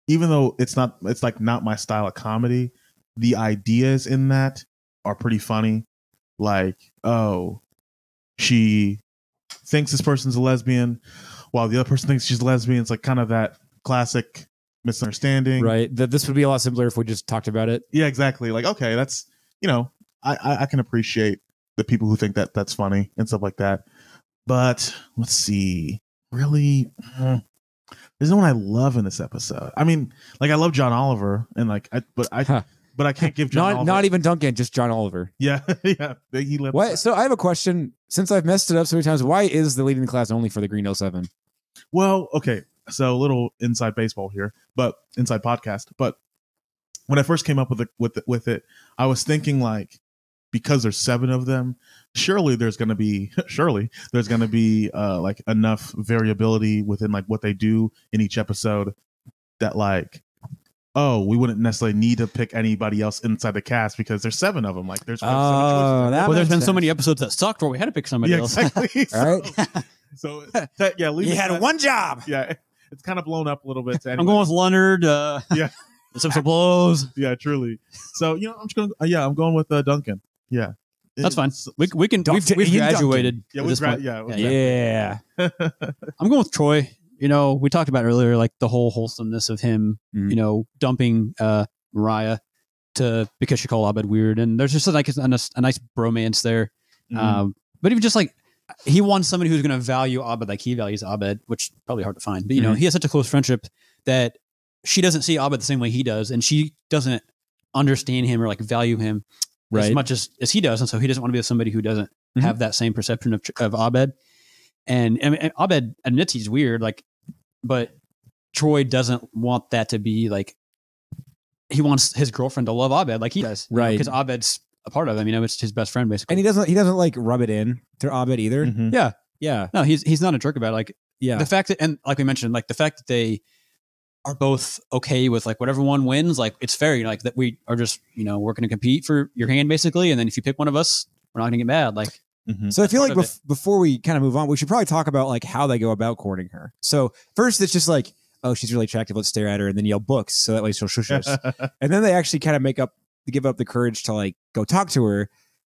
even 0.08 0.30
though 0.30 0.56
it's 0.58 0.74
not 0.74 0.96
it's 1.04 1.22
like 1.22 1.40
not 1.40 1.62
my 1.62 1.76
style 1.76 2.06
of 2.06 2.14
comedy, 2.14 2.72
the 3.16 3.36
ideas 3.36 4.06
in 4.06 4.28
that 4.28 4.64
are 5.04 5.14
pretty 5.14 5.38
funny. 5.38 5.84
Like, 6.38 6.76
oh, 7.04 7.60
she 8.38 9.00
thinks 9.50 9.92
this 9.92 10.00
person's 10.00 10.36
a 10.36 10.40
lesbian, 10.40 11.00
while 11.50 11.68
the 11.68 11.78
other 11.78 11.88
person 11.88 12.08
thinks 12.08 12.24
she's 12.24 12.40
a 12.40 12.44
lesbian. 12.44 12.80
It's 12.80 12.90
like 12.90 13.02
kind 13.02 13.20
of 13.20 13.28
that 13.28 13.58
classic 13.84 14.46
misunderstanding. 14.84 15.62
Right. 15.62 15.94
That 15.94 16.10
this 16.10 16.26
would 16.26 16.34
be 16.34 16.42
a 16.42 16.48
lot 16.48 16.60
simpler 16.60 16.86
if 16.86 16.96
we 16.96 17.04
just 17.04 17.26
talked 17.26 17.48
about 17.48 17.68
it. 17.68 17.82
Yeah, 17.92 18.06
exactly. 18.06 18.50
Like, 18.50 18.64
okay, 18.64 18.94
that's 18.94 19.26
you 19.60 19.68
know, 19.68 19.90
I, 20.22 20.36
I 20.42 20.56
I 20.62 20.66
can 20.66 20.80
appreciate 20.80 21.40
the 21.76 21.84
people 21.84 22.08
who 22.08 22.16
think 22.16 22.34
that 22.36 22.54
that's 22.54 22.74
funny 22.74 23.10
and 23.16 23.28
stuff 23.28 23.42
like 23.42 23.56
that. 23.58 23.84
But 24.46 24.94
let's 25.16 25.34
see, 25.34 26.00
really, 26.32 26.90
mm, 27.18 27.44
there's 28.18 28.30
no 28.30 28.36
one 28.36 28.44
I 28.46 28.52
love 28.52 28.96
in 28.96 29.04
this 29.04 29.20
episode. 29.20 29.70
I 29.76 29.84
mean, 29.84 30.12
like 30.40 30.50
I 30.50 30.56
love 30.56 30.72
John 30.72 30.92
Oliver, 30.92 31.46
and 31.56 31.68
like, 31.68 31.88
I, 31.92 32.02
but 32.14 32.28
I, 32.32 32.42
Huh. 32.42 32.62
but 32.96 33.06
I 33.06 33.12
can't 33.12 33.34
give 33.34 33.50
John 33.52 33.62
Not 33.70 33.76
Oliver. 33.76 33.86
not 33.86 34.04
even 34.04 34.22
Duncan, 34.22 34.54
just 34.54 34.74
John 34.74 34.90
Oliver. 34.90 35.32
yeah, 35.38 35.60
yeah. 35.84 36.14
He 36.32 36.58
lived. 36.58 36.74
What? 36.74 36.98
So 36.98 37.14
I 37.14 37.22
have 37.22 37.32
a 37.32 37.36
question. 37.36 37.92
Since 38.08 38.30
I've 38.30 38.44
messed 38.44 38.70
it 38.70 38.76
up 38.76 38.86
so 38.86 38.96
many 38.96 39.04
times, 39.04 39.22
why 39.22 39.42
is 39.42 39.76
the 39.76 39.84
leading 39.84 40.00
the 40.02 40.08
class 40.08 40.30
only 40.30 40.48
for 40.48 40.60
the 40.60 40.68
Greendale 40.68 40.94
Seven? 40.94 41.28
Well, 41.92 42.28
okay. 42.34 42.62
So 42.88 43.14
a 43.14 43.18
little 43.18 43.50
inside 43.60 43.94
baseball 43.94 44.30
here, 44.30 44.54
but 44.74 44.94
inside 45.18 45.42
podcast. 45.42 45.88
But 45.98 46.18
when 47.06 47.18
I 47.18 47.22
first 47.22 47.44
came 47.44 47.58
up 47.58 47.68
with 47.70 47.82
it, 47.82 47.88
with 47.98 48.16
it, 48.16 48.24
with 48.26 48.48
it, 48.48 48.64
I 48.96 49.06
was 49.06 49.22
thinking 49.24 49.60
like 49.60 50.00
because 50.50 50.82
there's 50.82 50.96
seven 50.96 51.28
of 51.28 51.44
them, 51.44 51.76
surely 52.18 52.56
there's 52.56 52.76
going 52.76 52.88
to 52.88 52.94
be 52.94 53.30
surely 53.46 53.90
there's 54.12 54.28
going 54.28 54.40
to 54.40 54.48
be 54.48 54.90
uh 54.92 55.20
like 55.20 55.40
enough 55.46 55.92
variability 55.96 56.82
within 56.82 57.10
like 57.12 57.24
what 57.26 57.40
they 57.42 57.52
do 57.52 57.90
in 58.12 58.20
each 58.20 58.36
episode 58.38 58.94
that 59.60 59.76
like 59.76 60.22
oh 60.94 61.24
we 61.24 61.36
wouldn't 61.36 61.58
necessarily 61.58 61.96
need 61.96 62.18
to 62.18 62.26
pick 62.26 62.54
anybody 62.54 63.00
else 63.00 63.20
inside 63.20 63.52
the 63.52 63.62
cast 63.62 63.96
because 63.96 64.22
there's 64.22 64.38
seven 64.38 64.64
of 64.64 64.74
them 64.74 64.86
like 64.88 65.04
there's 65.06 65.20
seven 65.20 65.34
Oh, 65.34 65.38
choices. 65.38 66.10
that 66.12 66.28
well, 66.28 66.36
there's 66.36 66.48
makes 66.48 66.58
been 66.60 66.66
so 66.66 66.72
many 66.72 66.90
episodes 66.90 67.20
that 67.20 67.32
sucked 67.32 67.62
where 67.62 67.70
we 67.70 67.78
had 67.78 67.86
to 67.86 67.92
pick 67.92 68.06
somebody 68.06 68.32
yeah 68.32 68.40
else. 68.40 68.56
exactly 68.56 69.06
All 69.14 69.42
so, 70.16 70.44
so 70.52 70.66
that, 70.78 70.94
yeah 70.98 71.10
leave 71.10 71.28
You 71.28 71.34
had 71.36 71.50
at- 71.52 71.60
one 71.60 71.78
job. 71.78 72.22
yeah 72.26 72.54
it's 72.90 73.02
kind 73.02 73.18
of 73.18 73.24
blown 73.26 73.46
up 73.46 73.64
a 73.64 73.68
little 73.68 73.82
bit 73.82 74.00
to 74.02 74.12
I'm 74.12 74.24
going 74.24 74.40
with 74.40 74.48
Leonard. 74.48 75.04
Uh, 75.04 75.40
Yeah. 75.54 75.68
This 76.14 76.24
episode 76.24 76.44
blows. 76.44 77.06
yeah, 77.18 77.34
truly. 77.34 77.78
So 78.14 78.34
you 78.34 78.48
know, 78.48 78.54
I'm 78.54 78.66
just 78.66 78.74
going. 78.76 78.88
to 78.98 79.06
Yeah, 79.06 79.26
I'm 79.26 79.34
going 79.34 79.52
with 79.52 79.70
uh, 79.70 79.82
Duncan. 79.82 80.22
Yeah, 80.48 80.72
That's 81.22 81.34
fine. 81.34 81.50
We, 81.76 81.88
we 81.94 82.08
can. 82.08 82.22
We've, 82.30 82.48
we've 82.56 82.72
graduated. 82.72 83.42
yeah, 83.52 83.60
at 83.60 83.64
we 83.64 83.70
this 83.70 83.80
gra- 83.80 83.90
point. 83.90 84.02
yeah, 84.02 84.22
Yeah, 84.36 85.18
Yeah. 85.38 85.48
I'm 86.20 86.28
going 86.28 86.38
with 86.38 86.50
Troy. 86.52 86.90
You 87.18 87.28
know, 87.28 87.54
we 87.54 87.68
talked 87.70 87.88
about 87.88 88.04
earlier, 88.04 88.36
like 88.36 88.52
the 88.60 88.68
whole 88.68 88.90
wholesomeness 88.90 89.48
of 89.48 89.60
him. 89.60 89.98
Mhm. 90.14 90.30
You 90.30 90.36
know, 90.36 90.66
dumping 90.78 91.34
uh, 91.40 91.66
Mariah 91.92 92.38
to 92.94 93.28
because 93.40 93.58
she 93.60 93.68
called 93.68 93.88
Abed 93.88 94.06
weird, 94.06 94.38
and 94.38 94.58
there's 94.58 94.72
just 94.72 94.86
like 94.86 95.08
a, 95.08 95.28
nice- 95.28 95.50
a 95.56 95.60
nice 95.60 95.78
bromance 95.96 96.42
there. 96.42 96.70
Mhm. 97.12 97.18
Um, 97.18 97.54
but 97.82 97.92
even 97.92 98.02
just 98.02 98.16
like 98.16 98.34
he 98.84 99.00
wants 99.00 99.28
somebody 99.28 99.50
who's 99.50 99.62
going 99.62 99.76
to 99.78 99.82
value 99.84 100.20
Abed 100.22 100.48
like 100.48 100.60
he 100.60 100.74
values 100.74 101.02
Abed, 101.02 101.40
which 101.46 101.70
probably 101.86 102.04
hard 102.04 102.16
to 102.16 102.20
find. 102.20 102.46
But 102.46 102.54
you 102.56 102.62
know, 102.62 102.72
Mhm. 102.74 102.78
he 102.78 102.84
has 102.84 102.92
such 102.92 103.04
a 103.04 103.08
close 103.08 103.28
friendship 103.28 103.66
that 104.04 104.36
she 104.84 105.00
doesn't 105.00 105.22
see 105.22 105.36
Abed 105.38 105.60
the 105.60 105.64
same 105.64 105.80
way 105.80 105.90
he 105.90 106.02
does, 106.02 106.30
and 106.30 106.44
she 106.44 106.74
doesn't 106.90 107.22
understand 107.74 108.26
him 108.26 108.40
or 108.42 108.46
like 108.48 108.60
value 108.60 108.96
him 108.96 109.24
as 109.76 109.90
much 109.90 110.10
as, 110.10 110.30
as 110.40 110.50
he 110.50 110.60
does, 110.60 110.80
and 110.80 110.88
so 110.88 110.98
he 110.98 111.06
doesn't 111.06 111.20
want 111.22 111.30
to 111.30 111.32
be 111.32 111.38
with 111.38 111.46
somebody 111.46 111.70
who 111.70 111.82
doesn't 111.82 112.10
Mhm. 112.36 112.42
have 112.42 112.58
that 112.60 112.74
same 112.74 112.92
perception 112.94 113.34
of 113.34 113.42
of 113.60 113.74
Abed. 113.74 114.12
And, 114.86 115.20
and, 115.22 115.34
and 115.36 115.52
Abed 115.60 115.94
admits 116.04 116.32
he's 116.32 116.48
weird, 116.48 116.80
like, 116.80 117.02
but 117.62 117.90
Troy 118.54 118.84
doesn't 118.84 119.28
want 119.34 119.70
that 119.70 119.90
to 119.90 119.98
be 119.98 120.28
like. 120.30 120.54
He 121.70 121.82
wants 121.82 122.14
his 122.14 122.30
girlfriend 122.30 122.66
to 122.66 122.72
love 122.72 122.92
Abed 122.92 123.20
like 123.20 123.34
he 123.34 123.42
does, 123.42 123.66
Right. 123.70 123.90
Because 123.98 124.08
Abed's 124.08 124.60
a 124.86 124.90
part 124.90 125.08
of 125.08 125.18
him. 125.18 125.26
You 125.28 125.32
know, 125.32 125.42
it's 125.42 125.60
his 125.60 125.72
best 125.72 125.90
friend 125.92 126.08
basically. 126.08 126.32
And 126.34 126.38
he 126.38 126.42
doesn't 126.44 126.66
he 126.66 126.74
doesn't 126.74 126.96
like 126.96 127.14
rub 127.16 127.42
it 127.42 127.50
in 127.50 127.82
to 128.00 128.08
Abed 128.10 128.40
either. 128.40 128.64
Mhm. 128.64 128.92
yeah, 128.94 129.12
Yeah. 129.40 129.68
no, 129.74 129.82
he's 129.82 130.02
he's 130.02 130.22
not 130.22 130.34
a 130.34 130.38
jerk 130.38 130.56
about 130.56 130.70
it. 130.70 130.76
Like 130.76 130.96
Yeah. 131.20 131.36
the 131.36 131.44
fact 131.44 131.68
that, 131.68 131.76
and 131.82 131.98
like 132.06 132.16
we 132.16 132.24
mentioned, 132.24 132.54
like 132.54 132.68
the 132.68 132.74
fact 132.74 132.96
that 132.98 133.06
they 133.06 133.42
are 134.28 134.34
both 134.34 134.80
okay 134.92 135.28
with 135.28 135.46
like 135.46 135.58
whatever 135.60 135.82
one 135.82 136.04
wins, 136.04 136.38
like 136.38 136.54
it's 136.60 136.74
fair. 136.74 136.94
You 136.96 137.04
know, 137.04 137.10
like 137.10 137.22
that 137.22 137.36
we 137.36 137.58
are 137.66 137.76
just 137.76 138.00
you 138.14 138.24
know 138.24 138.38
we're 138.38 138.52
going 138.52 138.62
to 138.62 138.68
compete 138.68 139.04
for 139.04 139.30
your 139.34 139.48
hand 139.48 139.68
basically, 139.68 140.10
and 140.10 140.18
then 140.18 140.28
if 140.28 140.36
you 140.36 140.42
pick 140.42 140.58
one 140.58 140.68
of 140.68 140.76
us, 140.76 141.06
we're 141.32 141.40
not 141.40 141.46
going 141.46 141.52
to 141.52 141.58
get 141.58 141.66
mad. 141.66 141.96
Like 141.96 142.20
Mhm. 142.48 142.72
So 142.72 142.82
I 142.82 142.86
feel 142.86 143.02
like 143.02 143.12
bef- 143.12 143.40
before 143.46 143.78
we 143.78 143.98
kind 143.98 144.16
of 144.16 144.22
move 144.22 144.34
on, 144.36 144.48
we 144.48 144.56
should 144.56 144.68
probably 144.68 144.86
talk 144.86 145.06
about 145.06 145.28
like 145.28 145.44
how 145.44 145.66
they 145.66 145.78
go 145.78 145.90
about 145.90 146.16
courting 146.16 146.48
her. 146.52 146.72
So 146.80 147.12
first, 147.36 147.60
it's 147.60 147.72
just 147.72 147.88
like, 147.88 148.14
oh, 148.42 148.54
she's 148.54 148.72
really 148.72 148.84
attractive. 148.84 149.16
Let's 149.16 149.28
stare 149.28 149.48
at 149.48 149.60
her, 149.60 149.68
and 149.68 149.76
then 149.76 149.84
yell 149.84 150.00
books, 150.00 150.34
so 150.34 150.52
that 150.52 150.62
way 150.62 150.72
she'll 150.72 150.88
shush 150.88 151.10
us. 151.10 151.28
and 151.80 151.92
then 151.92 152.02
they 152.02 152.14
actually 152.14 152.38
kind 152.38 152.56
of 152.56 152.62
make 152.62 152.78
up, 152.78 152.94
give 153.30 153.44
up 153.44 153.58
the 153.58 153.64
courage 153.66 154.04
to 154.04 154.14
like 154.14 154.34
go 154.54 154.64
talk 154.64 154.88
to 154.90 155.04
her. 155.04 155.28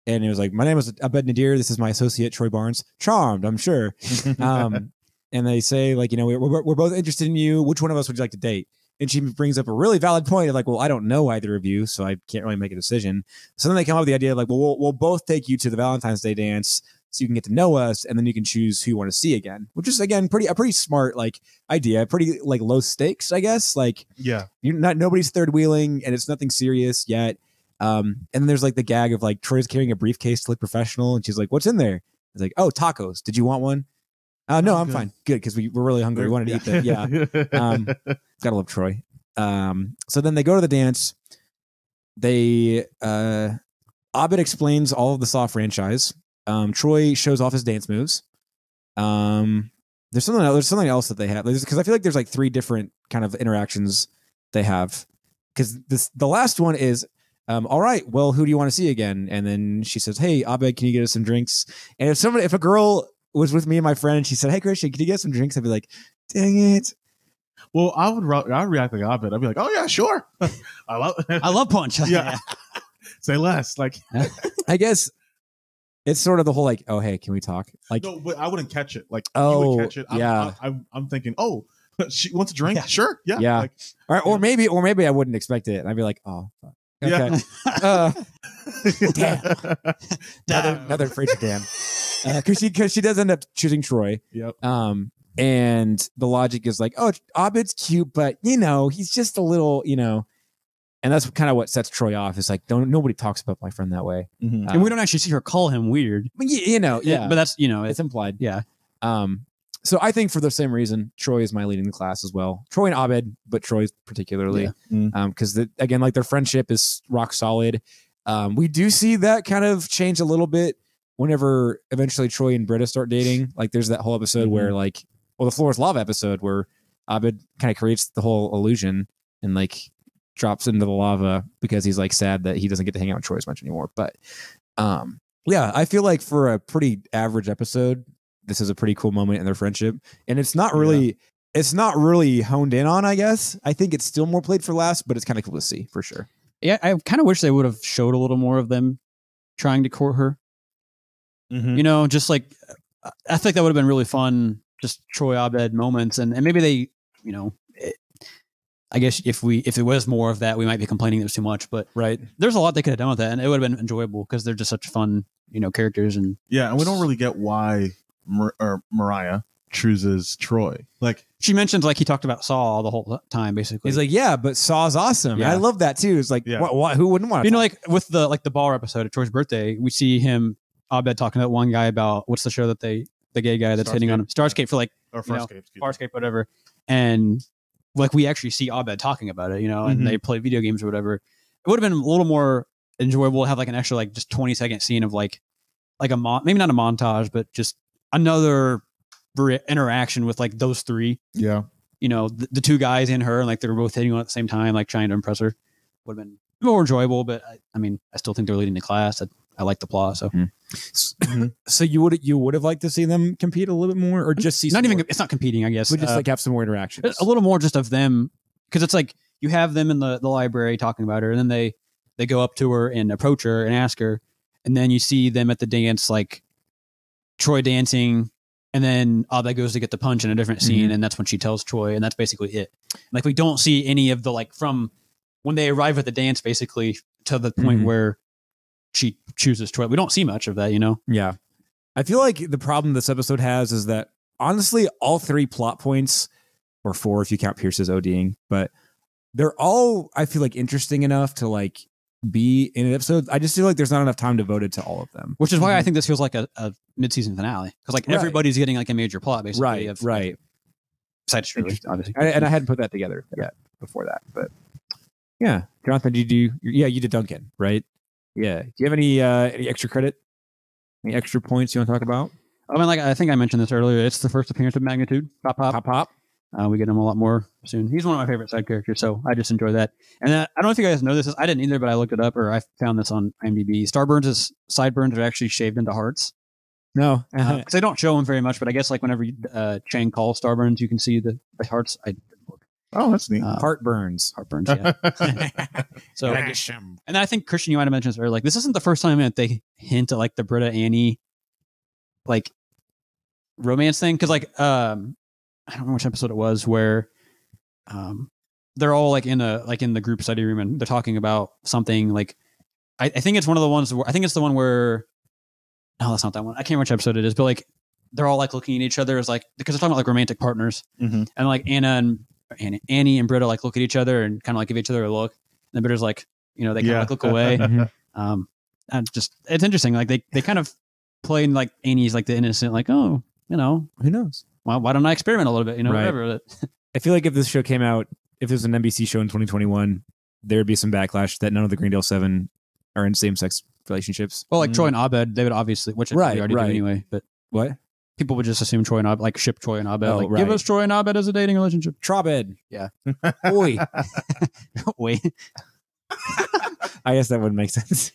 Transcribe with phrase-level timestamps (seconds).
[0.06, 1.58] And it was like, my name is Abed Nadir.
[1.58, 2.84] This is my associate Troy Barnes.
[3.00, 3.96] Charmed, I'm sure.
[4.40, 4.92] Um,
[5.32, 7.62] and they say like, you know, we're, we're, both interested in you.
[7.62, 8.68] Which one of us would you like to date?
[9.00, 11.56] And she brings up a really valid point of like, well, I don't know either
[11.56, 13.24] of you, so I can't really make a decision.
[13.56, 15.48] So then they come up with the idea of like, well, we'll, we'll both take
[15.48, 18.26] you to the Valentine's Day dance so you can get to know us, and then
[18.26, 19.68] you can choose who you want to see again.
[19.74, 21.40] Which is again pretty a pretty smart like
[21.70, 23.76] idea, pretty like low stakes, I guess.
[23.76, 27.38] Like yeah, you're not nobody's third wheeling, and it's nothing serious yet.
[27.80, 30.60] Um, and then there's like the gag of like Troy's carrying a briefcase to look
[30.60, 32.02] professional, and she's like, "What's in there?"
[32.34, 33.24] It's like, "Oh, tacos.
[33.24, 33.86] Did you want one?"
[34.50, 34.94] Uh, no, Oh, I'm good.
[34.94, 35.14] fine.
[35.26, 36.26] Good because we were really hungry.
[36.26, 36.84] We wanted to eat them.
[36.84, 37.04] Yeah,
[37.60, 37.86] Um,
[38.42, 39.04] gotta love Troy.
[39.38, 41.14] Um, so then they go to the dance.
[42.18, 43.50] They uh,
[44.16, 46.14] Abed explains all of the Saw franchise.
[46.48, 48.24] Um, Troy shows off his dance moves.
[48.98, 49.72] Um,
[50.12, 52.28] there's something else, there's something else that they have because I feel like there's like
[52.28, 54.08] three different kind of interactions
[54.52, 55.06] they have.
[55.54, 57.06] Because this the last one is.
[57.48, 59.28] Um, all right, well, who do you want to see again?
[59.32, 61.66] And then she says, "Hey, Abed, can you get us some drinks?"
[61.98, 64.52] And if someone, if a girl was with me and my friend, and she said,
[64.52, 65.90] "Hey, Christian, can you get some drinks?" I'd be like,
[66.30, 66.94] "Dang it!"
[67.74, 68.24] well, I would.
[68.24, 69.34] re- I'd react like Abed.
[69.34, 70.28] I'd be like, oh yeah, sure.
[70.88, 71.16] I love.
[71.30, 72.00] I love Punch.
[72.00, 72.38] Yeah.
[73.22, 73.78] Say less.
[73.78, 73.98] Like
[74.68, 75.12] I guess
[76.06, 77.70] it's sort of the whole like, oh hey, can we talk?
[77.90, 79.06] Like, no, but I wouldn't catch it.
[79.10, 80.06] Like Oh, you would oh, catch it.
[80.10, 80.54] I'm, yeah.
[80.62, 81.66] I, am I'm thinking, oh,
[82.10, 82.78] she wants a drink.
[82.78, 82.86] Yeah.
[82.86, 83.20] Sure.
[83.26, 83.40] Yeah.
[83.40, 83.60] Yeah.
[83.60, 83.72] Like,
[84.08, 86.74] or, or maybe, or maybe I wouldn't expect it, and I'd be like, oh, fuck.
[87.04, 87.40] Okay, Yeah.
[87.84, 88.12] uh,
[89.14, 89.42] Damn.
[90.48, 91.62] another, another Fraser Dan,
[92.36, 94.20] because she because she does end up choosing Troy.
[94.32, 94.64] Yep.
[94.64, 99.42] Um, and the logic is like, oh, Abed's cute, but you know, he's just a
[99.42, 100.26] little, you know,
[101.02, 102.38] and that's kind of what sets Troy off.
[102.38, 104.28] Is like, don't nobody talks about my friend that way.
[104.44, 104.70] Mhm.
[104.72, 106.30] and we don't actually see her call him weird.
[106.36, 108.38] But you, you know, yeah, but that's you know, it's it's implied.
[108.40, 108.62] yeah.
[109.02, 109.46] Um,
[109.84, 112.66] so I think for the same reason, Troy is my leading the class as well.
[112.70, 114.72] Troy and Abed, but Troy particularly, Yeah.
[114.92, 115.16] Mm.
[115.16, 117.82] um, because again, like their friendship is rock solid.
[118.26, 120.76] Um, we do see that kind of change a little bit
[121.16, 123.54] whenever eventually Troy and Britta start dating.
[123.56, 125.04] Like there's that whole episode where like,
[125.38, 126.68] well, the floor is lava episode where
[127.10, 129.08] Abed kind of creates the whole illusion
[129.42, 129.78] and like
[130.36, 133.16] drops into the lava because he's like sad that he doesn't get to hang out
[133.18, 133.90] with Troy as much anymore.
[133.96, 134.16] But
[134.78, 138.06] um, yeah, I feel like for a pretty average episode,
[138.50, 139.96] this is a pretty cool moment in their friendship.
[140.28, 141.18] And it's not really
[141.56, 143.06] it's not really honed in on.
[143.06, 145.56] I guess I think it's still more played for last, but it's kind of cool
[145.56, 146.28] to see for sure.
[146.62, 149.00] Yeah, I kind of wish they would have showed a little more of them
[149.58, 150.38] trying to court her.
[151.52, 151.78] Mhm.
[151.78, 152.54] You know, just like
[153.30, 154.60] I think that would have been really fun.
[154.82, 156.90] Just Troy Abed moments, and and maybe they,
[157.24, 157.96] you know, it,
[158.92, 161.24] I guess if we if it was more of that, we might be complaining it
[161.24, 161.70] was too much.
[161.70, 162.20] But Right.
[162.38, 164.26] there's a lot they could have done with that, and it would have been enjoyable
[164.26, 166.16] because they're just such fun, you know, characters.
[166.18, 167.92] And Yeah, and we don't really get why
[168.30, 170.86] Mar- or Mariah chooses Troy.
[171.00, 173.90] Like, she mentions like he talked about Saw the whole time, basically.
[173.90, 175.40] He's like, yeah, but Saw's awesome.
[175.40, 175.52] Yeah.
[175.52, 176.18] I love that too.
[176.18, 176.60] It's like, Yeah.
[176.60, 177.48] what, what, who wouldn't want to?
[177.48, 180.58] you know, like with the like the bar episode of Troy's birthday, we see him
[180.92, 183.76] Abed talking to that one guy about what's the show that they the gay guy
[183.76, 185.82] that's hitting on him Starscape for like or You know, Farscape, excuse me.
[185.82, 186.48] Farscape, whatever.
[186.88, 187.46] And
[187.96, 190.06] like we actually see Abed talking about it, you know, and Mhm.
[190.06, 191.14] they play video games or whatever.
[191.16, 191.22] It
[191.68, 192.66] would have been a little more
[193.00, 195.42] enjoyable to have like an extra like just 20 second scene of like
[196.00, 197.76] like a mon- maybe not a montage, but just
[198.14, 198.82] another
[199.38, 201.64] re- interaction with like those three, Yeah.
[202.00, 204.20] you know, the, the two guys and her, and like they were both hitting on
[204.20, 205.56] at the same time, like trying to impress her.
[206.06, 208.82] Would have been more enjoyable, but I, I mean, I still think they're leading the
[208.82, 209.22] class.
[209.22, 210.32] I, I like the plot, so
[211.68, 214.24] so you would you would have liked to see them compete a little bit more,
[214.24, 215.06] or just see not some even more?
[215.10, 215.92] it's not competing, I guess.
[215.92, 217.18] We just Uh, like have some more interactions.
[217.20, 218.32] a little more just of them
[218.70, 221.48] because it's like you have them in the, the library talking about her and then
[221.50, 221.74] they
[222.18, 224.22] they go up to her and approach her and ask her
[224.66, 226.42] and then you see them at the dance like
[227.40, 228.30] troy dancing
[228.74, 231.26] and then Abed goes to get the punch in a different scene and that's when
[231.26, 232.72] she tells troy and that's basically it
[233.12, 234.92] like we don't see any of the like from
[235.44, 237.86] when they arrive at the dance basically to the point Mhm.
[237.86, 238.18] where
[238.94, 241.34] she chooses troy we don't see much of that you know Yeah.
[241.96, 246.30] I feel like the problem this episode has is that honestly, all three plot points,
[246.86, 248.72] or four if you count Pierce's ODing, but
[249.34, 251.80] they're all, I feel like, interesting enough to like
[252.30, 253.28] be in an episode.
[253.32, 255.36] I just feel like there's not enough time devoted to all of them.
[255.38, 258.16] which is why i think this feels like a, a mid-season finale because like Right.
[258.16, 260.36] everybody's getting like a major plot basically Right, of, right.
[261.28, 264.52] besides Shirley, obviously I, and I hadn't put that together yet before that, but
[265.40, 265.64] yeah.
[265.86, 267.86] Jonathan, did you do, yeah, you did Duncan, right?
[268.36, 268.64] Yeah.
[268.64, 270.16] Do you have any, uh, any extra credit?
[271.06, 272.32] Any extra points you want to talk about?
[272.70, 274.06] I mean, like I think I mentioned this earlier.
[274.06, 275.30] It's the first appearance of Magnitude.
[275.44, 275.74] Pop pop.
[275.74, 276.10] Pop, pop.
[276.58, 277.88] Uh, we get him a lot more soon.
[277.88, 279.92] He's one of my favorite side characters, so I just enjoy that.
[280.22, 281.34] And uh, I don't know if you guys know this.
[281.38, 283.84] I didn't either, but I looked it up or I found this on IMDb.
[283.84, 286.34] Starburns' sideburns are actually shaved into hearts
[286.96, 287.24] No.
[287.32, 288.58] because they don't show them very much.
[288.58, 291.68] But I guess like whenever you, uh, Chang calls Starburns, you can see the, the
[291.68, 291.98] hearts.
[292.06, 292.16] I
[292.92, 293.44] Oh, that's neat.
[293.44, 294.34] uh, Heart burns.
[294.36, 294.68] heartburns.
[294.76, 295.84] Yeah.
[296.16, 298.32] so and I think Christian, you might have mentioned this earlier.
[298.32, 301.20] Like this isn't the first time that they hint at like the Britta Annie,
[302.26, 302.50] like
[303.58, 304.16] romance thing.
[304.16, 305.16] Because like um,
[305.70, 307.10] I don't know which episode it was where,
[307.88, 308.30] um,
[308.76, 311.52] they're all like in a like in the group study room and they're talking about
[311.66, 312.10] something.
[312.10, 312.36] Like
[313.00, 315.06] I, I think it's one of the ones where I think it's the one where.
[316.02, 316.54] No, that's not that one.
[316.56, 317.68] I can't remember which episode it is, but like
[318.14, 320.40] they're all like looking at each other as like because they're talking about like romantic
[320.40, 321.28] partners, Mhm.
[321.36, 322.20] and like Anna and
[322.60, 324.90] Annie, Annie and Britta like look at each other and kind of like give each
[324.90, 325.34] other a look.
[325.34, 325.40] And
[325.74, 327.00] then Britta's like, you know, they kind of Yeah.
[327.02, 327.58] like look away.
[327.60, 327.92] Mhm.
[328.16, 328.48] um
[328.92, 330.74] and just it's interesting like they they kind of
[331.22, 334.46] play in like Annie's like the innocent like oh you know Who knows?
[334.70, 336.00] Why, why don't I experiment a little bit you know Right.
[336.14, 336.40] whatever
[336.96, 338.08] I feel like if this show came out,
[338.40, 340.04] if there's an NBC show in 2021,
[340.44, 342.50] there would be some backlash that none of the Greendale Seven
[342.96, 344.46] are in same sex relationships.
[344.52, 344.76] well like Mm.
[344.76, 346.66] Troy and Abed they would obviously which Right, they already right.
[346.66, 347.72] do anyway but What?
[348.18, 350.50] people would just assume Troy and Abed like ship Troy and Abed Oh, like give
[350.52, 352.56] us Troy and Abed as a dating relationship Trobed.
[352.70, 352.90] Yeah.
[353.44, 353.78] Boy.
[354.98, 355.22] wait
[357.06, 358.12] I guess that would make sense.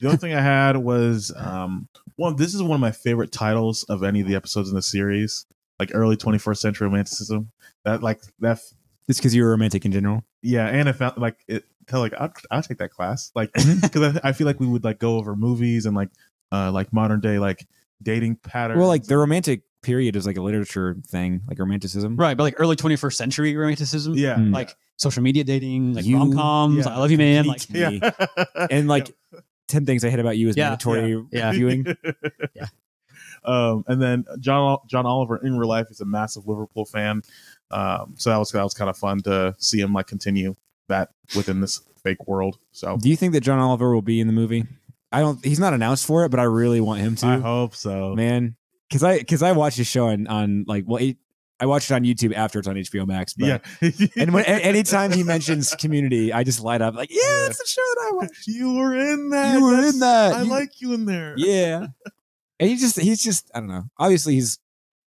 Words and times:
The 0.00 0.06
only 0.06 0.18
thing 0.18 0.34
I 0.34 0.40
had 0.40 0.76
was 0.76 1.32
um 1.36 1.88
one. 2.16 2.36
This 2.36 2.54
is 2.54 2.62
one 2.62 2.76
of 2.76 2.80
my 2.80 2.90
favorite 2.92 3.32
titles 3.32 3.84
of 3.84 4.02
any 4.02 4.20
of 4.20 4.26
the 4.26 4.34
episodes 4.34 4.68
in 4.68 4.74
the 4.74 4.82
series, 4.82 5.46
like 5.78 5.90
early 5.94 6.16
21st 6.16 6.56
century 6.58 6.86
romanticism. 6.86 7.50
That 7.84 8.02
like 8.02 8.20
that. 8.40 8.60
Just 9.06 9.20
because 9.20 9.34
you're 9.34 9.50
romantic 9.50 9.84
in 9.86 9.92
general. 9.92 10.22
Yeah, 10.42 10.66
and 10.66 10.88
I 10.88 10.92
found 10.92 11.16
like 11.18 11.36
it. 11.48 11.64
Tell 11.86 12.00
like 12.00 12.12
I'll, 12.20 12.32
I'll 12.50 12.62
take 12.62 12.78
that 12.78 12.90
class, 12.90 13.32
like 13.34 13.50
because 13.82 14.16
I, 14.22 14.28
I 14.28 14.32
feel 14.32 14.46
like 14.46 14.60
we 14.60 14.66
would 14.66 14.84
like 14.84 14.98
go 14.98 15.16
over 15.16 15.34
movies 15.34 15.86
and 15.86 15.96
like 15.96 16.10
uh 16.52 16.70
like 16.70 16.92
modern 16.92 17.20
day 17.20 17.38
like 17.38 17.66
dating 18.02 18.36
patterns. 18.36 18.78
Well, 18.78 18.88
like 18.88 19.04
the 19.04 19.16
romantic 19.16 19.62
period 19.80 20.14
is 20.14 20.26
like 20.26 20.36
a 20.36 20.42
literature 20.42 20.96
thing, 21.06 21.40
like 21.48 21.58
romanticism. 21.58 22.16
right 22.16 22.36
but 22.36 22.42
like 22.42 22.56
early 22.58 22.74
21st 22.76 23.14
century 23.14 23.56
romanticism 23.56 24.14
yeah, 24.16 24.34
Mm. 24.36 24.52
like 24.52 24.74
social 24.96 25.22
media 25.22 25.44
dating 25.44 25.94
like 25.94 26.04
You- 26.04 26.18
rom-coms 26.18 26.84
yeah. 26.84 26.92
I 26.94 26.98
love 26.98 27.10
you 27.12 27.16
man 27.16 27.46
like 27.46 27.62
yeah, 27.70 28.10
And 28.70 28.86
like 28.88 29.14
10 29.68 29.86
things 29.86 30.04
I 30.04 30.10
hate 30.10 30.18
about 30.20 30.36
you 30.36 30.48
is 30.48 30.56
Yeah. 30.56 30.70
mandatory 30.70 31.24
Yeah. 31.30 31.52
viewing. 31.58 31.86
Yeah. 32.54 32.66
Um, 33.44 33.84
and 33.86 34.02
then 34.02 34.24
John 34.40 34.78
John 34.88 35.06
Oliver 35.06 35.36
in 35.36 35.56
real 35.58 35.68
life 35.68 35.90
is 35.90 36.00
a 36.00 36.04
massive 36.04 36.46
Liverpool 36.48 36.84
fan. 36.84 37.22
Um, 37.70 38.14
so 38.16 38.30
that 38.30 38.36
was 38.36 38.50
that 38.52 38.62
was 38.64 38.74
kind 38.74 38.90
of 38.90 38.96
fun 38.96 39.20
to 39.22 39.54
see 39.58 39.80
him 39.80 39.92
like 39.92 40.06
continue 40.08 40.56
that 40.88 41.10
within 41.36 41.60
this 41.60 41.80
fake 42.02 42.26
world. 42.26 42.58
So 42.72 42.96
Do 42.96 43.08
you 43.08 43.16
think 43.16 43.32
that 43.34 43.42
John 43.42 43.58
Oliver 43.58 43.94
will 43.94 44.02
be 44.02 44.20
in 44.20 44.26
the 44.26 44.32
movie? 44.32 44.64
I 45.12 45.20
don't. 45.20 45.42
He's 45.44 45.60
not 45.60 45.72
announced 45.72 46.04
for 46.04 46.24
it, 46.24 46.30
but 46.30 46.40
I 46.40 46.44
really 46.44 46.80
want 46.80 47.00
him 47.00 47.14
to. 47.16 47.26
I 47.26 47.38
hope 47.38 47.74
so. 47.76 48.14
man 48.14 48.56
because 48.88 49.02
i 49.04 49.18
because 49.18 49.42
i 49.42 49.52
watched 49.52 49.76
his 49.76 49.86
show 49.86 50.08
on 50.08 50.26
on 50.28 50.64
like 50.66 50.84
well 50.86 51.02
it, 51.02 51.16
i 51.60 51.66
watched 51.66 51.90
it 51.90 51.94
on 51.94 52.02
youtube 52.04 52.34
after 52.34 52.58
it's 52.58 52.68
on 52.68 52.74
hbo 52.76 53.06
max 53.06 53.34
but, 53.34 53.46
yeah. 53.80 53.90
and 54.16 54.32
when 54.32 54.44
anytime 54.44 55.10
he 55.12 55.22
mentions 55.22 55.74
community 55.76 56.32
i 56.32 56.42
just 56.44 56.60
light 56.60 56.80
up 56.82 56.94
like 56.94 57.10
yeah 57.10 57.42
that's 57.46 57.58
the 57.58 57.66
show 57.66 57.80
that 57.82 58.08
i 58.10 58.16
watched 58.16 58.46
you 58.46 58.74
were 58.74 58.94
in 58.96 59.30
that. 59.30 59.54
You 59.54 59.62
were 59.64 59.70
That's- 59.76 59.94
in 59.94 60.00
that. 60.00 60.32
I 60.34 60.42
You- 60.42 60.50
like 60.50 60.80
you 60.80 60.92
in 60.94 61.04
there. 61.04 61.34
yeah 61.36 61.86
and 62.60 62.68
he 62.70 62.76
just 62.76 62.98
he's 63.00 63.22
just 63.22 63.50
i 63.54 63.60
don't 63.60 63.68
know 63.68 63.84
obviously 63.98 64.34
he's 64.34 64.58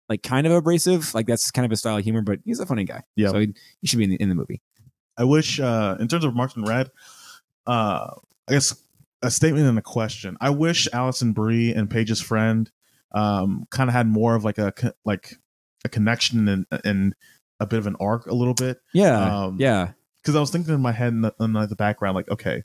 like 0.09 0.23
kind 0.23 0.45
of 0.45 0.53
abrasive 0.53 1.13
like 1.13 1.25
that's 1.27 1.51
kind 1.51 1.63
of 1.65 1.69
his 1.71 1.79
style 1.79 1.97
of 1.97 2.03
humor 2.03 2.21
but 2.21 2.39
he's 2.45 2.59
a 2.59 2.65
funny 2.65 2.83
guy 2.83 3.01
Yeah. 3.15 3.29
so 3.29 3.39
he, 3.39 3.53
he 3.81 3.87
should 3.87 3.97
be 3.97 4.03
in 4.05 4.09
the, 4.11 4.15
in 4.17 4.29
the 4.29 4.35
movie 4.35 4.61
I 5.17 5.25
wish, 5.25 5.59
uh, 5.59 5.97
in 5.99 6.07
terms 6.07 6.23
of 6.23 6.33
Martin 6.33 6.63
Red, 6.63 6.89
uh, 7.67 8.07
I 8.47 8.51
guess 8.53 8.73
a 9.21 9.29
statement 9.29 9.67
and 9.67 9.77
a 9.77 9.81
question. 9.81 10.37
I 10.41 10.49
wish 10.49 10.87
Alison 10.93 11.33
Brie 11.33 11.73
and 11.73 11.89
Paige's 11.89 12.21
friend 12.21 12.71
um, 13.13 13.65
kind 13.69 13.89
of 13.89 13.93
had 13.93 14.07
more 14.07 14.35
of 14.35 14.43
like 14.45 14.57
a 14.57 14.73
like 15.05 15.35
a 15.85 15.89
connection 15.89 16.47
and 16.47 16.65
and 16.85 17.13
a 17.59 17.65
bit 17.65 17.79
of 17.79 17.87
an 17.87 17.95
arc 17.99 18.25
a 18.27 18.33
little 18.33 18.53
bit. 18.53 18.79
Yeah, 18.93 19.43
Um, 19.45 19.57
yeah. 19.59 19.91
because 20.21 20.35
I 20.35 20.39
was 20.39 20.49
thinking 20.51 20.73
in 20.73 20.81
my 20.81 20.91
head 20.91 21.13
in 21.13 21.21
the, 21.21 21.33
in 21.39 21.53
the 21.53 21.75
background, 21.75 22.15
like, 22.15 22.29
okay, 22.29 22.63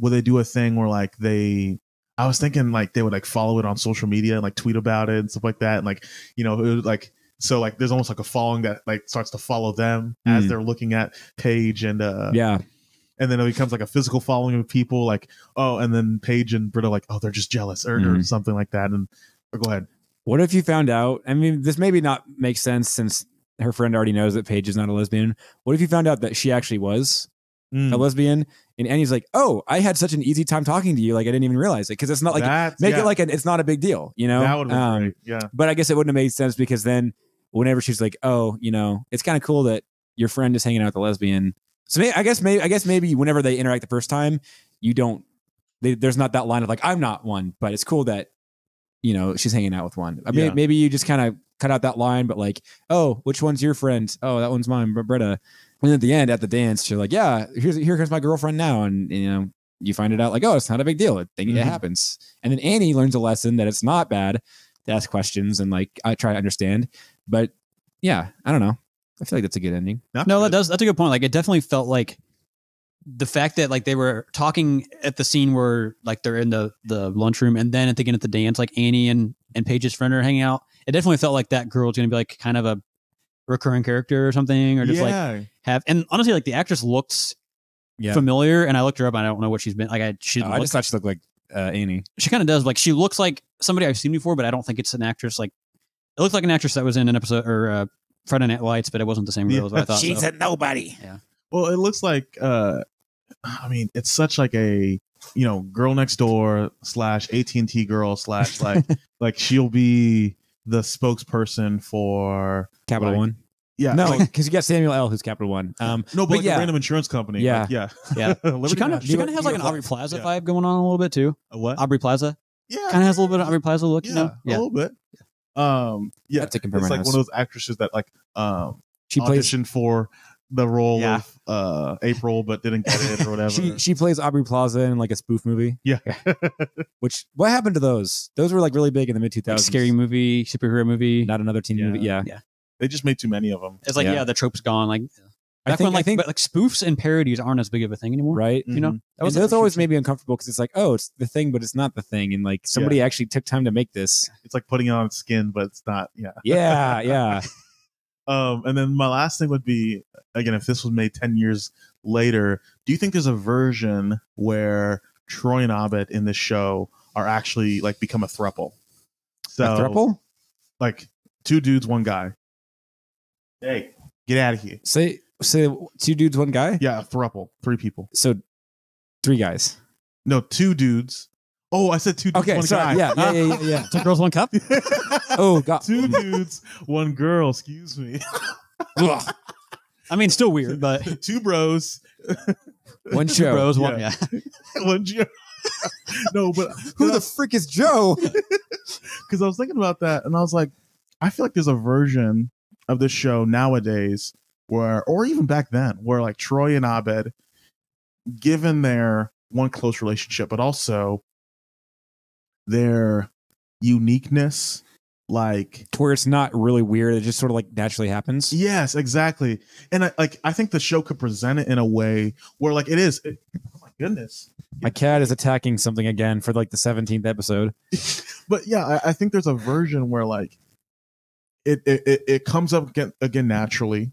will 0.00 0.10
they 0.10 0.22
do 0.22 0.38
a 0.38 0.44
thing 0.44 0.76
where 0.76 0.88
like 0.88 1.16
they? 1.18 1.78
I 2.18 2.26
was 2.26 2.38
thinking 2.38 2.72
like 2.72 2.92
they 2.92 3.02
would 3.02 3.12
like 3.12 3.26
follow 3.26 3.58
it 3.58 3.64
on 3.64 3.76
social 3.76 4.06
media 4.08 4.34
and 4.34 4.42
like 4.42 4.54
tweet 4.54 4.76
about 4.76 5.08
it 5.08 5.18
and 5.18 5.30
stuff 5.30 5.44
like 5.44 5.58
that, 5.60 5.78
and 5.78 5.86
like 5.86 6.04
you 6.36 6.44
know, 6.44 6.54
it 6.54 6.76
would, 6.76 6.84
like 6.84 7.12
so 7.40 7.58
like 7.60 7.78
there's 7.78 7.90
almost 7.90 8.08
like 8.10 8.20
a 8.20 8.24
following 8.24 8.62
that 8.62 8.82
like 8.86 9.02
starts 9.06 9.30
to 9.30 9.38
follow 9.38 9.72
them 9.72 10.16
as 10.26 10.44
Mm. 10.44 10.48
they're 10.48 10.62
looking 10.62 10.92
at 10.92 11.14
Paige 11.36 11.82
and 11.84 12.00
uh 12.00 12.30
yeah, 12.32 12.58
and 13.18 13.30
then 13.30 13.40
it 13.40 13.46
becomes 13.46 13.72
like 13.72 13.80
a 13.80 13.86
physical 13.86 14.20
following 14.20 14.54
of 14.60 14.68
people 14.68 15.04
like 15.06 15.28
oh 15.56 15.78
and 15.78 15.92
then 15.92 16.20
Paige 16.22 16.54
and 16.54 16.70
Britta 16.70 16.88
like 16.88 17.04
oh 17.08 17.18
they're 17.18 17.30
just 17.32 17.50
jealous 17.50 17.84
or, 17.84 17.96
or 17.96 18.00
Mhm. 18.00 18.24
something 18.24 18.54
like 18.54 18.70
that 18.70 18.90
and 18.90 19.08
or 19.52 19.58
go 19.58 19.70
ahead 19.70 19.86
What 20.24 20.40
if 20.40 20.54
you 20.54 20.62
found 20.62 20.88
out? 20.90 21.22
I 21.26 21.34
mean, 21.34 21.62
this 21.62 21.78
maybe 21.78 22.00
not 22.00 22.24
make 22.36 22.56
sense 22.58 22.88
since 22.88 23.26
her 23.58 23.72
friend 23.72 23.94
already 23.94 24.12
knows 24.12 24.34
that 24.34 24.46
Paige 24.46 24.68
is 24.68 24.76
not 24.76 24.88
a 24.88 24.92
lesbian. 24.92 25.36
What 25.64 25.74
if 25.74 25.80
you 25.80 25.88
found 25.88 26.06
out 26.08 26.20
that 26.22 26.36
she 26.36 26.52
actually 26.52 26.78
was 26.78 27.28
Mm. 27.74 27.92
a 27.92 27.96
lesbian? 27.96 28.46
And 28.78 28.86
Annie's 28.86 29.10
like, 29.10 29.24
"Oh, 29.34 29.62
I 29.66 29.80
had 29.80 29.96
such 29.96 30.12
an 30.12 30.22
easy 30.22 30.44
time 30.44 30.62
talking 30.64 30.94
to 30.96 31.00
you, 31.02 31.14
like 31.14 31.26
I 31.26 31.30
didn't 31.30 31.44
even 31.44 31.56
realize 31.56 31.88
it." 31.88 31.94
Because 31.94 32.10
it's 32.10 32.22
not 32.22 32.34
like 32.34 32.42
That's- 32.44 32.80
make 32.80 32.92
yeah, 32.94 33.00
it 33.00 33.04
like 33.04 33.18
an, 33.18 33.30
it's 33.30 33.44
not 33.44 33.60
a 33.60 33.64
big 33.64 33.80
deal, 33.80 34.12
you 34.16 34.28
know? 34.28 34.40
that 34.40 34.54
would 34.58 34.70
have 34.70 34.80
Um, 34.80 34.98
great 35.02 35.14
yeah 35.24 35.40
But 35.54 35.68
I 35.68 35.74
guess 35.74 35.88
it 35.90 35.96
wouldn't 35.96 36.10
have 36.10 36.22
made 36.22 36.32
sense 36.32 36.54
because 36.54 36.82
then 36.84 37.14
whenever 37.50 37.80
she's 37.80 38.00
like, 38.00 38.16
"Oh, 38.22 38.56
you 38.60 38.70
know, 38.70 39.04
it's 39.10 39.22
kind 39.22 39.36
of 39.36 39.42
cool 39.42 39.62
that 39.64 39.84
your 40.16 40.28
friend 40.28 40.54
is 40.54 40.64
hanging 40.64 40.82
out 40.82 40.86
with 40.86 40.96
a 40.96 41.00
lesbian." 41.00 41.54
So 41.86 42.00
may 42.00 42.12
I 42.12 42.22
guess 42.22 42.40
maybe 42.42 42.62
I 42.62 42.68
guess 42.68 42.84
maybe 42.86 43.14
whenever 43.14 43.40
they 43.42 43.56
interact 43.56 43.80
the 43.80 43.86
first 43.88 44.08
time, 44.10 44.40
you 44.80 44.92
don't. 44.94 45.24
They, 45.80 45.94
there's 45.94 46.16
not 46.18 46.32
that 46.34 46.46
line 46.46 46.62
of 46.62 46.68
like, 46.68 46.80
"I'm 46.84 47.00
not 47.00 47.24
one," 47.24 47.54
but 47.60 47.72
it's 47.72 47.84
cool 47.84 48.04
that 48.04 48.28
you 49.02 49.14
know 49.14 49.36
she's 49.36 49.52
hanging 49.52 49.74
out 49.74 49.84
with 49.84 49.96
one. 49.96 50.22
I 50.26 50.30
mean, 50.32 50.46
Yeah. 50.46 50.54
maybe 50.54 50.74
you 50.74 50.88
just 50.88 51.06
kind 51.06 51.20
of 51.20 51.36
cut 51.60 51.70
out 51.70 51.82
that 51.82 51.98
line, 51.98 52.26
but 52.26 52.38
like, 52.38 52.60
"Oh, 52.90 53.20
which 53.24 53.42
one's 53.42 53.62
your 53.62 53.74
friend?" 53.74 54.14
Oh, 54.22 54.40
that 54.40 54.50
one's 54.50 54.68
mine, 54.68 54.92
Bre- 54.94 55.02
Britta. 55.02 55.40
And 55.82 55.92
at 55.92 56.00
the 56.00 56.12
end, 56.12 56.30
at 56.30 56.40
the 56.40 56.46
dance, 56.46 56.88
you're 56.88 56.98
like, 56.98 57.12
"Yeah, 57.12 57.46
here's 57.54 57.76
here 57.76 57.96
comes 57.96 58.10
my 58.10 58.20
girlfriend 58.20 58.56
now," 58.56 58.84
and 58.84 59.10
you 59.10 59.30
know. 59.30 59.48
You 59.84 59.94
find 59.94 60.12
it 60.12 60.20
out 60.20 60.30
like, 60.30 60.44
oh, 60.44 60.54
it's 60.54 60.70
not 60.70 60.80
a 60.80 60.84
big 60.84 60.96
deal. 60.96 61.18
It, 61.18 61.28
thing, 61.36 61.48
it 61.48 61.54
mm-hmm. 61.54 61.68
happens. 61.68 62.16
And 62.44 62.52
then 62.52 62.60
Annie 62.60 62.94
learns 62.94 63.16
a 63.16 63.18
lesson 63.18 63.56
that 63.56 63.66
it's 63.66 63.82
not 63.82 64.08
bad 64.08 64.40
to 64.86 64.92
ask 64.92 65.10
questions 65.10 65.58
and 65.58 65.72
like 65.72 65.90
I 66.04 66.14
try 66.14 66.30
to 66.30 66.38
understand. 66.38 66.86
But 67.26 67.50
yeah, 68.00 68.28
I 68.44 68.52
don't 68.52 68.60
know. 68.60 68.78
I 69.20 69.24
feel 69.24 69.38
like 69.38 69.42
that's 69.42 69.56
a 69.56 69.60
good 69.60 69.72
ending. 69.74 70.00
No, 70.14 70.24
good. 70.24 70.40
that 70.44 70.52
does. 70.52 70.68
That's 70.68 70.82
a 70.82 70.84
good 70.84 70.96
point. 70.96 71.10
Like, 71.10 71.22
it 71.22 71.32
definitely 71.32 71.62
felt 71.62 71.88
like 71.88 72.16
the 73.06 73.26
fact 73.26 73.56
that 73.56 73.70
like 73.70 73.84
they 73.84 73.94
were 73.94 74.26
talking 74.32 74.86
at 75.02 75.16
the 75.16 75.24
scene 75.24 75.52
where 75.54 75.96
like 76.04 76.22
they're 76.22 76.36
in 76.36 76.50
the 76.50 76.72
the 76.84 77.10
lunchroom, 77.10 77.56
and 77.56 77.72
then 77.72 77.88
at 77.88 77.96
the 77.96 78.06
end 78.06 78.14
at 78.14 78.20
the 78.20 78.28
dance, 78.28 78.58
like 78.58 78.76
Annie 78.78 79.08
and 79.08 79.34
and 79.54 79.66
Paige's 79.66 79.94
friend 79.94 80.12
are 80.14 80.22
hanging 80.22 80.42
out. 80.42 80.62
It 80.86 80.92
definitely 80.92 81.16
felt 81.18 81.32
like 81.34 81.48
that 81.50 81.68
girl's 81.68 81.96
gonna 81.96 82.08
be 82.08 82.16
like 82.16 82.36
kind 82.38 82.56
of 82.56 82.64
a 82.66 82.80
recurring 83.48 83.82
character 83.82 84.26
or 84.28 84.32
something, 84.32 84.78
or 84.78 84.86
just 84.86 85.00
like 85.02 85.46
have. 85.62 85.82
And 85.86 86.04
honestly, 86.10 86.32
like 86.32 86.44
the 86.44 86.54
actress 86.54 86.82
looks 86.82 87.34
Yeah. 87.98 88.14
familiar, 88.14 88.64
and 88.64 88.76
I 88.76 88.82
looked 88.82 88.98
her 88.98 89.06
up. 89.06 89.14
and 89.14 89.24
I 89.24 89.28
don't 89.28 89.40
know 89.40 89.50
what 89.50 89.60
she's 89.60 89.74
been 89.74 89.88
like. 89.88 90.02
I 90.02 90.16
she 90.20 90.42
Oh, 90.42 90.50
I 90.50 90.58
just 90.60 90.72
thought 90.72 90.84
she 90.84 90.94
looked 90.94 91.06
like 91.06 91.20
uh, 91.54 91.58
Annie. 91.58 92.04
she 92.18 92.30
kind 92.30 92.40
of 92.40 92.46
does. 92.46 92.64
Like 92.64 92.78
she 92.78 92.92
looks 92.92 93.18
like 93.18 93.42
somebody 93.60 93.86
I've 93.86 93.98
seen 93.98 94.12
before, 94.12 94.36
but 94.36 94.44
I 94.44 94.50
don't 94.50 94.64
think 94.64 94.78
it's 94.78 94.94
an 94.94 95.02
actress. 95.02 95.38
Like 95.38 95.50
it 96.16 96.22
looks 96.22 96.34
like 96.34 96.44
an 96.44 96.50
actress 96.50 96.74
that 96.74 96.84
was 96.84 96.96
in 96.96 97.08
an 97.08 97.16
episode 97.16 97.46
or 97.46 97.70
uh, 97.70 97.86
Friday 98.26 98.46
Night 98.46 98.62
Lights, 98.62 98.90
but 98.90 99.00
it 99.00 99.06
wasn't 99.06 99.26
the 99.26 99.32
same 99.32 99.48
girl 99.48 99.66
as 99.66 99.72
what 99.72 99.82
I 99.82 99.84
thought. 99.86 99.98
so. 100.00 100.28
a 100.28 100.32
nobody. 100.32 100.96
Yeah. 101.02 101.18
Well, 101.50 101.66
it 101.66 101.76
looks 101.76 102.02
like 102.02 102.38
uh 102.40 102.84
I 103.44 103.68
mean, 103.68 103.88
it's 103.94 104.10
such 104.10 104.38
like 104.38 104.54
a 104.54 105.00
you 105.34 105.44
know, 105.46 105.60
girl 105.60 105.94
next 105.94 106.16
door 106.16 106.70
slash 106.82 107.32
AT 107.32 107.54
and 107.54 107.68
T 107.68 107.84
girl 107.84 108.16
slash 108.16 108.60
like 108.60 108.84
like 109.20 109.38
she'll 109.38 109.68
be 109.68 110.36
the 110.66 110.80
spokesperson 110.80 111.82
for 111.82 112.68
Capital 112.86 113.12
Like, 113.12 113.18
One. 113.18 113.36
yeah 113.78 113.94
No, 113.94 114.18
because 114.18 114.46
you 114.46 114.52
got 114.52 114.64
Samuel 114.64 114.92
L. 114.92 115.08
Who's 115.08 115.22
Capital 115.22 115.48
One. 115.50 115.74
Um, 115.80 116.04
no, 116.14 116.24
but, 116.24 116.30
but 116.30 116.36
like 116.38 116.44
yeah. 116.44 116.56
a 116.56 116.58
random 116.58 116.76
insurance 116.76 117.08
company. 117.08 117.40
Yeah. 117.40 117.62
like, 117.62 117.70
yeah, 117.70 117.88
Yeah. 118.16 118.34
She 118.68 118.76
kind 118.76 118.94
of 118.94 119.04
she 119.04 119.16
kind 119.16 119.28
of 119.28 119.34
has 119.34 119.44
like 119.44 119.54
an 119.54 119.62
Aubrey 119.62 119.82
Plaza 119.82 120.16
Yeah. 120.16 120.22
vibe 120.22 120.44
going 120.44 120.64
on 120.64 120.76
a 120.76 120.82
little 120.82 120.98
bit 120.98 121.12
too. 121.12 121.36
A 121.50 121.58
what? 121.58 121.78
Aubrey 121.78 121.98
Plaza 121.98 122.36
yeah, 122.68 122.78
kind 122.90 123.02
of 123.02 123.06
has 123.06 123.18
a 123.18 123.20
little 123.20 123.36
bit 123.36 123.40
of 123.40 123.46
Aubrey 123.46 123.60
Plaza 123.60 123.86
look, 123.86 124.06
yeah, 124.06 124.12
you 124.12 124.16
know? 124.16 124.30
a 124.46 124.50
little 124.50 124.70
bit. 124.70 124.92
Um, 125.54 126.12
yeah, 126.28 126.42
I'd 126.42 126.50
take 126.50 126.64
him 126.64 126.72
it's 126.74 126.82
like 126.88 127.04
one 127.04 127.08
of 127.08 127.12
those 127.12 127.30
actresses 127.34 127.76
that 127.76 127.92
like 127.92 128.06
um 128.34 128.82
she 129.08 129.20
plays. 129.20 129.46
auditioned 129.46 129.66
for 129.66 130.08
the 130.54 130.68
role 130.68 131.00
Yeah. 131.00 131.16
of 131.16 131.38
uh 131.46 131.96
April 132.02 132.42
but 132.42 132.62
didn't 132.62 132.84
get 132.86 133.00
it 133.20 133.26
or 133.26 133.30
whatever. 133.32 133.50
She 133.50 133.78
she 133.78 133.94
plays 133.94 134.18
Aubrey 134.20 134.44
Plaza 134.44 134.80
in 134.80 134.98
like 134.98 135.10
a 135.10 135.16
spoof 135.16 135.44
movie. 135.46 135.78
yeah, 135.82 135.98
Which 137.00 137.24
what 137.34 137.50
happened 137.50 137.74
to 137.74 137.80
those? 137.80 138.30
Those 138.36 138.52
were 138.52 138.60
like 138.60 138.74
really 138.74 138.90
big 138.90 139.08
in 139.08 139.14
the 139.14 139.20
mid 139.20 139.32
two 139.32 139.42
Like 139.46 139.58
scary 139.58 139.90
movie, 139.92 140.44
superhero 140.44 140.86
movie. 140.86 141.24
Not 141.24 141.40
another 141.40 141.60
teen 141.60 141.78
Yeah. 141.78 141.86
movie. 141.86 142.00
Yeah. 142.00 142.22
Yeah. 142.26 142.40
they 142.78 142.88
just 142.88 143.04
made 143.04 143.18
too 143.18 143.28
many 143.28 143.50
of 143.50 143.60
them. 143.60 143.78
It's 143.86 143.96
like 143.96 144.04
yeah. 144.06 144.12
Yeah. 144.14 144.24
the 144.24 144.34
trope's 144.34 144.60
gone. 144.60 144.88
Like 144.88 145.02
I 145.64 145.70
back 145.70 145.78
think 145.78 145.86
when 145.86 145.94
like 145.94 146.00
I 146.00 146.02
think 146.02 146.18
but, 146.18 146.26
like 146.26 146.36
spoofs 146.36 146.84
and 146.84 146.98
parodies 146.98 147.38
aren't 147.38 147.60
as 147.60 147.70
big 147.70 147.84
of 147.84 147.92
a 147.92 147.96
thing 147.96 148.12
anymore. 148.12 148.34
right. 148.34 148.64
You 148.66 148.80
know, 148.80 148.92
Mhm. 148.92 149.00
that 149.18 149.24
was, 149.24 149.36
a- 149.36 149.40
those 149.40 149.52
always 149.52 149.76
made 149.76 149.88
me 149.90 149.94
uncomfortable 149.96 150.34
because 150.36 150.48
it's 150.48 150.58
like, 150.58 150.72
oh, 150.74 150.94
it's 150.94 151.12
the 151.18 151.26
thing, 151.26 151.52
but 151.52 151.62
it's 151.62 151.74
not 151.76 151.94
the 151.94 152.02
thing, 152.02 152.34
and 152.34 152.42
like 152.42 152.62
somebody 152.66 153.00
actually 153.00 153.26
took 153.26 153.44
time 153.44 153.64
to 153.66 153.70
make 153.70 153.92
this. 153.92 154.28
It's 154.42 154.54
like 154.54 154.66
putting 154.66 154.88
it 154.88 154.90
on 154.90 155.12
skin, 155.12 155.52
but 155.54 155.66
it's 155.66 155.82
not. 155.86 156.10
Yeah. 156.16 156.32
Yeah, 156.42 157.00
yeah. 157.12 157.40
Um, 158.26 158.62
and 158.64 158.76
then 158.78 158.94
my 158.94 159.08
last 159.08 159.38
thing 159.38 159.48
would 159.48 159.64
be 159.64 160.02
again, 160.34 160.54
if 160.54 160.66
this 160.66 160.84
was 160.84 160.92
made 160.92 161.14
ten 161.14 161.36
years 161.36 161.70
later, 162.04 162.60
do 162.86 162.92
you 162.92 162.98
think 162.98 163.12
there's 163.12 163.26
a 163.26 163.34
version 163.34 164.20
where 164.36 165.02
Troy 165.28 165.62
and 165.62 165.72
Abed 165.72 166.10
in 166.10 166.24
this 166.24 166.36
show 166.36 166.88
are 167.16 167.26
actually 167.26 167.80
like 167.80 167.98
become 168.00 168.22
a 168.22 168.26
thruple? 168.28 168.72
So 169.48 169.64
a 169.64 169.78
throuple? 169.78 170.18
like 170.80 171.08
two 171.44 171.60
dudes, 171.60 171.86
one 171.86 172.02
guy. 172.04 172.32
Hey, 173.60 173.90
get 174.26 174.38
out 174.38 174.54
of 174.54 174.62
here! 174.62 174.78
Say 174.84 175.20
say 175.40 175.68
two 175.98 176.14
dudes, 176.14 176.36
one 176.38 176.50
guy. 176.50 176.78
Yeah, 176.80 177.00
a 177.00 177.04
thruple, 177.04 177.48
three 177.62 177.76
people. 177.76 178.08
So 178.14 178.36
three 179.22 179.36
guys. 179.36 179.78
No, 180.24 180.40
two 180.40 180.74
dudes. 180.74 181.28
Oh, 181.74 181.90
I 181.90 181.98
said 181.98 182.18
two 182.18 182.30
dudes, 182.30 182.44
Okay, 182.44 182.56
one 182.58 182.66
sorry. 182.66 182.96
guy. 182.96 183.14
Yeah, 183.14 183.14
yeah, 183.16 183.32
yeah, 183.32 183.44
yeah. 183.44 183.60
yeah. 183.62 183.82
Two 183.92 184.04
girls, 184.04 184.20
one 184.20 184.30
cup. 184.30 184.52
Oh 185.38 185.60
god. 185.60 185.80
two 185.82 186.08
dudes, 186.08 186.62
one 186.86 187.12
girl. 187.12 187.50
Excuse 187.50 187.98
me. 187.98 188.20
Ugh. 188.98 189.34
I 190.10 190.16
mean, 190.16 190.30
still 190.30 190.52
weird, 190.52 190.80
but 190.80 191.02
two 191.22 191.40
bros, 191.40 192.00
One 193.12 193.26
two 193.26 193.34
show. 193.34 193.52
bros, 193.54 193.78
one 193.78 193.98
Yeah. 193.98 194.12
yeah. 194.32 194.38
one 194.86 195.04
Joe. 195.04 195.24
no, 196.34 196.52
but 196.52 196.70
Who 196.96 197.10
the 197.12 197.20
frick 197.20 197.54
is 197.54 197.66
Joe? 197.66 198.16
because 198.16 199.40
I 199.42 199.46
was 199.46 199.56
thinking 199.56 199.76
about 199.76 200.00
that 200.00 200.24
and 200.24 200.36
I 200.36 200.40
was 200.40 200.52
like, 200.52 200.70
I 201.20 201.30
feel 201.30 201.44
like 201.46 201.54
there's 201.54 201.68
a 201.68 201.74
version 201.74 202.50
of 202.88 202.98
this 202.98 203.12
show 203.12 203.44
nowadays 203.44 204.32
where, 204.66 205.04
or 205.04 205.24
even 205.24 205.46
back 205.46 205.70
then, 205.70 205.98
where 206.02 206.20
like 206.20 206.36
Troy 206.36 206.74
and 206.76 206.84
Abed, 206.84 207.32
given 208.40 208.82
their 208.82 209.30
one 209.50 209.70
close 209.70 210.02
relationship, 210.02 210.48
but 210.48 210.60
also 210.60 211.22
their 212.66 213.30
uniqueness, 213.80 214.82
like 215.32 215.88
to 215.92 216.02
where 216.02 216.12
it's 216.12 216.26
not 216.26 216.54
really 216.54 216.82
weird. 216.82 217.14
It 217.14 217.22
just 217.22 217.38
sort 217.38 217.50
of 217.50 217.54
like 217.54 217.72
naturally 217.74 218.08
happens. 218.08 218.52
yes, 218.52 218.94
exactly. 218.94 219.60
And 219.90 220.04
I 220.04 220.12
like 220.18 220.38
I 220.44 220.52
think 220.52 220.70
the 220.70 220.80
show 220.80 221.02
could 221.02 221.18
present 221.18 221.58
it 221.58 221.68
in 221.68 221.78
a 221.78 221.86
way 221.86 222.34
where 222.58 222.72
like 222.72 222.88
it 222.88 222.98
is. 222.98 223.20
It, 223.24 223.38
oh 223.56 223.78
my 223.80 223.88
goodness. 223.98 224.50
My 224.80 224.90
cat 224.90 225.22
is 225.22 225.30
attacking 225.30 225.78
something 225.78 226.06
again 226.06 226.40
for 226.40 226.52
like 226.52 226.70
the 226.70 226.76
seventeenth 226.76 227.26
episode. 227.26 227.74
but 228.48 228.66
yeah, 228.66 228.86
I, 228.86 229.08
I 229.08 229.12
think 229.12 229.32
there's 229.32 229.46
a 229.46 229.54
version 229.54 230.10
where 230.10 230.26
like 230.26 230.58
it 231.64 231.82
it, 231.86 232.22
it, 232.26 232.44
comes 232.44 232.74
up 232.74 232.90
again, 232.90 233.12
again 233.20 233.48
naturally. 233.48 234.12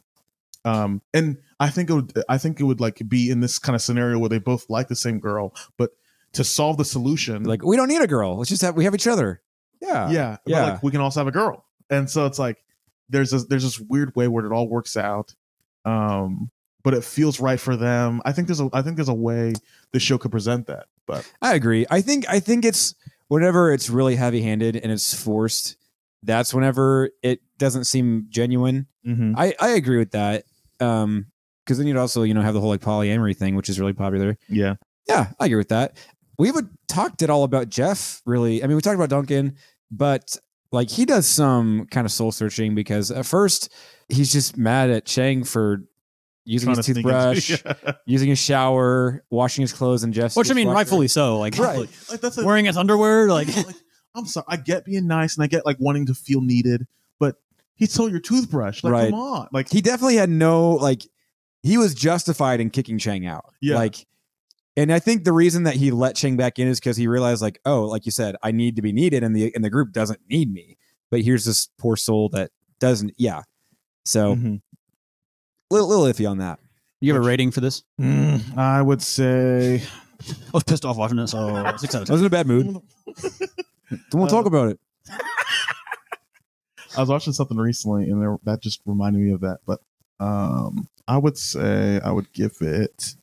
Um, 0.63 1.01
and 1.13 1.37
I 1.59 1.69
think 1.69 1.89
it 1.89 1.93
would 1.93 2.23
I 2.29 2.37
think 2.37 2.59
it 2.59 2.63
would 2.63 2.79
like 2.79 3.01
be 3.07 3.29
in 3.29 3.41
this 3.41 3.59
kind 3.59 3.75
of 3.75 3.81
scenario 3.81 4.19
where 4.19 4.29
they 4.29 4.39
both 4.39 4.69
like 4.69 4.87
the 4.87 4.95
same 4.95 5.19
girl, 5.19 5.53
but 5.77 5.91
to 6.33 6.43
solve 6.43 6.77
the 6.77 6.85
solution, 6.85 7.43
Like 7.43 7.63
we 7.63 7.75
don't 7.75 7.87
need 7.87 8.01
a 8.01 8.07
girl. 8.07 8.37
Let's 8.37 8.49
just 8.49 8.61
have 8.61 8.75
we 8.75 8.85
have 8.85 8.95
each 8.95 9.07
other. 9.07 9.41
Yeah. 9.81 10.09
yeah, 10.09 10.37
but, 10.43 10.51
yeah. 10.51 10.63
like 10.65 10.83
we 10.83 10.91
can 10.91 11.01
also 11.01 11.19
have 11.19 11.27
a 11.27 11.31
girl, 11.31 11.65
and 11.89 12.09
so 12.09 12.25
it's 12.25 12.39
like 12.39 12.63
there's 13.09 13.31
this 13.31 13.45
there's 13.45 13.63
this 13.63 13.79
weird 13.79 14.15
way 14.15 14.27
where 14.27 14.45
it 14.45 14.51
all 14.51 14.67
works 14.67 14.97
out, 14.97 15.33
um, 15.85 16.51
but 16.83 16.93
it 16.93 17.03
feels 17.03 17.39
right 17.39 17.59
for 17.59 17.75
them. 17.75 18.21
I 18.25 18.31
think 18.31 18.47
there's 18.47 18.59
a 18.59 18.69
I 18.73 18.81
think 18.81 18.97
there's 18.97 19.09
a 19.09 19.13
way 19.13 19.53
the 19.91 19.99
show 19.99 20.17
could 20.17 20.31
present 20.31 20.67
that, 20.67 20.87
but 21.05 21.31
I 21.41 21.55
agree. 21.55 21.85
I 21.89 22.01
think 22.01 22.25
I 22.29 22.39
think 22.39 22.65
it's 22.65 22.95
whenever 23.29 23.71
it's 23.71 23.89
really 23.89 24.15
heavy 24.15 24.41
handed 24.41 24.75
and 24.75 24.91
it's 24.91 25.13
forced, 25.13 25.77
that's 26.23 26.53
whenever 26.53 27.11
it 27.23 27.41
doesn't 27.57 27.85
seem 27.85 28.25
genuine. 28.29 28.87
mhm. 29.05 29.33
I, 29.37 29.55
I 29.59 29.69
agree 29.69 29.97
with 29.97 30.11
that. 30.11 30.43
Um, 30.79 31.27
because 31.63 31.77
then 31.77 31.85
you'd 31.85 31.97
also, 31.97 32.23
you 32.23 32.33
know, 32.33 32.41
have 32.41 32.55
the 32.55 32.59
whole 32.59 32.69
like 32.69 32.81
polyamory 32.81 33.37
thing, 33.37 33.55
which 33.55 33.69
is 33.69 33.79
really 33.79 33.93
popular. 33.93 34.37
yeah, 34.47 34.75
Yeah, 35.07 35.27
I 35.39 35.45
agree 35.45 35.57
with 35.59 35.69
that. 35.69 35.97
We 36.39 36.47
haven't 36.47 36.69
talked 36.87 37.21
at 37.21 37.29
all 37.29 37.43
about 37.43 37.69
Jeff, 37.69 38.21
really. 38.25 38.63
I 38.63 38.67
mean, 38.67 38.75
we 38.75 38.81
talked 38.81 38.95
about 38.95 39.09
Duncan, 39.09 39.57
but 39.91 40.35
like 40.71 40.89
he 40.89 41.05
does 41.05 41.27
some 41.27 41.85
kind 41.91 42.05
of 42.05 42.11
soul 42.11 42.31
searching 42.31 42.73
because 42.75 43.11
at 43.11 43.25
first 43.25 43.71
he's 44.07 44.31
just 44.33 44.57
mad 44.57 44.89
at 44.89 45.05
Chang 45.05 45.43
for 45.43 45.83
using 46.45 46.67
Trying 46.67 46.77
his 46.77 46.85
to 46.87 46.93
sneak 46.93 47.05
into- 47.05 47.41
toothbrush, 47.41 47.63
Yeah. 47.85 47.91
using 48.05 48.29
his 48.29 48.39
shower, 48.39 49.23
washing 49.29 49.61
his 49.61 49.73
clothes, 49.73 50.03
and 50.03 50.13
Jeff's. 50.13 50.35
Which 50.35 50.49
I 50.49 50.53
mean, 50.53 50.65
dishwasher. 50.67 50.75
rightfully 50.75 51.07
so. 51.09 51.37
Like, 51.37 51.57
Right. 51.57 51.87
Like, 52.09 52.21
that's 52.21 52.37
a, 52.39 52.45
wearing 52.45 52.65
his 52.65 52.77
underwear, 52.77 53.27
like 53.27 53.55
like 53.55 53.75
I'm 54.15 54.25
sorry, 54.25 54.45
I 54.47 54.55
get 54.57 54.85
being 54.85 55.05
nice 55.07 55.35
and 55.35 55.43
I 55.43 55.47
get 55.47 55.65
like 55.65 55.77
wanting 55.79 56.05
to 56.07 56.13
feel 56.15 56.41
needed, 56.41 56.87
but 57.19 57.35
he 57.75 57.85
stole 57.85 58.09
your 58.09 58.19
toothbrush. 58.19 58.83
Like, 58.83 58.93
Right. 58.93 59.09
come 59.11 59.19
on. 59.19 59.47
Like, 59.51 59.69
he 59.69 59.81
definitely 59.81 60.15
had 60.15 60.29
no 60.29 60.71
like 60.71 61.03
he 61.63 61.77
was 61.77 61.93
justified 61.93 62.61
in 62.61 62.69
kicking 62.69 62.97
Chang 62.97 63.25
out. 63.27 63.53
Yeah. 63.61 63.75
Like 63.75 64.05
and 64.79 64.93
I 64.93 64.99
think 64.99 65.23
the 65.25 65.33
reason 65.33 65.63
that 65.63 65.75
he 65.75 65.91
let 65.91 66.15
Chang 66.15 66.37
back 66.37 66.57
in 66.59 66.67
is 66.67 66.79
because 66.79 66.95
he 66.97 67.07
realized 67.07 67.41
like, 67.41 67.59
oh, 67.65 67.81
like 67.83 68.05
you 68.05 68.11
said, 68.11 68.35
I 68.41 68.51
need 68.51 68.75
to 68.77 68.81
be 68.81 68.91
needed 68.91 69.23
and 69.23 69.35
the 69.35 69.51
and 69.53 69.63
the 69.63 69.69
group 69.69 69.91
doesn't 69.91 70.19
need 70.29 70.51
me. 70.53 70.77
But 71.11 71.21
here's 71.21 71.43
this 71.45 71.69
poor 71.77 71.95
soul 71.95 72.29
that 72.29 72.51
doesn't 72.79 73.13
yeah. 73.17 73.41
So 74.05 74.35
Mhm. 74.35 74.61
little 75.69 75.87
little 75.87 76.05
iffy 76.05 76.29
on 76.29 76.37
that. 76.37 76.59
You 77.01 77.13
have 77.13 77.21
a 77.21 77.25
rating 77.25 77.51
for 77.51 77.61
this? 77.61 77.83
Mm, 77.99 78.57
I 78.57 78.81
would 78.81 79.01
say 79.01 79.81
I 80.27 80.51
was 80.53 80.63
pissed 80.63 80.85
off 80.85 80.97
watching 80.97 81.19
it, 81.19 81.27
so 81.27 81.73
six 81.77 81.95
out 81.95 82.03
of 82.03 82.09
I 82.09 82.13
was 82.13 82.21
in 82.21 82.27
a 82.27 82.29
bad 82.29 82.47
mood. 82.47 82.65
Don't 84.11 84.19
want 84.19 84.29
to 84.29 84.35
talk 84.35 84.45
about 84.45 84.69
it. 84.69 84.79
I 86.97 87.01
was 87.01 87.09
watching 87.09 87.33
something 87.33 87.57
recently, 87.57 88.09
and 88.09 88.21
there, 88.21 88.37
that 88.43 88.61
just 88.61 88.81
reminded 88.85 89.21
me 89.21 89.31
of 89.31 89.41
that. 89.41 89.59
But 89.65 89.79
um, 90.19 90.87
I 91.07 91.17
would 91.17 91.37
say 91.37 91.99
I 92.03 92.11
would 92.11 92.31
give 92.33 92.57
it. 92.61 93.15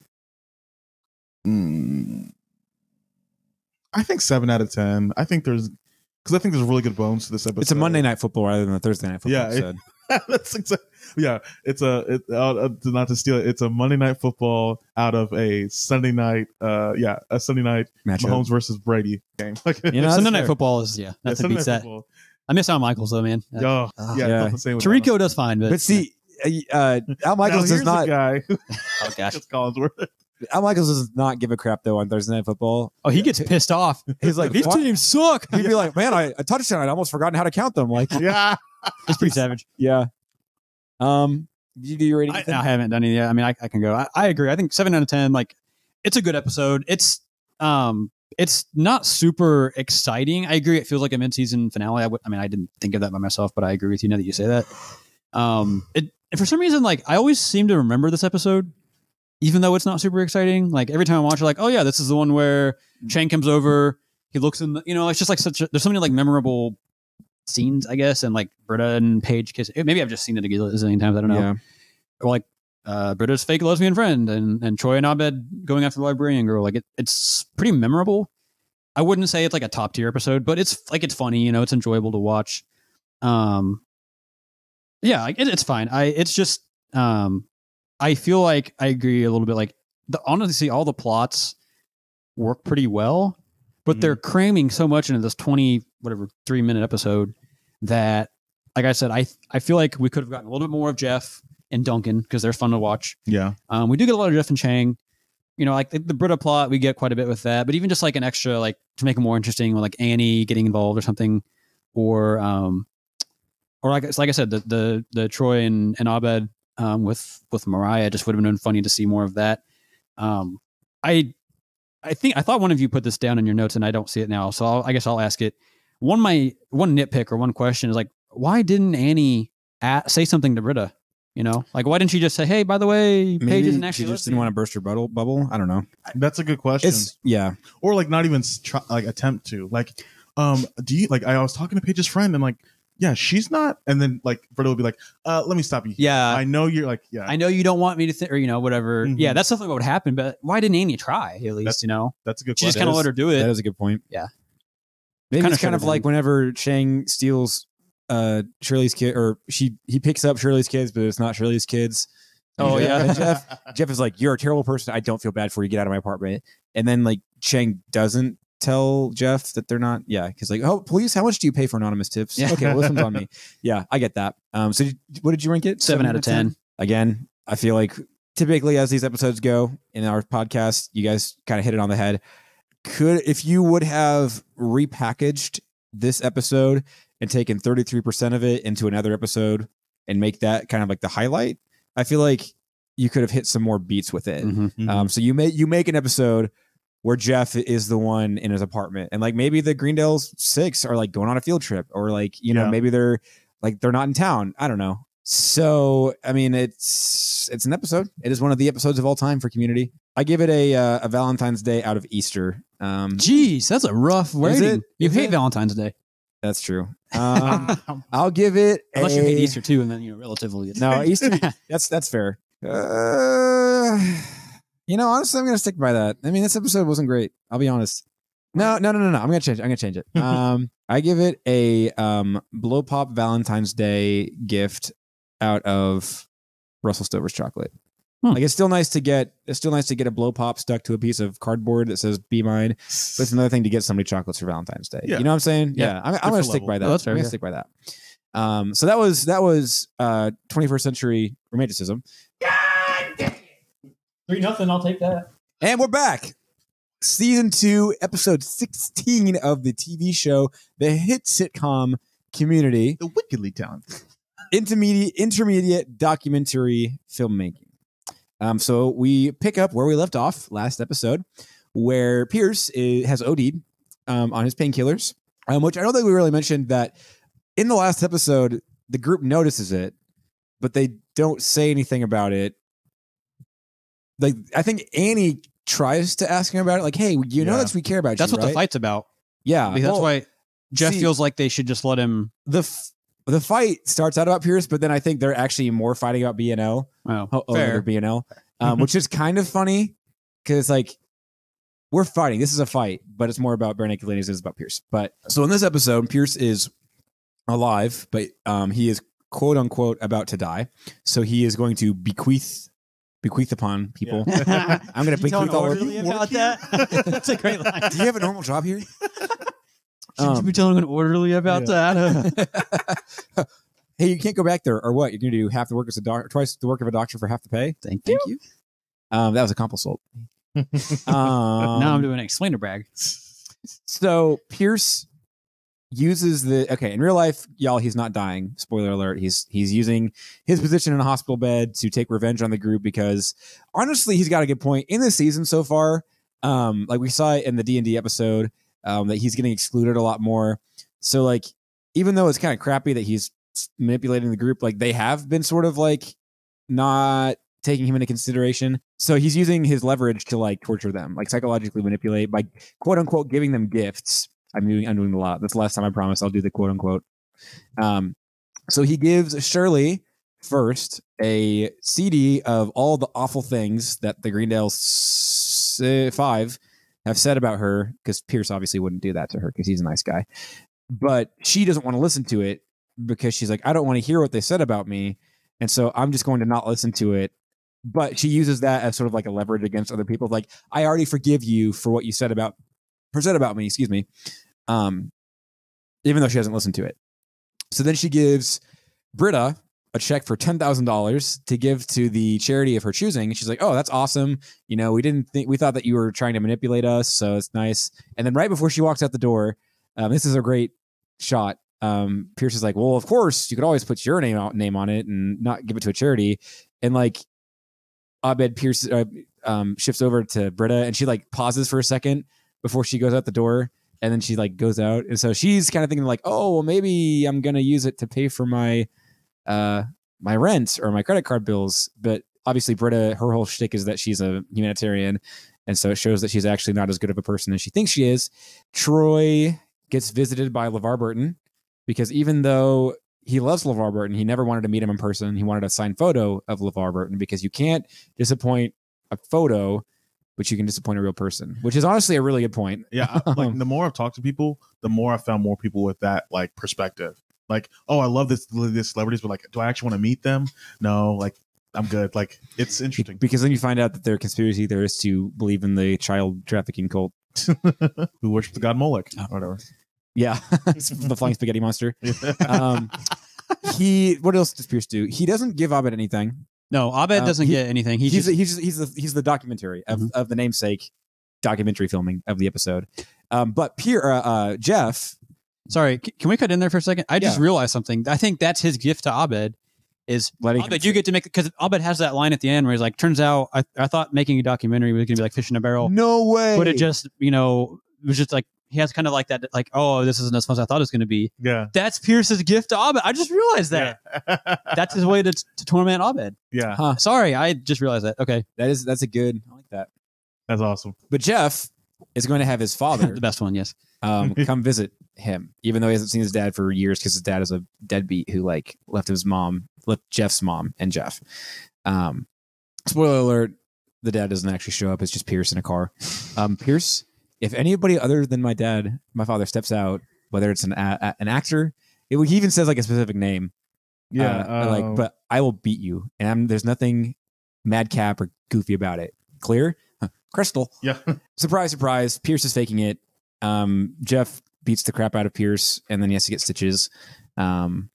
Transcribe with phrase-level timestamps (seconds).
[1.47, 2.33] Mm,
[3.95, 5.13] I think seven out of ten.
[5.17, 5.69] I think there's
[6.25, 7.63] because I think there's really good bones to this episode.
[7.63, 9.77] It's a Monday night football rather than a Thursday night football Yeah, it- episode.
[10.29, 10.87] That's exactly.
[11.17, 13.47] Yeah, it's a it, uh, not to steal it.
[13.49, 16.47] It's a Monday night football out of a Sunday night.
[16.61, 18.29] Uh, yeah, a Sunday night Matchup.
[18.29, 19.55] Mahomes versus Brady game.
[19.67, 21.73] Like, You know, that's Sunday night football is yeah, yeah, that's a Sunday beats night
[21.75, 21.83] that.
[21.83, 22.07] football.
[22.49, 23.43] I miss Al Michaels though, man.
[23.57, 24.15] Uh, Oh, Ah.
[24.17, 24.49] yeah, Yeah.
[24.51, 26.13] The same with Tirico does fine, but, But see,
[26.73, 28.05] uh, Al Michaels now, does here's not.
[28.05, 28.43] a guy.
[28.51, 30.07] oh gosh, It's Collinsworth.
[30.53, 32.93] Al Michaels does not give a crap though on Thursday night football.
[33.05, 34.03] oh he gets pissed off.
[34.21, 35.47] He's like, These "What?" teams suck.
[35.55, 36.83] he'd be like, "Man, I a touchdown.
[36.83, 38.57] I'd almost forgotten how to count them." Like, yeah,
[39.09, 39.67] It's pretty savage.
[39.77, 40.07] yeah.
[41.01, 41.49] Um,
[41.81, 42.35] did you do your rating?
[42.35, 42.55] I, Ethan?
[42.55, 43.29] I haven't done it yet.
[43.29, 43.95] I mean, I, I can go.
[43.95, 44.51] I, I agree.
[44.51, 45.33] I think seven out of ten.
[45.33, 45.57] Like,
[46.05, 46.85] it's a good episode.
[46.87, 47.21] It's
[47.61, 50.47] um, it's not super exciting.
[50.47, 50.79] I agree.
[50.79, 52.03] It feels like a mid-season finale.
[52.03, 54.03] I would- I mean, I didn't think of that by myself, but I agree with
[54.03, 54.67] you now that you say that.
[55.33, 58.73] Um, it for some reason, like I always seem to remember this episode,
[59.41, 60.71] even though it's not super exciting.
[60.71, 62.77] Like every time I watch it, like, oh yeah, this is the one where
[63.09, 63.99] Chang comes over.
[64.33, 65.61] He looks in the, you know, it's just like such.
[65.61, 66.77] A, there's so many like memorable
[67.47, 69.71] scenes, I guess, and like Britta and Paige kiss.
[69.77, 71.17] Maybe I've just seen it a zillion times.
[71.17, 71.55] I don't know Yeah.
[72.21, 72.43] or like
[72.85, 76.63] uh, Britta's fake lesbian friend and and Troy and Abed going after the librarian girl.
[76.63, 78.31] Like it, it's pretty memorable.
[78.95, 81.45] I wouldn't say it's like a top tier episode, but it's like it's funny.
[81.45, 82.65] You know, it's enjoyable to watch.
[83.23, 83.83] Um,
[85.03, 85.89] yeah, it, it's fine.
[85.89, 86.63] I it's just
[86.95, 87.45] um,
[88.01, 89.57] I feel like I agree a little bit.
[89.57, 89.75] Like
[90.09, 91.55] the honestly, all the plots
[92.37, 93.37] work pretty well,
[93.85, 97.35] but they're cramming so much into this twenty whatever three minute episode
[97.83, 98.31] that,
[98.75, 100.91] like I said, I I feel like we could have gotten a little bit more
[100.91, 101.41] of Jeff
[101.71, 103.17] and Duncan because they're fun to watch.
[103.27, 103.55] yeah.
[103.69, 104.97] Um, we do get a lot of Jeff and Chang.
[105.57, 107.65] You know, like the, the Britta plot, we get quite a bit with that.
[107.65, 110.45] But even just like an extra, like to make it more interesting, with like Annie
[110.45, 111.43] getting involved or something,
[111.95, 112.87] or um,
[113.83, 117.41] or like it's like I said, the the the Troy and, and Abed um, with
[117.51, 119.63] with Mariah just would have been funny to see more of that.
[120.19, 120.59] Um,
[121.03, 121.35] I
[122.03, 123.91] I think I thought one of you put this down in your notes, and I
[123.91, 124.51] don't see it now.
[124.51, 125.55] So I'll, I guess I'll ask it.
[125.99, 129.51] One my one nitpick or one question is like, why didn't Annie
[129.81, 130.93] at, say something to Britta?
[131.35, 133.87] You know, like why didn't she just say, "Hey, by the way, Paige isn't she
[133.87, 135.07] actually just didn't want to burst her bubble.
[135.07, 135.47] Bubble.
[135.51, 135.83] I don't know.
[136.15, 136.89] That's a good question.
[136.89, 137.55] It's yeah.
[137.83, 139.93] or like not even try, like attempt to like
[140.39, 142.57] um do you like I was talking to Paige's friend and like
[142.99, 145.95] yeah she's not and then like Britta will be like uh let me stop you
[145.99, 148.37] Yeah, I know you're like yeah I know you don't want me to think, or
[148.37, 149.07] you know, whatever.
[149.07, 149.17] Mhm.
[149.19, 150.15] Yeah, that's something that would happen.
[150.15, 151.65] But why didn't Annie try at least?
[151.67, 153.41] That's- you know, that's a good she just kind of let her do it.
[153.41, 154.03] That is a good point.
[154.11, 154.27] Yeah.
[155.31, 156.13] Maybe Kinda it's kind should've of like been.
[156.13, 157.67] whenever Chang steals
[158.09, 162.07] uh Shirley's kid or she he picks up Shirley's kids, but it's not Shirley's kids.
[162.59, 163.13] Oh, yeah.
[163.13, 164.95] Jeff Jeff is like, You're a terrible person.
[164.95, 165.69] I don't feel bad for you.
[165.69, 166.43] Get out of my apartment.
[166.75, 171.15] And then like Chang doesn't tell Jeff that they're not yeah, because like, oh police,
[171.15, 172.39] how much do you pay for anonymous tips?
[172.39, 172.53] Yeah.
[172.53, 173.29] Okay, well this one's on me.
[173.63, 174.37] Yeah, I get that.
[174.53, 175.83] Um so did, what did you rank it?
[175.83, 176.57] Seven out of 10.
[176.79, 177.95] Again, I feel like
[178.35, 181.89] typically as these episodes go in our podcast, you guys kind of hit it on
[181.89, 182.21] the head.
[182.85, 185.61] Could if you would have repackaged
[185.93, 186.85] this episode
[187.21, 189.69] and taken 33% of it into another episode
[190.07, 191.59] and make that kind of like the highlight,
[191.97, 192.43] I feel like
[192.97, 194.45] you could have hit some more beats with it.
[194.45, 194.75] Mhm.
[194.77, 194.89] Mhm.
[194.89, 196.51] Um, so you make you make an episode
[197.03, 200.97] where Jeff is the one in his apartment, and like maybe the Greendales six are
[200.97, 202.71] like going on a field trip, or like you know Yeah.
[202.71, 203.21] maybe they're
[203.63, 204.55] like they're not in town.
[204.59, 205.01] I don't know.
[205.25, 208.09] So I mean, it's it's an episode.
[208.23, 209.93] It is one of the episodes of all time for Community.
[210.17, 212.63] I give it a uh, a Valentine's Day out of Easter.
[212.81, 214.83] Um, Jeez, that's a rough rating.
[214.99, 215.31] You Is hate it?
[215.31, 215.95] Valentine's Day,
[216.43, 216.89] that's true.
[217.15, 220.73] Um, I'll give it unless you hate Easter too, and then you know relatively.
[220.77, 221.31] No, Easter.
[221.69, 222.39] That's that's fair.
[222.67, 223.97] Uh,
[224.87, 226.17] you know, honestly, I'm gonna stick by that.
[226.25, 227.33] I mean, this episode wasn't great.
[227.51, 228.07] I'll be honest.
[228.55, 229.19] No, no, no, no, no.
[229.19, 229.59] I'm gonna change.
[229.59, 229.63] It.
[229.63, 230.07] I'm gonna change it.
[230.17, 234.93] Um, I give it a um blow pop Valentine's Day gift
[235.41, 236.27] out of
[236.83, 237.73] Russell Stover's chocolate.
[238.23, 238.33] Hmm.
[238.33, 239.35] Like it's still nice to get.
[239.47, 241.99] It's still nice to get a blow pop stuck to a piece of cardboard that
[241.99, 245.01] says "Be mine." But it's another thing to get somebody chocolates for Valentine's Day.
[245.05, 245.19] Yeah.
[245.19, 245.75] You know what I'm saying?
[245.77, 245.95] Yeah.
[245.95, 246.01] Yeah.
[246.05, 246.69] I'm, I'm gonna stick level.
[246.69, 246.87] by that.
[246.87, 247.29] Oh, that's fair, I'm gonna yeah.
[247.29, 247.67] stick by that.
[248.33, 252.03] Um, so that was that was uh 21st century romanticism.
[254.29, 254.71] Three nothing.
[254.71, 255.31] I'll take that.
[255.61, 256.35] And we're back.
[257.03, 261.95] Season two, episode 16 of the TV show, the hit sitcom
[262.33, 262.97] Community.
[263.01, 264.03] the wickedly talented
[264.53, 267.69] intermediate intermediate documentary filmmaking.
[268.41, 271.23] Um, so we pick up where we left off last episode,
[271.73, 273.61] where Pierce is, has OD'd
[274.07, 275.15] um, on his painkillers,
[275.49, 276.97] um, which I don't think we really mentioned that
[277.57, 279.95] in the last episode the group notices it,
[280.61, 282.55] but they don't say anything about it.
[284.19, 287.65] Like I think Annie tries to ask him about it, like, "Hey, you know Yeah.
[287.65, 289.07] that we care about That's you, what the fight's about.
[289.45, 290.27] Yeah, Because that's well, why
[290.73, 292.31] Jeff see- feels like they should just let him.
[292.47, 292.91] the f-
[293.27, 296.37] the fight starts out about Pierce, but then I think they're actually more fighting about
[296.37, 296.89] BNL.
[297.09, 297.83] Oh, Oh, fair.
[297.83, 298.23] BNL,
[298.61, 299.97] um, which is kind of funny
[300.45, 300.97] because it's like
[301.91, 302.39] we're fighting.
[302.41, 304.83] This is a fight, but it's more about Barenaked Ladies than it's about Pierce.
[304.93, 306.71] But so in this episode, Pierce is
[307.49, 309.01] alive, but um, he is
[309.31, 310.69] quote unquote about to die.
[311.05, 312.69] So he is going to bequeath
[313.29, 314.25] bequeath upon people.
[314.27, 314.79] Yeah.
[314.95, 316.01] I'm going to Did you tell an bequeath all of you.
[316.01, 317.03] about that?
[317.07, 317.81] That's a great line.
[317.91, 318.81] Do you have a normal job here?
[320.19, 323.47] Should you Um, be telling an orderly about that?
[323.99, 325.13] hey, you can't go back there, or what?
[325.13, 326.91] You're going to do half the work as a doctor, twice the work of a
[326.91, 327.75] doctor for half the pay.
[327.83, 328.39] Thank Thank you.
[329.11, 329.99] Um, that was a compulsult.
[330.57, 332.87] Um, now I'm doing an explainer brag.
[333.85, 335.07] So Pierce
[335.91, 337.79] uses the okay in real life, y'all.
[337.79, 338.53] He's not dying.
[338.57, 339.19] Spoiler alert.
[339.19, 340.13] He's he's using
[340.45, 343.35] his position in a hospital bed to take revenge on the group because
[343.75, 346.05] honestly, he's got a good point in this season so far.
[346.43, 348.51] Um, like we saw it in the D and D episode,
[348.85, 350.61] um, that he's getting excluded a lot more.
[351.01, 351.45] So like,
[351.95, 353.31] even though it's kind of crappy that he's
[353.79, 356.15] manipulating the group, like they have been sort of like
[356.69, 358.81] not taking him into consideration.
[358.97, 362.45] So he's using his leverage to like torture them, like psychologically manipulate by
[362.81, 364.29] quote unquote giving them gifts.
[364.57, 365.41] I'm doing I'm doing a lot.
[365.41, 367.05] That's the last time I promise I'll do the quote unquote.
[367.81, 368.15] Um,
[368.71, 370.03] so he gives Shirley
[370.43, 375.81] first a CD of all the awful things that the Greendale s-
[376.13, 376.59] Five
[377.05, 379.85] have said about her, because Pierce obviously wouldn't do that to her because he's a
[379.85, 380.25] nice guy.
[380.89, 382.63] But she doesn't want to listen to it
[383.05, 385.19] because she's like, I don't want to hear what they said about me,
[385.61, 387.33] and so I'm just going to not listen to it.
[387.85, 390.29] But she uses that as sort of like a leverage against other people.
[390.29, 392.57] Like, I already forgive you for what you said about
[393.15, 394.07] or said about me, excuse me.
[394.69, 395.11] Um,
[396.05, 396.97] even though she hasn't listened to it.
[397.73, 398.61] So then she gives
[399.15, 399.57] Britta
[399.95, 403.33] a check for ten thousand dollars to give to the charity of her choosing.
[403.33, 404.39] She's like, "Oh, that's awesome.
[404.69, 407.37] You know, we didn't think we thought that you were trying to manipulate us, so
[407.37, 409.57] it's nice." And then right before she walks out the door,
[409.97, 410.73] um, this is a great
[411.19, 411.59] shot.
[411.83, 414.77] Um, Pierce is like, "Well, of course, you could always put your name out, name
[414.77, 416.39] on it and not give it to a charity."
[416.83, 417.19] And like,
[418.25, 419.05] Abed Pierce uh,
[419.45, 422.25] um, shifts over to Britta, and she like pauses for a second
[422.63, 423.71] before she goes out the door
[424.03, 426.63] and then she like goes out and so she's kind of thinking like oh well
[426.63, 428.87] maybe i'm gonna use it to pay for my
[429.47, 429.83] uh
[430.21, 431.91] my rent or my credit card bills.
[432.01, 435.19] But obviously britta her whole shtick is that she's a humanitarian
[435.67, 437.71] and so it shows that she's actually not as good of a person as she
[437.71, 438.31] thinks she is.
[438.73, 439.59] Troy
[439.91, 441.37] gets visited by levar burton
[441.87, 442.95] because even though
[443.25, 445.37] he loves levar burton he never wanted to meet him in person.
[445.37, 447.85] He wanted a signed photo of levar burton because you can't
[448.17, 448.75] disappoint
[449.11, 449.85] a photo
[450.37, 453.21] but you can disappoint a real person which is honestly a really good point Yeah,
[453.37, 456.25] like the more I've talked to people, the more I found more people with that
[456.31, 457.21] like perspective.
[457.49, 460.23] Like, oh, I love this this celebrities, but like, do I actually want to meet
[460.23, 460.47] them?
[460.81, 461.37] No, like,
[461.75, 462.15] I'm good.
[462.15, 463.19] Like, it's interesting.
[463.19, 466.89] because then you find out that they're conspiracy theorists to believe in the child trafficking
[466.89, 467.13] cult.
[468.23, 469.09] Who worship the god Moloch?
[469.19, 469.27] Oh.
[469.31, 469.59] or whatever.
[470.15, 471.95] Yeah, the flying spaghetti monster.
[472.49, 472.91] Um,
[473.75, 474.15] he.
[474.23, 475.05] What else does Pierce do?
[475.05, 476.47] He doesn't give Abed anything.
[476.71, 477.99] No, Abed Uh, doesn't he- get anything.
[477.99, 480.11] He He's just, the, he's he's the he's the documentary of, Mhm.
[480.13, 480.91] of the namesake
[481.43, 482.87] documentary filming of the episode.
[483.31, 485.17] Um, but Pierre, uh, uh, Jeff,
[485.69, 486.01] sorry.
[486.05, 487.05] c- Can we cut in there for a second?
[487.09, 487.43] I just Yeah.
[487.45, 488.09] realized something.
[488.09, 489.55] I think that's his gift to Abed.
[490.09, 492.65] Is letting Abed, you get to make because Abed has that line at the end
[492.67, 495.23] where he's like, "Turns out I, I thought making a documentary was going to be
[495.23, 496.57] like fish in a barrel, no way.
[496.57, 499.45] but it just you know it was just like he has kind of like that
[499.53, 501.67] like oh this isn't as fun as I thought it was going to be." Yeah.
[501.73, 503.03] That's Pierce's gift to Abed.
[503.05, 504.01] I just realized that.
[504.29, 504.57] Yeah.
[504.75, 506.37] That's his way to, to torment Abed.
[506.53, 506.75] yeah.
[506.77, 506.97] Huh.
[506.97, 508.19] Sorry, I just realized that.
[508.19, 509.41] Okay, that is that's a good.
[509.51, 509.89] I like that.
[510.49, 510.95] That's awesome.
[511.11, 511.69] But Jeff
[512.15, 513.55] is going to have his father the best one.
[513.55, 513.75] Yes.
[514.03, 517.23] um, come visit him, even though he hasn't seen his dad for years because his
[517.23, 521.21] dad is a deadbeat who like left his mom, left Jeff's mom and Jeff.
[521.85, 522.27] Um,
[522.87, 523.53] spoiler alert:
[524.03, 525.03] the dad doesn't actually show up.
[525.03, 525.91] It's just Pierce in a car.
[526.37, 527.05] Um, Pierce,
[527.41, 531.17] if anybody other than my dad, my father steps out, whether it's an a, a-
[531.21, 531.73] an actor,
[532.11, 533.53] it, he even says like a specific name.
[534.11, 534.39] Yeah.
[534.39, 537.15] uh, um, like, but I will beat you, and I'm, there's nothing
[537.65, 539.15] madcap or goofy about it.
[539.41, 540.09] Clear, Huh.
[540.33, 540.99] Crystal yeah.
[541.37, 542.99] surprise, surprise, Pierce is faking it.
[543.43, 546.91] Um, Jeff beats the crap out of Pierce, and then he has to get stitches.
[547.37, 547.91] Um,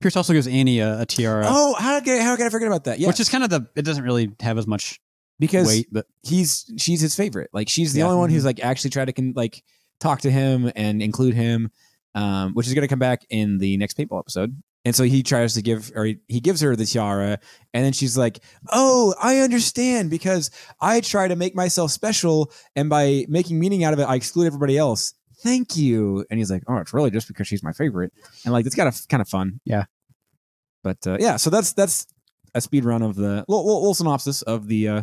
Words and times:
Pierce 0.00 0.16
also 0.16 0.32
gives 0.32 0.46
Annie 0.46 0.78
a, 0.78 1.00
a 1.00 1.06
tiara, 1.06 1.44
oh, 1.48 1.74
how 1.78 1.98
did 2.00 2.20
I, 2.20 2.22
how 2.24 2.36
did 2.36 2.46
I 2.46 2.50
forget 2.50 2.68
about 2.68 2.84
that? 2.84 3.00
Yeah, 3.00 3.08
which 3.08 3.18
is 3.20 3.28
kind 3.28 3.42
of 3.42 3.50
the. 3.50 3.66
It 3.74 3.82
doesn't 3.84 4.04
really 4.04 4.30
have 4.40 4.56
as 4.58 4.66
much 4.66 5.00
because 5.38 5.66
weight, 5.66 5.88
but 5.92 6.06
he's 6.22 6.70
she's 6.78 7.00
his 7.00 7.14
favorite. 7.14 7.50
Like 7.52 7.68
she's 7.68 7.92
the 7.92 8.00
Yeah. 8.00 8.06
only 8.06 8.18
one 8.18 8.28
Mm-hmm. 8.28 8.34
who's 8.36 8.44
like 8.44 8.60
actually 8.64 8.90
tried 8.90 9.06
to 9.06 9.12
con- 9.12 9.32
like 9.36 9.62
talk 10.00 10.20
to 10.22 10.30
him 10.30 10.70
and 10.76 11.02
include 11.02 11.34
him, 11.34 11.70
um, 12.14 12.52
which 12.54 12.66
is 12.66 12.74
going 12.74 12.82
to 12.82 12.88
come 12.88 12.98
back 12.98 13.24
in 13.30 13.58
the 13.58 13.76
next 13.76 13.96
paintball 13.96 14.20
episode. 14.20 14.60
And 14.84 14.94
so 14.94 15.02
he 15.02 15.22
tries 15.24 15.54
to 15.54 15.60
give, 15.62 15.90
or 15.96 16.04
he, 16.04 16.18
he 16.28 16.40
gives 16.40 16.60
her 16.60 16.74
the 16.76 16.86
tiara, 16.86 17.38
and 17.74 17.84
then 17.84 17.92
she's 17.92 18.16
like, 18.16 18.38
"Oh, 18.70 19.12
I 19.20 19.38
understand 19.40 20.08
because 20.08 20.50
I 20.80 21.00
try 21.00 21.26
to 21.28 21.36
make 21.36 21.54
myself 21.54 21.90
special, 21.90 22.52
and 22.76 22.88
by 22.88 23.26
making 23.28 23.58
meaning 23.58 23.82
out 23.84 23.92
of 23.92 23.98
it, 23.98 24.04
I 24.04 24.14
exclude 24.14 24.46
everybody 24.46 24.78
else. 24.78 25.14
Thank 25.42 25.76
you." 25.76 26.24
And 26.30 26.38
he's 26.38 26.50
like, 26.50 26.62
"Oh, 26.68 26.76
it's 26.76 26.94
really 26.94 27.10
just 27.10 27.26
because 27.28 27.48
she's 27.48 27.62
my 27.62 27.72
favorite," 27.72 28.12
and 28.44 28.52
like 28.52 28.66
it's 28.66 28.76
kind 28.76 28.88
of 28.88 28.96
kind 29.08 29.20
of 29.20 29.28
fun. 29.28 29.60
Yeah. 29.64 29.84
But 30.84 31.04
uh, 31.06 31.16
yeah, 31.20 31.36
so 31.36 31.50
that's 31.50 31.72
that's 31.72 32.06
a 32.54 32.60
speed 32.60 32.84
run 32.84 33.02
of 33.02 33.16
the 33.16 33.44
little, 33.48 33.64
little, 33.66 33.80
little 33.80 33.94
synopsis 33.94 34.42
of 34.42 34.68
the 34.68 34.88
uh, 34.88 35.02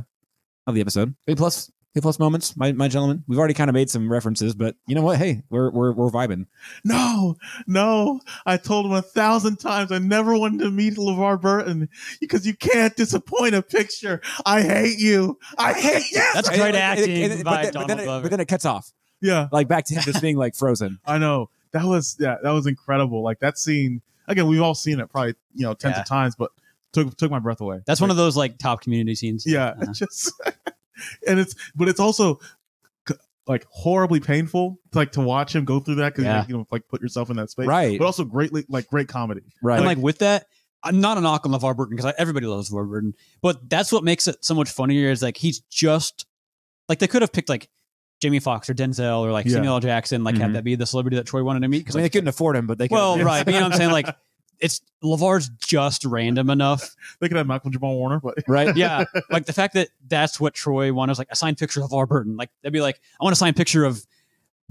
of 0.67 0.75
the 0.75 0.81
episode. 0.81 1.15
A 1.27 1.35
plus, 1.35 1.71
A 1.95 2.01
plus 2.01 2.19
moments, 2.19 2.57
my 2.57 2.71
my 2.73 2.87
gentlemen. 2.87 3.23
We've 3.27 3.39
already 3.39 3.53
kind 3.53 3.69
of 3.69 3.73
made 3.73 3.89
some 3.89 4.11
references, 4.11 4.53
but 4.55 4.75
you 4.87 4.95
know 4.95 5.01
what? 5.01 5.17
Hey, 5.17 5.43
we're 5.49 5.69
we're 5.71 5.91
we're 5.93 6.09
vibing. 6.09 6.47
No, 6.83 7.35
no. 7.67 8.19
I 8.45 8.57
told 8.57 8.85
him 8.85 8.91
a 8.91 9.01
thousand 9.01 9.57
times 9.57 9.91
I 9.91 9.99
never 9.99 10.37
wanted 10.37 10.59
to 10.63 10.71
meet 10.71 10.95
LeVar 10.95 11.39
Burton 11.39 11.87
because 12.19 12.45
you 12.45 12.53
can't 12.55 12.95
disappoint 12.95 13.55
a 13.55 13.61
picture. 13.61 14.21
I 14.45 14.61
hate 14.61 14.99
you. 14.99 15.37
I 15.57 15.73
hate 15.79 16.11
you. 16.11 16.21
That's 16.33 16.49
great 16.49 16.61
and- 16.61 16.77
acting 16.77 17.23
and- 17.23 17.33
and- 17.33 17.43
by 17.43 17.63
but, 17.63 17.73
then, 17.73 17.81
but, 17.81 17.87
then 17.87 17.99
it, 17.99 18.03
Glover. 18.05 18.21
but 18.23 18.31
then 18.31 18.39
it 18.41 18.47
cuts 18.47 18.65
off, 18.65 18.91
yeah, 19.21 19.47
like 19.51 19.67
back 19.67 19.85
to 19.85 19.93
him 19.93 20.01
just 20.03 20.21
being 20.21 20.35
like 20.37 20.55
frozen. 20.55 20.99
I 21.05 21.17
know. 21.17 21.49
That 21.71 21.85
was 21.85 22.15
yeah, 22.19 22.37
that 22.41 22.51
was 22.51 22.67
incredible. 22.67 23.21
Like 23.23 23.39
that 23.39 23.57
scene. 23.57 24.01
Again, 24.27 24.47
we've 24.47 24.61
all 24.61 24.73
seen 24.75 24.99
it 24.99 25.09
probably 25.09 25.35
you 25.53 25.65
know 25.65 25.73
tens 25.75 25.95
Yeah. 25.95 26.01
of 26.01 26.07
times, 26.07 26.35
but 26.35 26.49
took 26.95 27.15
took 27.17 27.29
my 27.31 27.39
breath 27.39 27.61
away. 27.61 27.81
That's 27.85 28.01
one 28.01 28.09
of 28.09 28.17
those 28.17 28.35
like 28.35 28.57
top 28.57 28.81
community 28.81 29.13
scenes. 29.15 29.43
yeah 29.45 29.73
Uh-huh. 29.79 29.93
just 29.93 30.31
and 31.27 31.39
it's 31.39 31.53
but 31.75 31.87
it's 31.87 31.99
also 31.99 32.39
like 33.47 33.63
horribly 33.69 34.19
painful 34.19 34.79
like 34.93 35.11
to 35.11 35.21
watch 35.21 35.53
him 35.53 35.65
go 35.65 35.79
through 35.79 35.95
that 35.95 36.13
because 36.13 36.23
Yeah. 36.25 36.45
you 36.47 36.57
know 36.57 36.67
like 36.71 36.87
put 36.87 37.01
yourself 37.01 37.29
in 37.29 37.35
that 37.37 37.51
space 37.51 37.67
Right. 37.67 37.99
but 37.99 38.05
also 38.05 38.23
greatly 38.23 38.65
like 38.69 38.87
great 38.87 39.07
comedy 39.07 39.41
Right. 39.61 39.77
And 39.77 39.85
like 39.85 39.99
with 39.99 40.17
that, 40.19 40.47
I'm 40.83 40.99
not 40.99 41.17
a 41.19 41.21
knock 41.21 41.45
on 41.45 41.51
LeVar 41.51 41.75
Burton 41.75 41.95
because 41.95 42.11
everybody 42.17 42.45
loves 42.47 42.71
LeVar 42.71 42.89
Burton, 42.89 43.13
but 43.41 43.69
that's 43.69 43.91
what 43.91 44.03
makes 44.03 44.27
it 44.27 44.43
so 44.45 44.53
much 44.55 44.69
funnier. 44.69 45.09
Is 45.11 45.21
like 45.21 45.37
he's 45.37 45.59
just 45.61 46.25
like 46.89 46.99
they 46.99 47.07
could 47.07 47.21
have 47.21 47.31
picked 47.31 47.49
like 47.49 47.69
Jamie 48.21 48.39
Foxx 48.39 48.69
or 48.69 48.73
Denzel 48.73 49.19
or 49.19 49.31
like 49.31 49.45
Yeah. 49.45 49.53
Samuel 49.53 49.73
L. 49.75 49.79
Jackson, 49.79 50.23
like 50.23 50.35
Mhm. 50.35 50.39
have 50.41 50.53
that 50.53 50.63
be 50.63 50.75
the 50.75 50.85
celebrity 50.87 51.17
that 51.17 51.25
Troy 51.27 51.43
wanted 51.43 51.59
to 51.61 51.67
meet. 51.67 51.77
I 51.77 51.79
Because 51.81 51.95
mean, 51.95 52.03
they 52.03 52.09
couldn't 52.09 52.27
afford 52.29 52.55
him, 52.55 52.65
but 52.67 52.77
they 52.79 52.87
could. 52.87 52.95
well, 52.95 53.17
right, 53.19 53.43
but 53.45 53.53
you 53.53 53.59
know 53.59 53.65
what 53.67 53.73
I'm 53.73 53.77
saying? 53.77 53.91
Like 53.91 54.07
it's 54.59 54.81
LeVar's 55.03 55.49
just 55.59 56.05
random 56.05 56.49
enough. 56.49 56.95
they 57.19 57.27
could 57.27 57.37
have 57.37 57.47
Malcolm 57.47 57.71
Jamal 57.71 57.95
Warner 57.95 58.19
but 58.19 58.35
right. 58.47 58.75
Yeah, 58.75 59.05
like 59.29 59.45
the 59.45 59.53
fact 59.53 59.73
that 59.75 59.89
that's 60.07 60.39
what 60.39 60.53
Troy 60.53 60.91
wanted 60.93 61.11
was 61.11 61.19
like 61.19 61.27
a 61.31 61.35
signed 61.35 61.57
picture 61.57 61.81
of 61.83 61.89
LeVar 61.89 62.07
Burton. 62.07 62.37
Like 62.37 62.49
that'd 62.61 62.73
be 62.73 62.81
like 62.81 62.99
I 63.19 63.23
want 63.23 63.33
a 63.33 63.35
signed 63.35 63.55
picture 63.55 63.85
of 63.85 64.05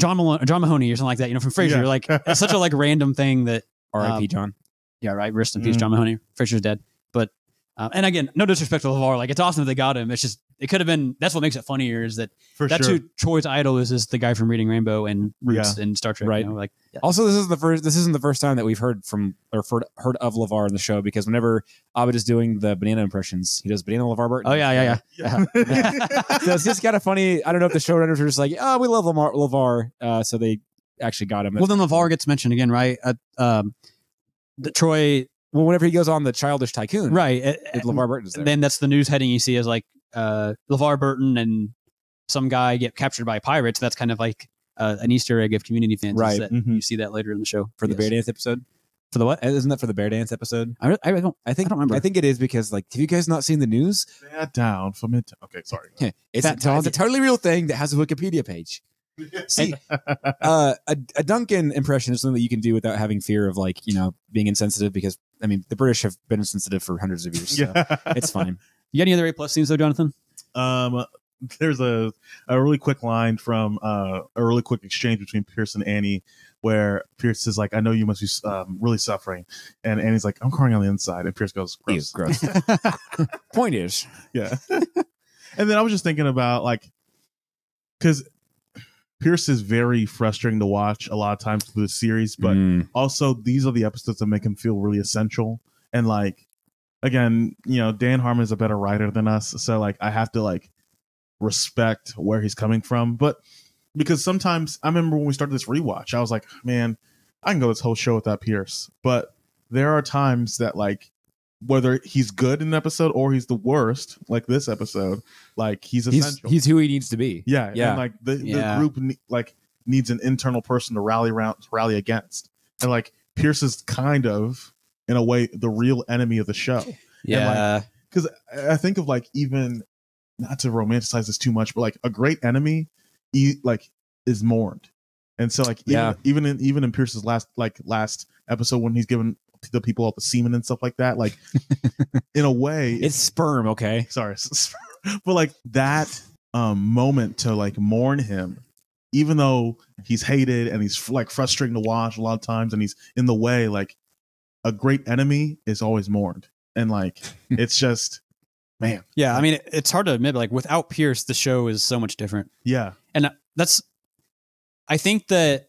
John 0.00 0.16
Malone, 0.16 0.44
John 0.46 0.60
Mahoney 0.60 0.90
or 0.90 0.96
something 0.96 1.06
like 1.06 1.18
that. 1.18 1.28
You 1.28 1.34
know, 1.34 1.40
from 1.40 1.52
Frasier. 1.52 1.82
Yeah. 1.82 1.86
Like 1.86 2.06
it's 2.08 2.40
such 2.40 2.52
a 2.52 2.58
like 2.58 2.72
random 2.72 3.14
thing 3.14 3.44
that 3.44 3.64
R.I.P. 3.92 4.24
Um, 4.24 4.28
John. 4.28 4.54
Yeah, 5.00 5.12
right. 5.12 5.32
Rest 5.32 5.54
in 5.56 5.62
peace, 5.62 5.76
Mm. 5.76 5.80
John 5.80 5.90
Mahoney. 5.92 6.18
Frasier's 6.38 6.60
dead. 6.62 6.80
But 7.12 7.30
um, 7.76 7.90
and 7.92 8.06
again, 8.06 8.30
no 8.34 8.46
disrespect 8.46 8.82
to 8.82 8.88
LeVar. 8.88 9.16
Like 9.18 9.30
it's 9.30 9.40
awesome 9.40 9.62
that 9.64 9.66
they 9.66 9.74
got 9.74 9.96
him. 9.96 10.10
It's 10.10 10.22
just 10.22 10.40
it 10.58 10.68
could 10.68 10.80
have 10.80 10.86
been. 10.86 11.16
That's 11.20 11.34
what 11.34 11.40
makes 11.40 11.56
it 11.56 11.62
funnier 11.62 12.04
is 12.04 12.16
that 12.16 12.30
for 12.54 12.68
that's 12.68 12.86
sure 12.86 12.96
who 12.98 13.04
Troy's 13.16 13.46
idol 13.46 13.78
is. 13.78 13.92
Is 13.92 14.06
the 14.06 14.18
guy 14.18 14.34
from 14.34 14.48
Reading 14.48 14.68
Rainbow 14.68 15.06
and 15.06 15.34
Roots 15.42 15.78
and 15.78 15.96
Star 15.96 16.12
Trek. 16.12 16.28
Right. 16.28 16.44
You 16.44 16.50
know, 16.50 16.56
like 16.56 16.70
Also, 17.02 17.26
this 17.26 17.34
is 17.34 17.48
the 17.48 17.56
first. 17.56 17.84
This 17.84 17.96
isn't 17.96 18.12
the 18.12 18.20
first 18.20 18.40
time 18.40 18.56
that 18.56 18.64
we've 18.64 18.78
heard 18.78 19.04
from 19.04 19.34
or 19.52 19.62
heard, 19.68 19.84
heard 19.96 20.16
of 20.16 20.34
Levar 20.34 20.66
in 20.68 20.72
the 20.72 20.78
show 20.78 21.02
because 21.02 21.26
whenever 21.26 21.64
Abed 21.96 22.14
is 22.14 22.24
doing 22.24 22.60
the 22.60 22.76
banana 22.76 23.02
impressions, 23.02 23.60
he 23.62 23.68
does 23.68 23.82
banana 23.82 24.04
Levar 24.04 24.28
Burton. 24.28 24.52
oh 24.52 24.54
yeah, 24.54 24.72
yeah, 24.72 24.98
yeah. 25.16 25.44
yeah. 25.54 26.38
so 26.38 26.54
it's 26.54 26.64
just 26.64 26.82
kind 26.82 26.96
of 26.96 27.02
funny. 27.02 27.44
I 27.44 27.52
don't 27.52 27.60
know 27.60 27.66
if 27.66 27.72
the 27.72 27.78
showrunners 27.78 28.20
are 28.20 28.26
just 28.26 28.38
like, 28.38 28.52
oh, 28.60 28.78
we 28.78 28.88
love 28.88 29.04
Lamar 29.04 29.32
Levar, 29.32 29.90
uh, 30.00 30.22
so 30.22 30.38
they 30.38 30.60
actually 31.00 31.26
got 31.26 31.46
him. 31.46 31.54
Well, 31.54 31.66
then 31.66 31.78
LeVar 31.78 32.08
gets 32.08 32.26
mentioned 32.26 32.52
again, 32.52 32.70
right? 32.70 32.98
Uh, 33.02 33.14
um, 33.38 33.74
the 34.58 34.70
Troy, 34.70 35.26
well, 35.52 35.64
whenever 35.64 35.84
he 35.84 35.90
goes 35.90 36.08
on 36.08 36.24
the 36.24 36.32
Childish 36.32 36.72
Tycoon, 36.72 37.12
right? 37.12 37.42
with 37.74 37.82
Levar 37.84 38.06
Burton's 38.06 38.34
there. 38.34 38.44
then 38.44 38.60
that's 38.60 38.78
the 38.78 38.88
news 38.88 39.08
heading 39.08 39.30
you 39.30 39.38
see 39.38 39.56
is 39.56 39.66
like 39.66 39.84
uh, 40.14 40.54
LeVar 40.70 40.98
Burton 40.98 41.36
and 41.36 41.70
some 42.28 42.48
guy 42.48 42.76
get 42.76 42.96
captured 42.96 43.24
by 43.26 43.38
pirates. 43.38 43.80
That's 43.80 43.96
kind 43.96 44.10
of 44.10 44.18
like 44.18 44.48
uh, 44.76 44.96
an 45.00 45.10
Easter 45.12 45.40
egg 45.40 45.54
of 45.54 45.64
community 45.64 45.96
fans. 45.96 46.18
Right. 46.18 46.40
That 46.40 46.52
Mhm. 46.52 46.74
You 46.76 46.80
see 46.80 46.96
that 46.96 47.12
later 47.12 47.32
in 47.32 47.38
the 47.38 47.44
show 47.44 47.70
for 47.76 47.86
the 47.86 47.94
Bear 47.94 48.10
Dance 48.10 48.28
episode. 48.28 48.64
For 49.12 49.18
the 49.20 49.26
what? 49.26 49.44
Uh, 49.44 49.48
Isn't 49.48 49.68
that 49.70 49.78
for 49.78 49.86
the 49.86 49.94
Bear 49.94 50.10
Dance 50.10 50.32
episode? 50.32 50.74
I, 50.80 50.96
I 51.04 51.12
don't. 51.12 51.36
I 51.46 51.54
think 51.54 51.66
I 51.66 51.68
don't 51.70 51.78
remember. 51.78 51.94
I 51.94 52.00
think 52.00 52.16
it 52.16 52.24
is 52.24 52.36
because 52.38 52.72
like, 52.72 52.86
have 52.92 53.00
you 53.00 53.06
guys 53.06 53.28
not 53.28 53.44
seen 53.44 53.60
the 53.60 53.66
news? 53.66 54.06
Bad 54.32 54.52
down 54.52 54.92
from 54.92 55.14
it 55.14 55.30
okay 55.44 55.62
sorry 55.64 55.90
It's, 56.32 56.44
Fat 56.44 56.64
a, 56.64 56.78
it's 56.78 56.86
a 56.88 56.90
totally 56.90 57.20
real 57.20 57.36
thing 57.36 57.68
that 57.68 57.76
has 57.76 57.92
a 57.92 57.96
Wikipedia 57.96 58.44
page. 58.44 58.82
See, 59.46 59.72
uh, 59.88 60.74
a, 60.88 60.96
a 61.14 61.22
Duncan 61.22 61.70
impression 61.70 62.12
is 62.12 62.22
something 62.22 62.34
that 62.34 62.40
you 62.40 62.48
can 62.48 62.58
do 62.58 62.74
without 62.74 62.98
having 62.98 63.20
fear 63.20 63.48
of 63.48 63.56
like 63.56 63.86
you 63.86 63.94
know 63.94 64.14
being 64.32 64.48
insensitive 64.48 64.92
because 64.92 65.16
I 65.40 65.46
mean 65.46 65.64
the 65.68 65.76
British 65.76 66.02
have 66.02 66.16
been 66.28 66.40
insensitive 66.40 66.82
for 66.82 66.98
hundreds 66.98 67.24
of 67.24 67.36
years. 67.36 67.56
So 67.56 67.70
yeah 67.76 67.96
it's 68.06 68.32
fine. 68.32 68.58
You 68.94 68.98
got 69.00 69.02
any 69.02 69.14
other 69.14 69.26
A 69.26 69.32
plus 69.32 69.52
scenes 69.52 69.68
though, 69.68 69.76
Jonathan? 69.76 70.14
um 70.54 71.04
there's 71.58 71.80
a 71.80 72.12
a 72.48 72.62
really 72.62 72.78
quick 72.78 73.02
line 73.02 73.36
from 73.36 73.76
uh 73.82 74.20
a 74.36 74.44
really 74.44 74.62
quick 74.62 74.84
exchange 74.84 75.18
between 75.18 75.42
Pierce 75.42 75.74
and 75.74 75.84
Annie 75.86 76.22
where 76.60 77.02
Pierce 77.18 77.46
is 77.48 77.58
like 77.58 77.74
I 77.74 77.80
know 77.80 77.90
you 77.90 78.06
must 78.06 78.20
be 78.20 78.48
um, 78.48 78.78
really 78.80 78.98
suffering 78.98 79.44
and 79.82 80.00
Annie's 80.00 80.24
like 80.24 80.38
I'm 80.40 80.50
crying 80.52 80.74
on 80.74 80.80
the 80.80 80.88
inside 80.88 81.26
and 81.26 81.34
Pierce 81.34 81.50
goes 81.52 81.76
Ew, 81.88 82.00
gross 82.12 82.12
gross. 82.12 82.44
Point 83.52 83.74
is, 83.74 84.06
Yeah. 84.32 84.54
and 84.70 85.68
then 85.68 85.76
I 85.76 85.82
was 85.82 85.92
just 85.92 86.04
thinking 86.04 86.26
about 86.28 86.62
like, 86.64 86.90
because 87.98 88.26
Pierce 89.20 89.48
is 89.48 89.60
very 89.60 90.06
frustrating 90.06 90.60
to 90.60 90.66
watch 90.66 91.08
a 91.08 91.16
lot 91.16 91.32
of 91.32 91.38
times 91.40 91.64
through 91.64 91.82
the 91.82 91.88
series, 91.88 92.36
but 92.36 92.56
Mm, 92.56 92.88
also 92.94 93.34
these 93.34 93.66
are 93.66 93.72
the 93.72 93.84
episodes 93.84 94.18
that 94.20 94.26
make 94.26 94.44
him 94.44 94.54
feel 94.56 94.76
really 94.78 94.98
essential. 94.98 95.60
And 95.92 96.06
like, 96.06 96.46
again, 97.04 97.54
you 97.66 97.78
know, 97.78 97.92
Dan 97.92 98.18
Harmon 98.18 98.42
is 98.42 98.50
a 98.50 98.56
better 98.56 98.76
writer 98.76 99.10
than 99.10 99.28
us, 99.28 99.54
so 99.62 99.78
like 99.78 99.96
I 100.00 100.10
have 100.10 100.32
to 100.32 100.42
like 100.42 100.70
respect 101.40 102.12
where 102.16 102.40
he's 102.40 102.54
coming 102.54 102.80
from. 102.80 103.16
But 103.16 103.36
because 103.96 104.24
sometimes 104.24 104.78
I 104.82 104.88
remember 104.88 105.16
when 105.16 105.26
we 105.26 105.32
started 105.32 105.54
this 105.54 105.66
rewatch, 105.66 106.14
I 106.14 106.20
was 106.20 106.30
like, 106.30 106.46
man, 106.64 106.96
I 107.42 107.52
can 107.52 107.60
go 107.60 107.68
this 107.68 107.80
whole 107.80 107.94
show 107.94 108.14
without 108.14 108.40
Pierce. 108.40 108.90
But 109.02 109.34
there 109.70 109.92
are 109.92 110.02
times 110.02 110.58
that 110.58 110.76
like 110.76 111.10
whether 111.66 112.00
he's 112.04 112.30
good 112.30 112.60
in 112.60 112.68
an 112.68 112.74
episode 112.74 113.12
or 113.14 113.32
he's 113.32 113.46
the 113.46 113.54
worst, 113.54 114.18
like 114.28 114.46
this 114.46 114.68
episode, 114.68 115.20
like 115.56 115.84
he's 115.84 116.06
he's 116.06 116.24
essential. 116.26 116.50
he's 116.50 116.64
who 116.66 116.78
he 116.78 116.88
needs 116.88 117.08
to 117.10 117.16
be. 117.16 117.42
yeah, 117.46 117.72
yeah. 117.74 117.90
And 117.90 117.98
like 117.98 118.12
the, 118.22 118.36
Yeah. 118.36 118.74
the 118.74 118.80
group 118.80 118.96
ne- 118.96 119.18
like 119.28 119.54
needs 119.86 120.10
an 120.10 120.20
internal 120.22 120.62
person 120.62 120.94
to 120.94 121.00
rally 121.00 121.30
around, 121.30 121.56
to 121.62 121.68
rally 121.70 121.96
against, 121.96 122.50
and 122.82 122.90
like 122.90 123.12
Pierce 123.34 123.62
is 123.62 123.82
kind 123.82 124.26
of 124.26 124.73
in 125.08 125.16
a 125.16 125.22
way 125.22 125.48
the 125.52 125.68
real 125.68 126.04
enemy 126.08 126.38
of 126.38 126.46
the 126.46 126.54
show 126.54 126.82
Yeah. 127.24 127.82
because 128.10 128.28
I 128.56 128.76
think 128.76 128.98
of 128.98 129.06
like 129.08 129.28
even 129.34 129.82
not 130.38 130.58
to 130.60 130.68
romanticize 130.68 131.26
this 131.26 131.38
too 131.38 131.52
much, 131.52 131.74
but 131.74 131.80
like 131.82 131.98
a 132.04 132.10
great 132.10 132.38
enemy, 132.44 132.88
e- 133.32 133.56
like 133.62 133.90
is 134.26 134.42
mourned, 134.42 134.88
and 135.38 135.52
so 135.52 135.62
like 135.62 135.80
even, 135.86 135.92
Yeah. 135.92 136.14
even 136.24 136.46
in 136.46 136.60
even 136.60 136.84
in 136.84 136.92
Pierce's 136.92 137.24
last 137.24 137.46
like 137.56 137.78
last 137.84 138.26
episode 138.48 138.78
when 138.78 138.94
he's 138.94 139.06
given 139.06 139.36
the 139.72 139.80
people 139.80 140.04
all 140.04 140.12
the 140.14 140.20
semen 140.20 140.54
and 140.54 140.64
stuff 140.64 140.82
like 140.82 140.96
that, 140.98 141.16
like 141.18 141.36
in 142.34 142.44
a 142.44 142.52
way, 142.52 142.94
It's 142.94 143.14
sperm, 143.16 143.68
okay? 143.68 144.06
sorry, 144.10 144.36
but 145.24 145.32
like 145.34 145.52
that 145.66 146.20
um 146.52 146.78
moment 146.86 147.38
to 147.38 147.54
like 147.54 147.78
mourn 147.78 148.18
him, 148.18 148.58
even 149.12 149.36
though 149.36 149.76
he's 150.04 150.22
hated 150.22 150.68
and 150.68 150.82
he's 150.82 151.08
like 151.10 151.30
frustrating 151.30 151.74
to 151.74 151.80
watch 151.80 152.16
a 152.18 152.22
lot 152.22 152.34
of 152.34 152.40
times, 152.40 152.72
and 152.72 152.82
he's 152.82 152.96
in 153.16 153.26
the 153.26 153.34
way, 153.34 153.68
like 153.68 153.96
a 154.64 154.72
great 154.72 155.06
enemy 155.08 155.58
is 155.66 155.82
always 155.82 156.08
mourned, 156.10 156.48
and 156.74 156.90
like 156.90 157.20
it's 157.50 157.76
just 157.76 158.20
man. 158.80 159.04
yeah. 159.14 159.36
I 159.36 159.40
mean, 159.40 159.58
it's 159.72 159.90
hard 159.90 160.06
to 160.06 160.12
admit, 160.12 160.34
but 160.34 160.40
like 160.40 160.50
without 160.52 160.90
Pierce, 160.90 161.24
the 161.24 161.34
show 161.34 161.68
is 161.68 161.82
so 161.82 161.98
much 162.00 162.16
different. 162.16 162.50
Yeah. 162.64 162.92
and 163.14 163.30
that's 163.56 163.82
i 164.88 164.96
think 164.96 165.28
that 165.28 165.68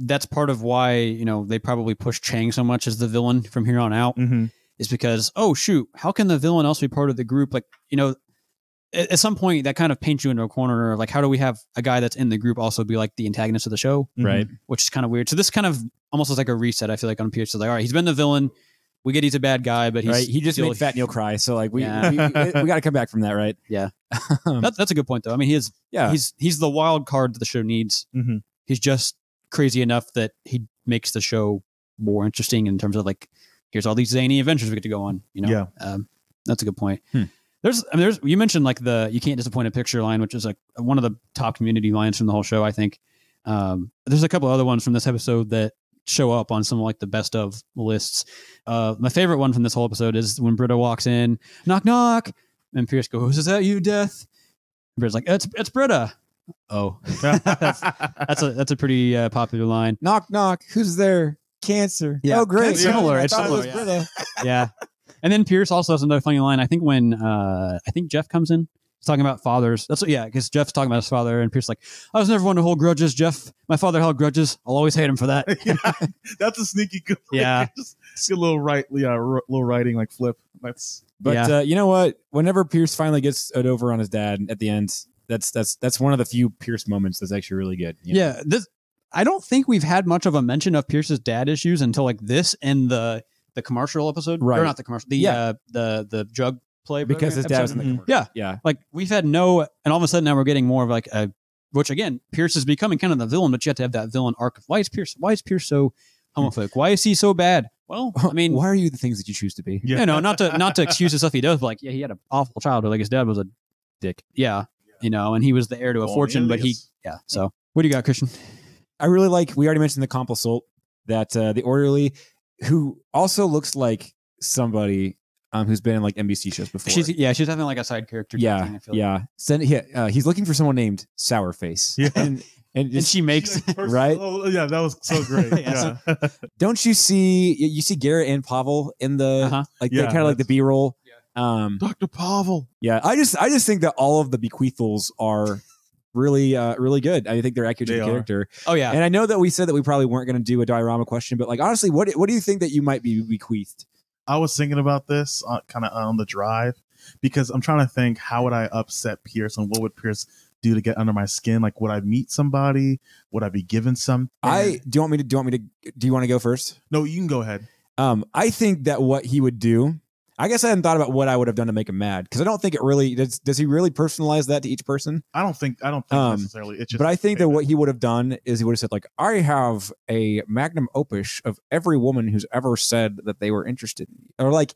that's 0.00 0.26
part 0.26 0.50
of 0.50 0.60
why 0.62 0.96
you 0.96 1.24
know 1.24 1.44
they 1.44 1.58
probably 1.58 1.94
push 1.94 2.20
chang 2.20 2.50
so 2.52 2.64
much 2.64 2.86
as 2.86 2.98
the 2.98 3.06
villain 3.06 3.42
from 3.42 3.64
here 3.64 3.78
on 3.78 3.92
out 3.92 4.16
Mm-hmm. 4.16 4.46
is 4.78 4.88
because 4.88 5.30
oh 5.36 5.54
shoot 5.54 5.88
how 5.94 6.10
can 6.12 6.26
the 6.26 6.36
villain 6.38 6.66
also 6.66 6.84
be 6.86 6.88
part 6.92 7.08
of 7.10 7.16
the 7.16 7.24
group 7.24 7.54
like 7.54 7.64
you 7.90 7.96
know 7.96 8.14
at, 8.92 9.18
some 9.18 9.36
point 9.36 9.64
that 9.64 9.76
kind 9.76 9.92
of 9.92 10.00
paints 10.00 10.24
you 10.24 10.30
into 10.30 10.42
a 10.42 10.48
corner 10.48 10.92
of 10.92 10.98
like 10.98 11.10
how 11.10 11.20
do 11.20 11.28
we 11.28 11.38
have 11.38 11.58
a 11.76 11.82
guy 11.82 12.00
that's 12.00 12.16
in 12.16 12.28
the 12.28 12.38
group 12.38 12.58
also 12.58 12.84
be 12.84 12.96
like 12.96 13.14
the 13.16 13.26
antagonist 13.26 13.66
of 13.66 13.70
the 13.70 13.76
show 13.76 14.08
Right. 14.18 14.46
which 14.66 14.82
is 14.82 14.90
kind 14.90 15.04
of 15.04 15.10
weird 15.10 15.28
so 15.28 15.36
this 15.36 15.50
kind 15.50 15.66
of 15.66 15.78
almost 16.12 16.28
was 16.30 16.38
like 16.38 16.48
a 16.48 16.54
reset 16.54 16.90
i 16.90 16.96
feel 16.96 17.08
like 17.08 17.20
on 17.20 17.30
pierce 17.30 17.54
like 17.54 17.68
all 17.68 17.74
right 17.74 17.80
he's 17.82 17.92
been 17.92 18.04
the 18.04 18.12
villain 18.12 18.50
we 19.04 19.12
get 19.12 19.22
he's 19.24 19.34
a 19.34 19.40
bad 19.40 19.62
guy 19.64 19.90
but 19.90 20.04
he's 20.04 20.12
right. 20.12 20.28
He 20.28 20.40
just 20.40 20.56
still- 20.56 20.68
made 20.68 20.76
Fat 20.76 20.94
Neil 20.94 21.06
cry, 21.06 21.36
so 21.36 21.54
like 21.54 21.72
we 21.72 21.82
Yeah. 21.82 22.10
we, 22.10 22.16
we, 22.18 22.66
got 22.66 22.74
to 22.74 22.80
come 22.82 22.92
back 22.92 23.08
from 23.10 23.20
that, 23.22 23.32
right? 23.32 23.56
Yeah. 23.68 23.90
Um, 24.44 24.60
that, 24.60 24.76
that's 24.76 24.90
a 24.90 24.94
good 24.94 25.06
point 25.06 25.24
though 25.24 25.32
i 25.32 25.36
mean 25.36 25.48
he 25.48 25.54
is 25.54 25.72
yeah. 25.90 26.10
he's 26.10 26.34
he's 26.36 26.58
the 26.58 26.68
wild 26.68 27.06
card 27.06 27.34
that 27.34 27.38
the 27.38 27.44
show 27.46 27.62
needs. 27.62 28.06
Mhm. 28.14 28.42
He's 28.66 28.78
just 28.80 29.16
crazy 29.50 29.80
enough 29.82 30.12
that 30.14 30.32
he 30.44 30.64
makes 30.84 31.12
the 31.12 31.20
show 31.20 31.62
more 31.98 32.24
interesting 32.26 32.66
in 32.66 32.76
terms 32.78 32.94
of 32.96 33.04
like, 33.06 33.28
here's 33.70 33.86
all 33.86 33.94
these 33.94 34.10
zany 34.10 34.38
adventures 34.40 34.68
we 34.68 34.74
get 34.76 34.82
to 34.82 34.88
go 34.88 35.02
on. 35.02 35.22
You 35.32 35.42
know, 35.42 35.48
Yeah. 35.50 35.66
um, 35.80 36.08
that's 36.46 36.62
a 36.62 36.64
good 36.64 36.76
point. 36.76 37.00
Hmm. 37.12 37.24
There's, 37.62 37.84
I 37.92 37.96
mean, 37.96 38.02
there's 38.02 38.20
you 38.22 38.36
mentioned 38.36 38.64
like 38.64 38.80
the 38.80 39.08
you 39.12 39.20
can't 39.20 39.36
disappoint 39.36 39.68
a 39.68 39.70
picture 39.70 40.02
line, 40.02 40.20
which 40.20 40.34
is 40.34 40.44
like 40.44 40.56
one 40.76 40.98
of 40.98 41.02
the 41.02 41.16
top 41.34 41.56
community 41.56 41.92
lines 41.92 42.16
from 42.18 42.26
the 42.26 42.32
whole 42.32 42.42
show. 42.42 42.64
I 42.64 42.72
think 42.72 42.98
um, 43.44 43.90
there's 44.06 44.22
a 44.22 44.28
couple 44.28 44.48
other 44.48 44.64
ones 44.64 44.82
from 44.82 44.92
this 44.92 45.06
episode 45.06 45.50
that 45.50 45.72
show 46.06 46.32
up 46.32 46.50
on 46.50 46.64
some 46.64 46.80
like 46.80 46.98
the 46.98 47.06
best 47.06 47.36
of 47.36 47.62
lists. 47.76 48.24
Uh, 48.66 48.94
my 48.98 49.08
favorite 49.08 49.38
one 49.38 49.52
from 49.52 49.62
this 49.62 49.74
whole 49.74 49.84
episode 49.84 50.16
is 50.16 50.40
when 50.40 50.56
Britta 50.56 50.76
walks 50.76 51.06
in, 51.06 51.38
knock 51.66 51.84
knock, 51.84 52.30
and 52.74 52.88
Pierce 52.88 53.08
goes, 53.08 53.36
"Is 53.36 53.44
that 53.44 53.64
you, 53.64 53.80
Death?" 53.80 54.26
And 54.96 55.00
Britta's 55.00 55.14
like, 55.14 55.24
"It's 55.26 55.48
it's 55.56 55.70
Britta." 55.70 56.12
Oh, 56.68 56.98
that's, 57.20 57.80
that's 57.80 58.42
a 58.42 58.52
that's 58.52 58.70
a 58.70 58.76
pretty 58.76 59.16
uh, 59.16 59.28
popular 59.28 59.66
line. 59.66 59.98
knock 60.00 60.30
knock. 60.30 60.62
Who's 60.72 60.96
there? 60.96 61.38
Cancer. 61.62 62.20
Yeah. 62.22 62.40
Oh, 62.40 62.46
great. 62.46 62.72
It's 62.72 62.82
similar, 62.82 63.18
it's 63.18 63.34
it 63.34 63.36
similar, 63.36 63.56
was 63.58 63.66
yeah. 63.66 63.72
Britta. 63.72 64.08
yeah. 64.44 64.68
And 65.22 65.32
then 65.32 65.44
Pierce 65.44 65.70
also 65.70 65.92
has 65.92 66.02
another 66.02 66.20
funny 66.20 66.40
line. 66.40 66.60
I 66.60 66.66
think 66.66 66.82
when 66.82 67.14
uh 67.14 67.78
I 67.86 67.90
think 67.90 68.10
Jeff 68.10 68.28
comes 68.28 68.50
in, 68.50 68.68
he's 68.98 69.06
talking 69.06 69.20
about 69.20 69.42
fathers. 69.42 69.86
That's 69.86 70.00
what 70.00 70.10
yeah, 70.10 70.24
because 70.26 70.50
Jeff's 70.50 70.72
talking 70.72 70.86
about 70.88 70.96
his 70.96 71.08
father, 71.08 71.40
and 71.40 71.50
Pierce 71.52 71.66
is 71.66 71.68
like, 71.68 71.80
I 72.14 72.18
was 72.18 72.28
never 72.28 72.44
one 72.44 72.56
to 72.56 72.62
hold 72.62 72.78
grudges. 72.78 73.14
Jeff, 73.14 73.52
my 73.68 73.76
father 73.76 74.00
held 74.00 74.16
grudges. 74.16 74.58
I'll 74.66 74.76
always 74.76 74.94
hate 74.94 75.08
him 75.10 75.16
for 75.16 75.26
that. 75.28 75.46
yeah, 75.64 76.08
that's 76.38 76.58
a 76.58 76.64
sneaky 76.64 77.00
good. 77.00 77.18
Yeah. 77.32 77.66
just 77.76 77.96
just 78.14 78.30
a 78.30 78.36
little 78.36 78.60
right, 78.60 78.84
yeah, 78.90 79.08
r- 79.08 79.42
little 79.48 79.64
writing 79.64 79.96
like 79.96 80.10
flip. 80.12 80.38
That's 80.62 81.04
But 81.20 81.34
Yeah. 81.34 81.56
uh, 81.58 81.60
you 81.60 81.74
know 81.74 81.86
what? 81.86 82.18
Whenever 82.30 82.64
Pierce 82.64 82.94
finally 82.94 83.20
gets 83.20 83.50
it 83.54 83.66
over 83.66 83.92
on 83.92 83.98
his 83.98 84.08
dad 84.08 84.40
at 84.50 84.58
the 84.58 84.68
end, 84.68 84.90
that's 85.28 85.50
that's 85.50 85.76
that's 85.76 86.00
one 86.00 86.12
of 86.12 86.18
the 86.18 86.24
few 86.24 86.50
Pierce 86.50 86.88
moments 86.88 87.20
that's 87.20 87.32
actually 87.32 87.58
really 87.58 87.76
good. 87.76 87.96
you 88.02 88.14
know? 88.14 88.20
Yeah, 88.20 88.42
this 88.44 88.66
I 89.12 89.24
don't 89.24 89.42
think 89.42 89.66
we've 89.68 89.82
had 89.82 90.06
much 90.06 90.24
of 90.26 90.34
a 90.34 90.42
mention 90.42 90.74
of 90.74 90.86
Pierce's 90.88 91.18
dad 91.18 91.48
issues 91.48 91.80
until 91.82 92.04
like 92.04 92.20
this 92.20 92.54
and 92.62 92.88
the 92.90 93.24
the 93.54 93.62
commercial 93.62 94.08
episode, 94.08 94.42
Right. 94.42 94.58
Or 94.60 94.64
not 94.64 94.76
the 94.76 94.84
commercial, 94.84 95.08
the 95.08 95.16
Yeah. 95.18 95.34
uh, 95.36 95.52
the 95.68 96.06
the 96.10 96.24
drug 96.24 96.58
play 96.86 97.04
because 97.04 97.34
his 97.34 97.44
dad 97.46 97.62
was 97.62 97.72
in 97.72 97.78
the 97.78 97.84
commercial. 97.84 98.04
Yeah. 98.08 98.26
yeah. 98.34 98.58
like 98.64 98.78
we've 98.92 99.08
had 99.10 99.24
no, 99.24 99.60
and 99.84 99.92
all 99.92 99.96
of 99.96 100.02
a 100.02 100.08
sudden 100.08 100.24
now 100.24 100.34
we're 100.34 100.44
getting 100.44 100.66
more 100.66 100.82
of 100.84 100.90
like 100.90 101.06
a, 101.12 101.30
which 101.72 101.90
again, 101.90 102.20
Pierce 102.32 102.56
is 102.56 102.64
becoming 102.64 102.98
kind 102.98 103.12
of 103.12 103.18
the 103.18 103.26
villain, 103.26 103.52
but 103.52 103.64
you 103.64 103.70
have 103.70 103.76
to 103.76 103.82
have 103.82 103.92
that 103.92 104.10
villain 104.12 104.34
arc. 104.38 104.58
of 104.58 104.64
Why 104.66 104.78
is 104.80 104.88
Pierce? 104.88 105.14
Why 105.18 105.32
is 105.32 105.42
Pierce 105.42 105.66
so 105.66 105.92
homophobic? 106.36 106.70
Why 106.74 106.90
is 106.90 107.02
he 107.04 107.14
so 107.14 107.32
bad? 107.34 107.68
Well, 107.86 108.12
I 108.16 108.32
mean, 108.32 108.52
why 108.52 108.66
are 108.66 108.74
you 108.74 108.88
the 108.90 108.96
things 108.96 109.18
that 109.18 109.28
you 109.28 109.34
choose 109.34 109.54
to 109.54 109.62
be? 109.62 109.80
yeah. 109.84 110.00
you 110.00 110.06
know, 110.06 110.20
not 110.20 110.38
to 110.38 110.56
not 110.58 110.74
to 110.76 110.82
excuse 110.82 111.12
the 111.12 111.18
stuff 111.18 111.32
he 111.32 111.40
does, 111.40 111.60
but 111.60 111.66
like, 111.66 111.82
yeah, 111.82 111.90
he 111.92 112.00
had 112.00 112.10
an 112.10 112.18
awful 112.30 112.60
childhood. 112.60 112.90
Like 112.90 113.00
his 113.00 113.08
dad 113.08 113.26
was 113.26 113.38
a 113.38 113.44
dick. 114.00 114.22
Yeah, 114.34 114.64
you 115.00 115.10
know, 115.10 115.34
and 115.34 115.44
he 115.44 115.52
was 115.52 115.68
the 115.68 115.78
heir 115.80 115.92
to 115.92 116.02
a 116.02 116.08
fortune, 116.08 116.48
but 116.48 116.60
he, 116.60 116.74
yeah. 117.04 117.18
So, 117.26 117.52
what 117.72 117.82
do 117.82 117.88
you 117.88 117.94
got, 117.94 118.04
Christian? 118.04 118.28
I 118.98 119.06
really 119.06 119.28
like. 119.28 119.52
We 119.56 119.66
already 119.66 119.80
mentioned 119.80 120.02
the 120.02 120.08
compulsult 120.08 120.62
that 121.06 121.36
uh, 121.36 121.52
the 121.52 121.62
orderly, 121.62 122.12
who 122.64 123.00
also 123.14 123.46
looks 123.46 123.74
like 123.76 124.14
somebody 124.40 125.16
um, 125.52 125.66
who's 125.66 125.80
been 125.80 125.96
in 125.96 126.02
like 126.02 126.14
NBC 126.16 126.52
shows 126.54 126.68
before. 126.68 126.92
She's 126.92 127.08
yeah, 127.08 127.32
she's 127.32 127.48
having 127.48 127.64
like 127.64 127.78
a 127.78 127.84
side 127.84 128.08
character. 128.08 128.36
yeah, 128.38 128.64
thing, 128.64 128.76
I 128.76 128.78
feel 128.78 128.94
like. 128.94 128.98
yeah. 128.98 129.20
Send, 129.36 129.62
yeah 129.64 129.82
uh, 129.94 130.06
he's 130.08 130.26
looking 130.26 130.44
for 130.44 130.54
someone 130.54 130.76
named 130.76 131.06
Sourface. 131.18 131.94
Yeah. 131.98 132.10
and 132.14 132.44
and, 132.74 132.92
and 132.94 133.04
she 133.04 133.20
makes 133.20 133.54
She, 133.56 133.62
like, 133.66 133.76
first- 133.76 133.92
right? 133.92 134.16
Oh, 134.20 134.46
yeah, 134.46 134.66
that 134.66 134.78
was 134.80 134.96
so 135.02 135.24
great. 135.24 135.50
Yeah, 135.60 135.96
yeah. 136.06 136.14
don't 136.58 136.84
you 136.84 136.94
see 136.94 137.52
you 137.58 137.66
you 137.68 137.82
see 137.82 137.96
Garrett 137.96 138.28
and 138.28 138.44
Pavel 138.44 138.94
in 139.00 139.16
the 139.16 139.42
Uh-huh. 139.46 139.64
like 139.80 139.90
Yeah, 139.92 140.06
kind 140.06 140.18
of 140.18 140.26
like 140.26 140.36
the 140.38 140.44
B 140.44 140.60
roll. 140.60 140.96
Um, 141.36 141.78
Dr. 141.78 142.08
Pavel. 142.08 142.68
yeah, 142.80 143.00
I 143.04 143.14
just 143.16 143.36
I 143.36 143.48
just 143.48 143.64
think 143.66 143.80
that 143.82 143.94
all 143.96 144.20
of 144.20 144.30
the 144.32 144.38
bequeathals 144.38 145.12
are 145.18 145.60
really 146.14 146.56
uh 146.56 146.74
really 146.76 147.00
good. 147.00 147.26
I 147.26 147.40
think 147.40 147.54
they're 147.54 147.66
accurate 147.66 147.88
to 147.88 147.98
the 147.98 148.04
character. 148.04 148.48
Oh 148.66 148.74
yeah, 148.74 148.92
And 148.92 149.02
I 149.02 149.08
know 149.08 149.26
that 149.26 149.38
we 149.38 149.50
said 149.50 149.68
that 149.68 149.74
we 149.74 149.82
probably 149.82 150.06
weren't 150.06 150.26
going 150.26 150.36
to 150.36 150.42
do 150.42 150.60
a 150.60 150.66
diorama 150.66 151.04
question, 151.04 151.38
but 151.38 151.48
like 151.48 151.60
honestly, 151.60 151.90
what 151.90 152.10
what 152.12 152.28
do 152.28 152.34
you 152.34 152.40
think 152.40 152.60
that 152.60 152.70
you 152.70 152.82
might 152.82 153.02
be 153.02 153.22
bequeathed? 153.22 153.86
I 154.26 154.38
was 154.38 154.56
thinking 154.56 154.78
about 154.78 155.06
this 155.06 155.42
uh, 155.48 155.60
kind 155.66 155.84
of 155.84 155.92
on 155.92 156.16
the 156.16 156.24
drive 156.24 156.80
because 157.20 157.50
I'm 157.50 157.60
trying 157.60 157.80
to 157.80 157.92
think 157.92 158.18
how 158.18 158.44
would 158.44 158.52
I 158.52 158.66
upset 158.66 159.24
Pierce 159.24 159.56
and 159.56 159.68
what 159.68 159.82
would 159.82 159.96
Pierce 159.96 160.26
do 160.62 160.74
to 160.74 160.80
get 160.80 160.98
under 160.98 161.12
my 161.12 161.24
skin? 161.24 161.62
Like, 161.62 161.80
would 161.80 161.90
I 161.90 162.00
meet 162.00 162.30
somebody? 162.30 163.00
Would 163.30 163.42
I 163.42 163.48
be 163.48 163.62
given 163.62 163.96
some 163.96 164.30
I 164.42 164.80
do 164.88 164.98
you 164.98 165.00
want 165.00 165.12
me 165.12 165.18
to 165.18 165.24
do 165.24 165.34
you 165.34 165.38
want 165.38 165.52
me 165.52 165.58
to 165.58 165.92
do 165.96 166.06
you 166.06 166.12
want 166.12 166.24
to 166.24 166.28
go 166.28 166.38
first? 166.38 166.80
no, 166.90 167.04
you 167.04 167.16
can 167.16 167.26
go 167.26 167.42
ahead. 167.42 167.66
Um, 167.98 168.24
I 168.32 168.50
think 168.50 168.84
that 168.84 169.02
what 169.02 169.26
he 169.26 169.40
would 169.40 169.58
do. 169.58 170.00
I 170.40 170.48
guess 170.48 170.64
I 170.64 170.70
hadn't 170.70 170.82
thought 170.82 170.96
about 170.96 171.12
what 171.12 171.28
I 171.28 171.36
would 171.36 171.48
have 171.48 171.54
done 171.54 171.66
to 171.66 171.72
make 171.74 171.90
him 171.90 171.98
mad 171.98 172.24
because 172.24 172.40
I 172.40 172.44
don't 172.44 172.60
think 172.62 172.74
it 172.74 172.82
really 172.82 173.14
does. 173.14 173.38
Does 173.40 173.58
he 173.58 173.66
really 173.66 173.90
personalize 173.90 174.46
that 174.46 174.62
to 174.62 174.70
each 174.70 174.86
person? 174.86 175.22
I 175.34 175.42
don't 175.42 175.54
think 175.54 175.84
I 175.84 175.90
don't 175.90 176.06
think 176.08 176.18
Um, 176.18 176.36
necessarily. 176.36 176.78
It's 176.78 176.92
just 176.92 176.98
but 176.98 177.06
I 177.06 177.14
think 177.14 177.38
that 177.40 177.50
what 177.50 177.66
he 177.66 177.74
would 177.74 177.88
have 177.88 178.00
done 178.00 178.38
is 178.46 178.58
he 178.58 178.64
would 178.64 178.72
have 178.72 178.78
said 178.78 178.90
like, 178.90 179.06
"I 179.18 179.34
have 179.34 179.92
a 180.10 180.40
magnum 180.48 180.88
opus 180.94 181.42
of 181.44 181.58
every 181.70 181.98
woman 181.98 182.26
who's 182.28 182.46
ever 182.52 182.74
said 182.78 183.18
that 183.24 183.38
they 183.38 183.50
were 183.50 183.66
interested 183.66 184.08
in 184.08 184.14
me," 184.18 184.30
or 184.38 184.50
like, 184.50 184.74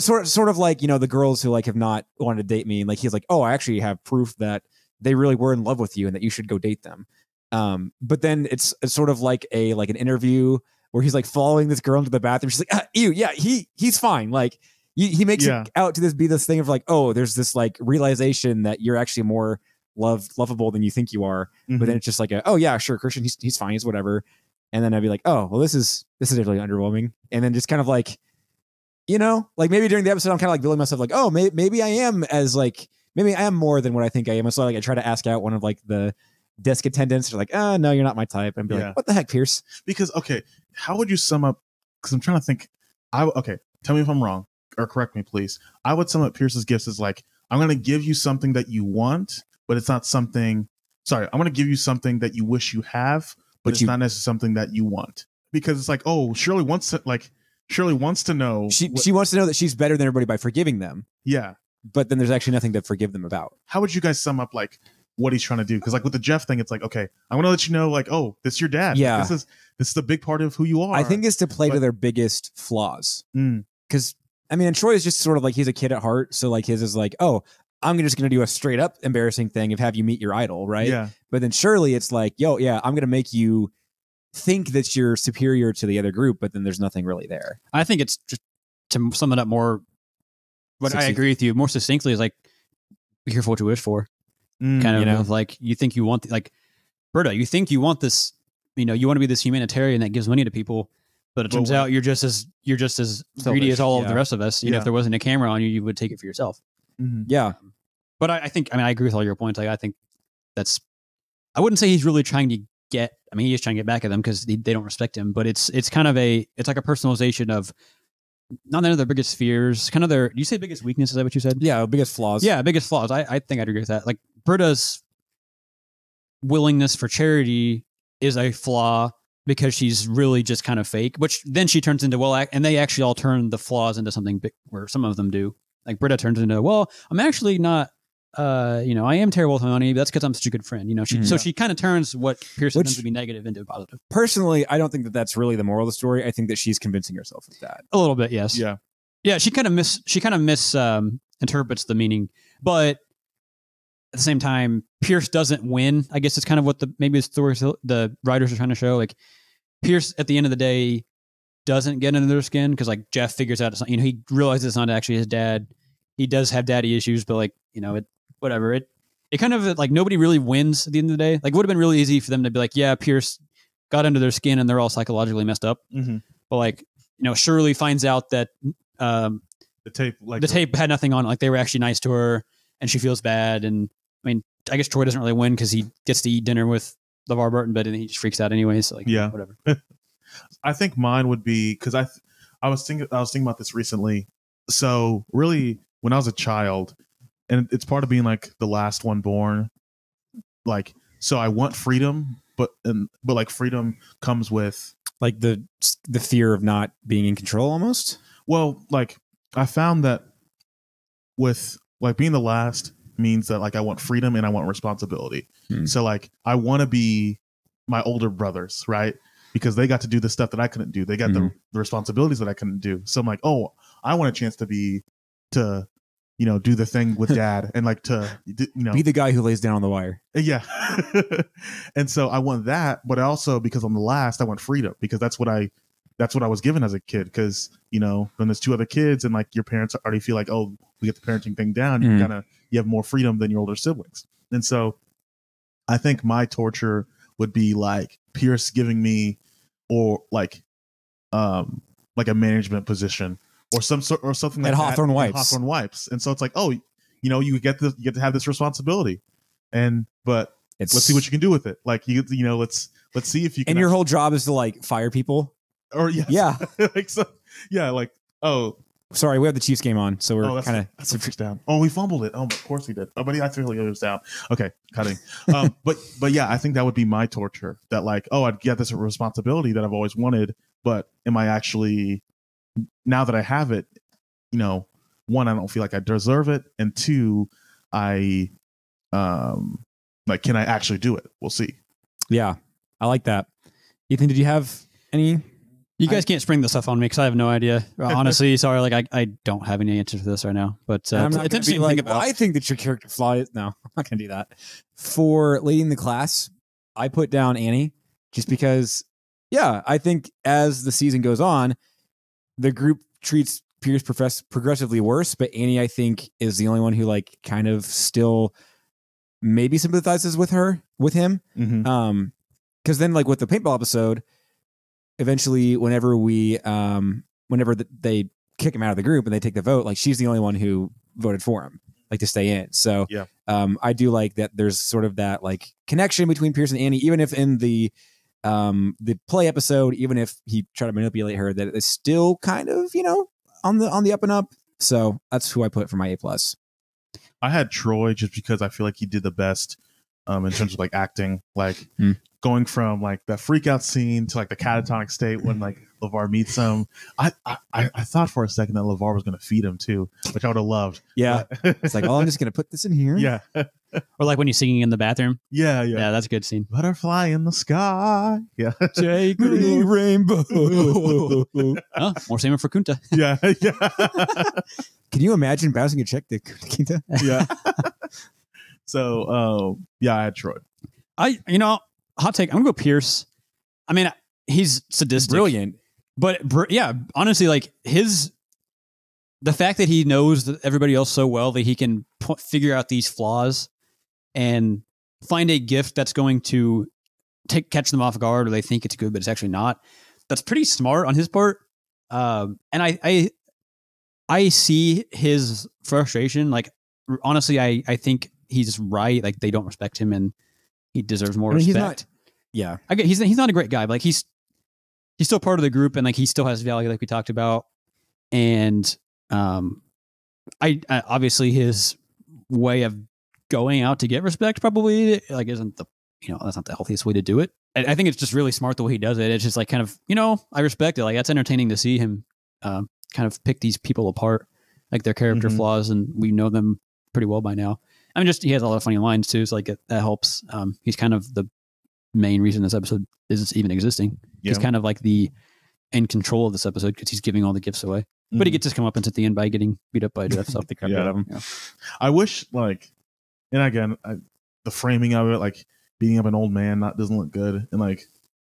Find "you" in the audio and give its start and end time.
0.82-0.88, 5.96-6.08, 6.22-6.30, 20.82-20.90, 21.12-21.22, 29.06-29.18, 41.10-41.16, 48.04-48.14, 48.68-48.84, 51.68-51.76, 52.34-52.44, 52.74-52.82, 53.82-53.86, 54.74-54.84, 63.94-64.00, 67.66-67.72, 70.64-70.82, 79.96-80.04, 83.32-83.72, 91.42-91.54, 93.60-93.66, 95.00-95.06, 95.60-95.74, 95.96-96.04, 97.34-97.44, 97.70-97.80, 98.76-98.86, 98.94-99.06, 104.64-104.70, 105.60-105.68, 105.68-105.82, 120.36-120.44, 121.34-121.40, 138.84-138.96, 140.88-140.96, 163.88-163.96, 167.72-167.80, 177.18-177.24, 226.38-226.46, 228.46-228.66, 237.90-238.00, 242.02-242.08, 242.74-242.78, 256.70-257.30, 257.40-257.58, 257.96-258.04, 261.24-261.30, 262.06-262.22, 262.28-262.44, 263.58-263.64, 284.50-284.58, 294.38-294.44, 295.98-296.08, 342.94-343.02, 375.22-375.32, 381.48-381.58, 426.22-426.32, 430.08-430.14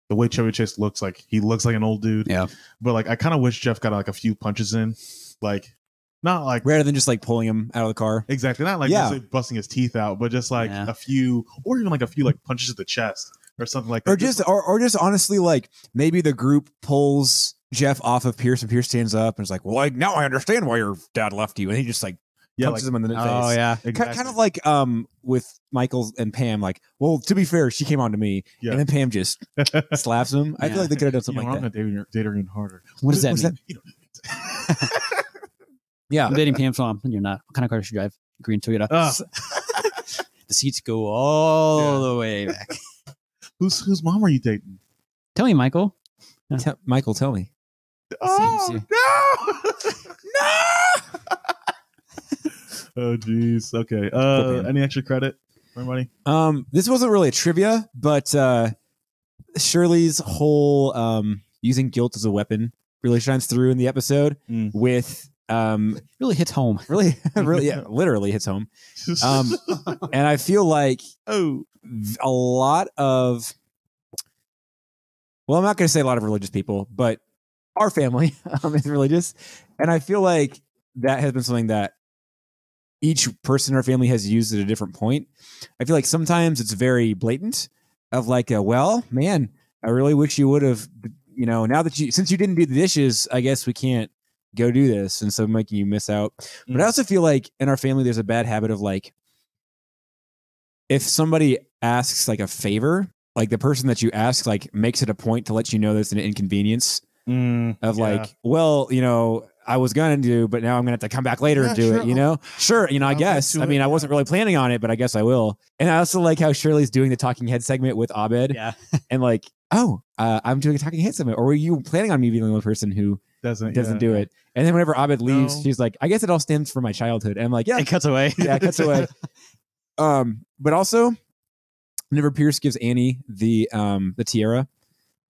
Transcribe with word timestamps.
the 0.10 0.16
way 0.16 0.28
Chevy 0.28 0.52
Chase 0.52 0.78
looks 0.80 1.02
like 1.02 1.24
he 1.28 1.40
looks 1.40 1.66
like 1.66 1.76
an 1.76 1.84
old 1.84 2.02
dude. 2.02 2.28
Yeah. 2.28 2.48
But 2.82 2.94
like 2.94 3.08
I 3.08 3.16
kind 3.16 3.34
of 3.36 3.42
wish 3.42 3.60
Jeff 3.62 3.80
got 3.80 3.94
like 3.94 4.08
a 4.10 4.14
few 4.14 4.36
punches 4.36 4.74
in, 4.74 4.96
like 5.42 5.76
not 6.24 6.44
like 6.46 6.66
rather 6.66 6.84
than 6.84 6.96
just 6.96 7.08
like 7.08 7.22
pulling 7.22 7.48
him 7.48 7.72
out 7.74 7.84
of 7.84 7.88
the 7.90 7.94
car. 7.94 8.26
exactly 8.28 8.66
not 8.66 8.80
like 8.80 8.90
Yeah. 8.90 9.00
necessarily 9.04 9.28
busting 9.32 9.58
his 9.58 9.68
teeth 9.68 9.96
out, 9.96 10.20
but 10.20 10.32
just 10.32 10.52
like 10.52 10.70
Yeah. 10.70 10.86
a 10.90 10.94
few 10.94 11.46
or 11.66 11.78
even 11.80 11.90
like 11.92 12.02
a 12.02 12.08
few 12.08 12.24
like 12.26 12.42
punches 12.44 12.68
to 12.70 12.74
the 12.74 12.86
chest 12.86 13.32
or 13.58 13.66
something 13.66 13.90
like 13.90 14.04
that. 14.06 14.12
or 14.12 14.16
just 14.18 14.42
or, 14.48 14.62
or 14.64 14.80
just 14.80 14.96
honestly 14.98 15.40
like 15.40 15.70
maybe 15.94 16.22
the 16.22 16.34
group 16.34 16.70
pulls 16.82 17.56
Jeff 17.74 18.02
off 18.04 18.26
of 18.26 18.36
Pierce 18.38 18.62
and 18.62 18.70
Pierce 18.72 18.88
stands 18.88 19.14
up 19.14 19.38
and 19.38 19.44
is 19.44 19.52
like, 19.52 19.64
"Well, 19.64 19.76
like 19.76 19.94
now 19.96 20.14
I 20.16 20.26
understand 20.26 20.66
why 20.66 20.78
your 20.78 20.96
dad 21.14 21.34
left 21.34 21.60
you," 21.60 21.70
and 21.70 21.78
he 21.78 21.86
just 21.86 22.02
like 22.02 22.18
yeah, 22.58 22.66
like 22.68 22.74
punches 22.74 22.88
him 22.90 22.96
in 22.96 23.02
the 23.04 23.10
face. 23.10 23.18
Oh 23.20 23.52
yeah. 23.52 23.78
Exactly. 23.84 24.16
Kind 24.18 24.28
of 24.28 24.36
like 24.36 24.66
um 24.66 25.08
with 25.24 25.46
Michael 25.72 26.12
and 26.18 26.34
Pam, 26.34 26.62
like, 26.62 26.82
well, 26.98 27.20
to 27.20 27.36
be 27.36 27.46
fair, 27.46 27.70
she 27.72 27.86
came 27.86 28.00
on 28.02 28.12
to 28.12 28.18
me, 28.18 28.44
Yeah. 28.62 28.72
and 28.72 28.80
then 28.80 28.88
Pam 28.88 29.12
just 29.12 29.38
slaps 29.94 30.34
him. 30.34 30.58
I 30.60 30.70
feel 30.70 30.80
like 30.80 30.90
they 30.90 30.96
could 30.96 31.14
have 31.14 31.14
done 31.14 31.20
You 31.20 31.24
something 31.24 31.44
know, 31.46 31.50
I'm 31.52 31.56
gonna 31.58 31.70
that. 31.70 32.12
date 32.12 32.26
her, 32.26 32.34
even 32.34 32.48
harder. 32.48 32.82
What 33.02 33.14
does 33.14 33.22
that 33.22 33.32
What's 33.32 33.44
mean? 33.44 33.58
You 33.68 33.76
know, 33.76 33.82
Yeah, 36.10 36.28
I'm 36.28 36.34
dating 36.34 36.56
Pam 36.56 36.74
Swamp, 36.74 37.04
and 37.04 37.14
you're 37.14 37.22
not. 37.22 37.42
What 37.46 37.54
kind 37.54 37.66
of 37.66 37.70
car 37.70 37.80
does 37.80 37.88
she 37.88 37.96
drive? 37.96 38.18
Green 38.42 38.60
Toyota. 38.60 38.88
Ah. 38.90 39.14
the 40.48 40.54
seats 40.54 40.82
go 40.82 41.06
all 41.06 41.80
Yeah. 42.02 42.08
the 42.10 42.16
way 42.18 42.46
back. 42.48 42.70
Who's, 43.60 43.80
whose 43.82 44.02
mom 44.02 44.24
are 44.24 44.30
you 44.30 44.40
dating? 44.40 44.80
Tell 45.36 45.46
me, 45.46 45.54
Michael. 45.54 45.96
Te- 46.58 46.72
Michael, 46.86 47.14
tell 47.14 47.32
me. 47.34 47.52
Oh 48.22 48.68
Seems 48.68 48.82
no! 48.90 50.02
no! 50.42 51.36
oh 52.98 53.18
jeez. 53.18 53.74
Okay. 53.74 54.10
Uh, 54.12 54.64
any 54.68 54.82
extra 54.82 55.04
credit 55.04 55.36
for 55.74 55.82
anybody? 55.82 56.10
Um, 56.26 56.66
this 56.72 56.90
wasn't 56.90 57.12
really 57.12 57.30
a 57.30 57.32
trivia, 57.32 57.90
but 57.94 58.34
uh, 58.34 58.72
Shirley's 59.58 60.20
whole 60.20 60.96
um 60.96 61.42
using 61.62 61.90
guilt 61.90 62.16
as 62.16 62.26
a 62.26 62.32
weapon 62.32 62.74
really 63.04 63.20
shines 63.20 63.46
through 63.46 63.72
in 63.72 63.78
the 63.78 63.88
episode 63.88 64.38
Mm. 64.50 64.72
with 64.74 65.30
um 65.50 66.00
Really 66.20 66.36
hits 66.36 66.52
home. 66.52 66.80
really 66.88 67.16
really 67.36 67.68
yeah 67.68 67.82
literally 67.88 68.32
hits 68.32 68.46
home. 68.46 68.68
Um 69.24 69.52
and 70.14 70.28
i 70.28 70.38
feel 70.38 70.66
like 70.66 71.02
oh, 71.28 71.66
a 72.22 72.30
lot 72.30 72.88
of 72.98 73.54
well 75.48 75.58
i'm 75.58 75.64
not 75.64 75.78
going 75.78 75.86
to 75.88 75.92
say 75.92 76.02
a 76.02 76.06
lot 76.06 76.18
of 76.18 76.24
religious 76.24 76.50
people 76.50 76.88
but 76.94 77.20
our 77.76 77.90
family 77.90 78.36
um, 78.64 78.76
is 78.76 78.86
religious. 78.86 79.34
And 79.80 79.90
i 79.90 80.00
feel 80.00 80.22
like 80.22 80.62
that 80.98 81.20
has 81.22 81.32
been 81.32 81.44
something 81.44 81.68
that 81.68 81.94
each 83.02 83.30
person 83.44 83.74
in 83.74 83.78
our 83.78 83.84
family 83.84 84.08
has 84.08 84.30
used 84.30 84.54
at 84.54 84.60
a 84.60 84.66
different 84.66 84.94
point. 84.94 85.30
I 85.80 85.86
feel 85.86 85.96
like 85.96 86.06
sometimes 86.06 86.60
it's 86.60 86.74
very 86.74 87.14
blatant 87.14 87.70
of 88.12 88.28
like 88.28 88.52
a, 88.52 88.62
well 88.62 89.04
man 89.12 89.50
i 89.84 89.90
really 89.90 90.14
wish 90.16 90.38
you 90.38 90.50
would 90.50 90.64
have 90.64 90.88
you 91.34 91.46
know 91.46 91.66
now 91.68 91.82
that 91.84 91.98
you 92.00 92.12
since 92.12 92.32
you 92.32 92.38
didn't 92.38 92.56
do 92.56 92.66
the 92.66 92.74
dishes 92.76 93.28
i 93.32 93.40
guess 93.40 93.66
we 93.68 93.72
can't 93.74 94.10
go 94.56 94.72
do 94.72 94.88
this 94.88 95.22
and 95.22 95.32
so 95.34 95.46
making 95.48 95.78
you 95.78 95.86
miss 95.86 96.10
out 96.10 96.34
but 96.68 96.78
i 96.78 96.84
Mm. 96.84 96.86
also 96.86 97.04
feel 97.04 97.22
like 97.22 97.50
in 97.60 97.70
our 97.70 97.78
family 97.78 98.04
there's 98.04 98.18
a 98.18 98.24
bad 98.24 98.46
habit 98.46 98.72
of 98.72 98.82
like 98.82 99.14
if 100.90 101.02
somebody 101.02 101.58
asks 101.82 102.28
like 102.28 102.40
a 102.40 102.48
favor 102.48 103.08
like 103.36 103.50
the 103.50 103.58
person 103.58 103.88
that 103.88 104.02
you 104.02 104.10
ask 104.12 104.46
like 104.46 104.74
makes 104.74 105.02
it 105.02 105.10
a 105.10 105.14
point 105.16 105.46
to 105.48 105.54
let 105.54 105.72
you 105.72 105.80
know 105.80 105.94
there's 105.94 106.12
an 106.12 106.20
inconvenience 106.20 107.02
Mm, 107.28 107.78
of 107.84 107.98
yeah. 108.00 108.04
like 108.04 108.36
well 108.42 108.88
you 108.90 109.02
know 109.02 109.48
i 109.68 109.78
was 109.78 109.94
gonna 109.94 110.18
do 110.18 110.48
but 110.48 110.64
now 110.64 110.78
i'm 110.80 110.84
gonna 110.84 110.94
have 110.94 111.00
to 111.02 111.10
come 111.10 111.24
back 111.24 111.42
later 111.42 111.64
and 111.64 111.76
do 111.76 111.90
sure, 111.90 111.98
it 112.00 112.08
you 112.08 112.16
know 112.16 112.40
sure 112.58 112.90
you 112.90 112.98
know 112.98 113.06
i 113.06 113.14
get 113.14 113.20
guess 113.36 113.56
i 113.56 113.62
it, 113.64 113.70
mean 113.70 113.82
i 113.82 113.88
wasn't 113.88 114.10
really 114.10 114.24
planning 114.24 114.56
on 114.56 114.72
it 114.72 114.82
but 114.82 114.90
i 114.90 114.96
guess 114.96 115.16
i 115.16 115.22
will 115.22 115.60
and 115.78 115.92
i 115.92 116.00
also 116.00 116.22
like 116.22 116.40
how 116.40 116.52
shirley's 116.52 116.90
doing 116.90 117.12
the 117.12 117.16
talking 117.16 117.48
head 117.48 117.64
segment 117.64 117.96
with 117.98 118.10
abed 118.18 118.56
Yeah. 118.56 118.72
and 119.12 119.22
like 119.22 119.46
oh 119.70 120.02
uh, 120.18 120.40
i'm 120.44 120.60
doing 120.60 120.76
a 120.76 120.80
talking 120.80 121.02
head 121.02 121.14
segment 121.14 121.38
or 121.38 121.46
were 121.46 121.54
you 121.54 121.82
planning 121.82 122.10
on 122.12 122.20
me 122.20 122.32
being 122.32 122.42
the 122.42 122.50
only 122.50 122.62
person 122.62 122.90
who 122.90 123.22
doesn't 123.42 123.74
doesn't 123.74 123.96
yeah. 123.96 124.00
do 124.00 124.14
it 124.16 124.32
and 124.56 124.66
then 124.66 124.74
whenever 124.74 124.94
abed 124.96 125.22
leaves 125.22 125.56
No. 125.58 125.64
she's 125.64 125.80
like 125.80 125.96
i 126.02 126.08
guess 126.08 126.24
it 126.24 126.30
all 126.30 126.40
stems 126.40 126.72
from 126.72 126.84
my 126.84 126.92
childhood 126.92 127.38
and 127.38 127.46
i'm 127.46 127.52
like 127.52 127.68
yeah 127.68 127.78
It 127.80 127.88
cuts 127.88 128.06
away. 128.06 128.34
yeah, 128.38 128.56
it 128.56 128.62
cuts 128.62 128.80
away. 128.80 129.08
Um, 129.98 130.46
but 130.60 130.72
also, 130.74 131.12
whenever 132.10 132.32
Pierce 132.32 132.60
gives 132.60 132.76
Annie 132.78 133.20
the 133.28 133.70
um 133.74 134.14
the 134.18 134.24
tiara, 134.24 134.68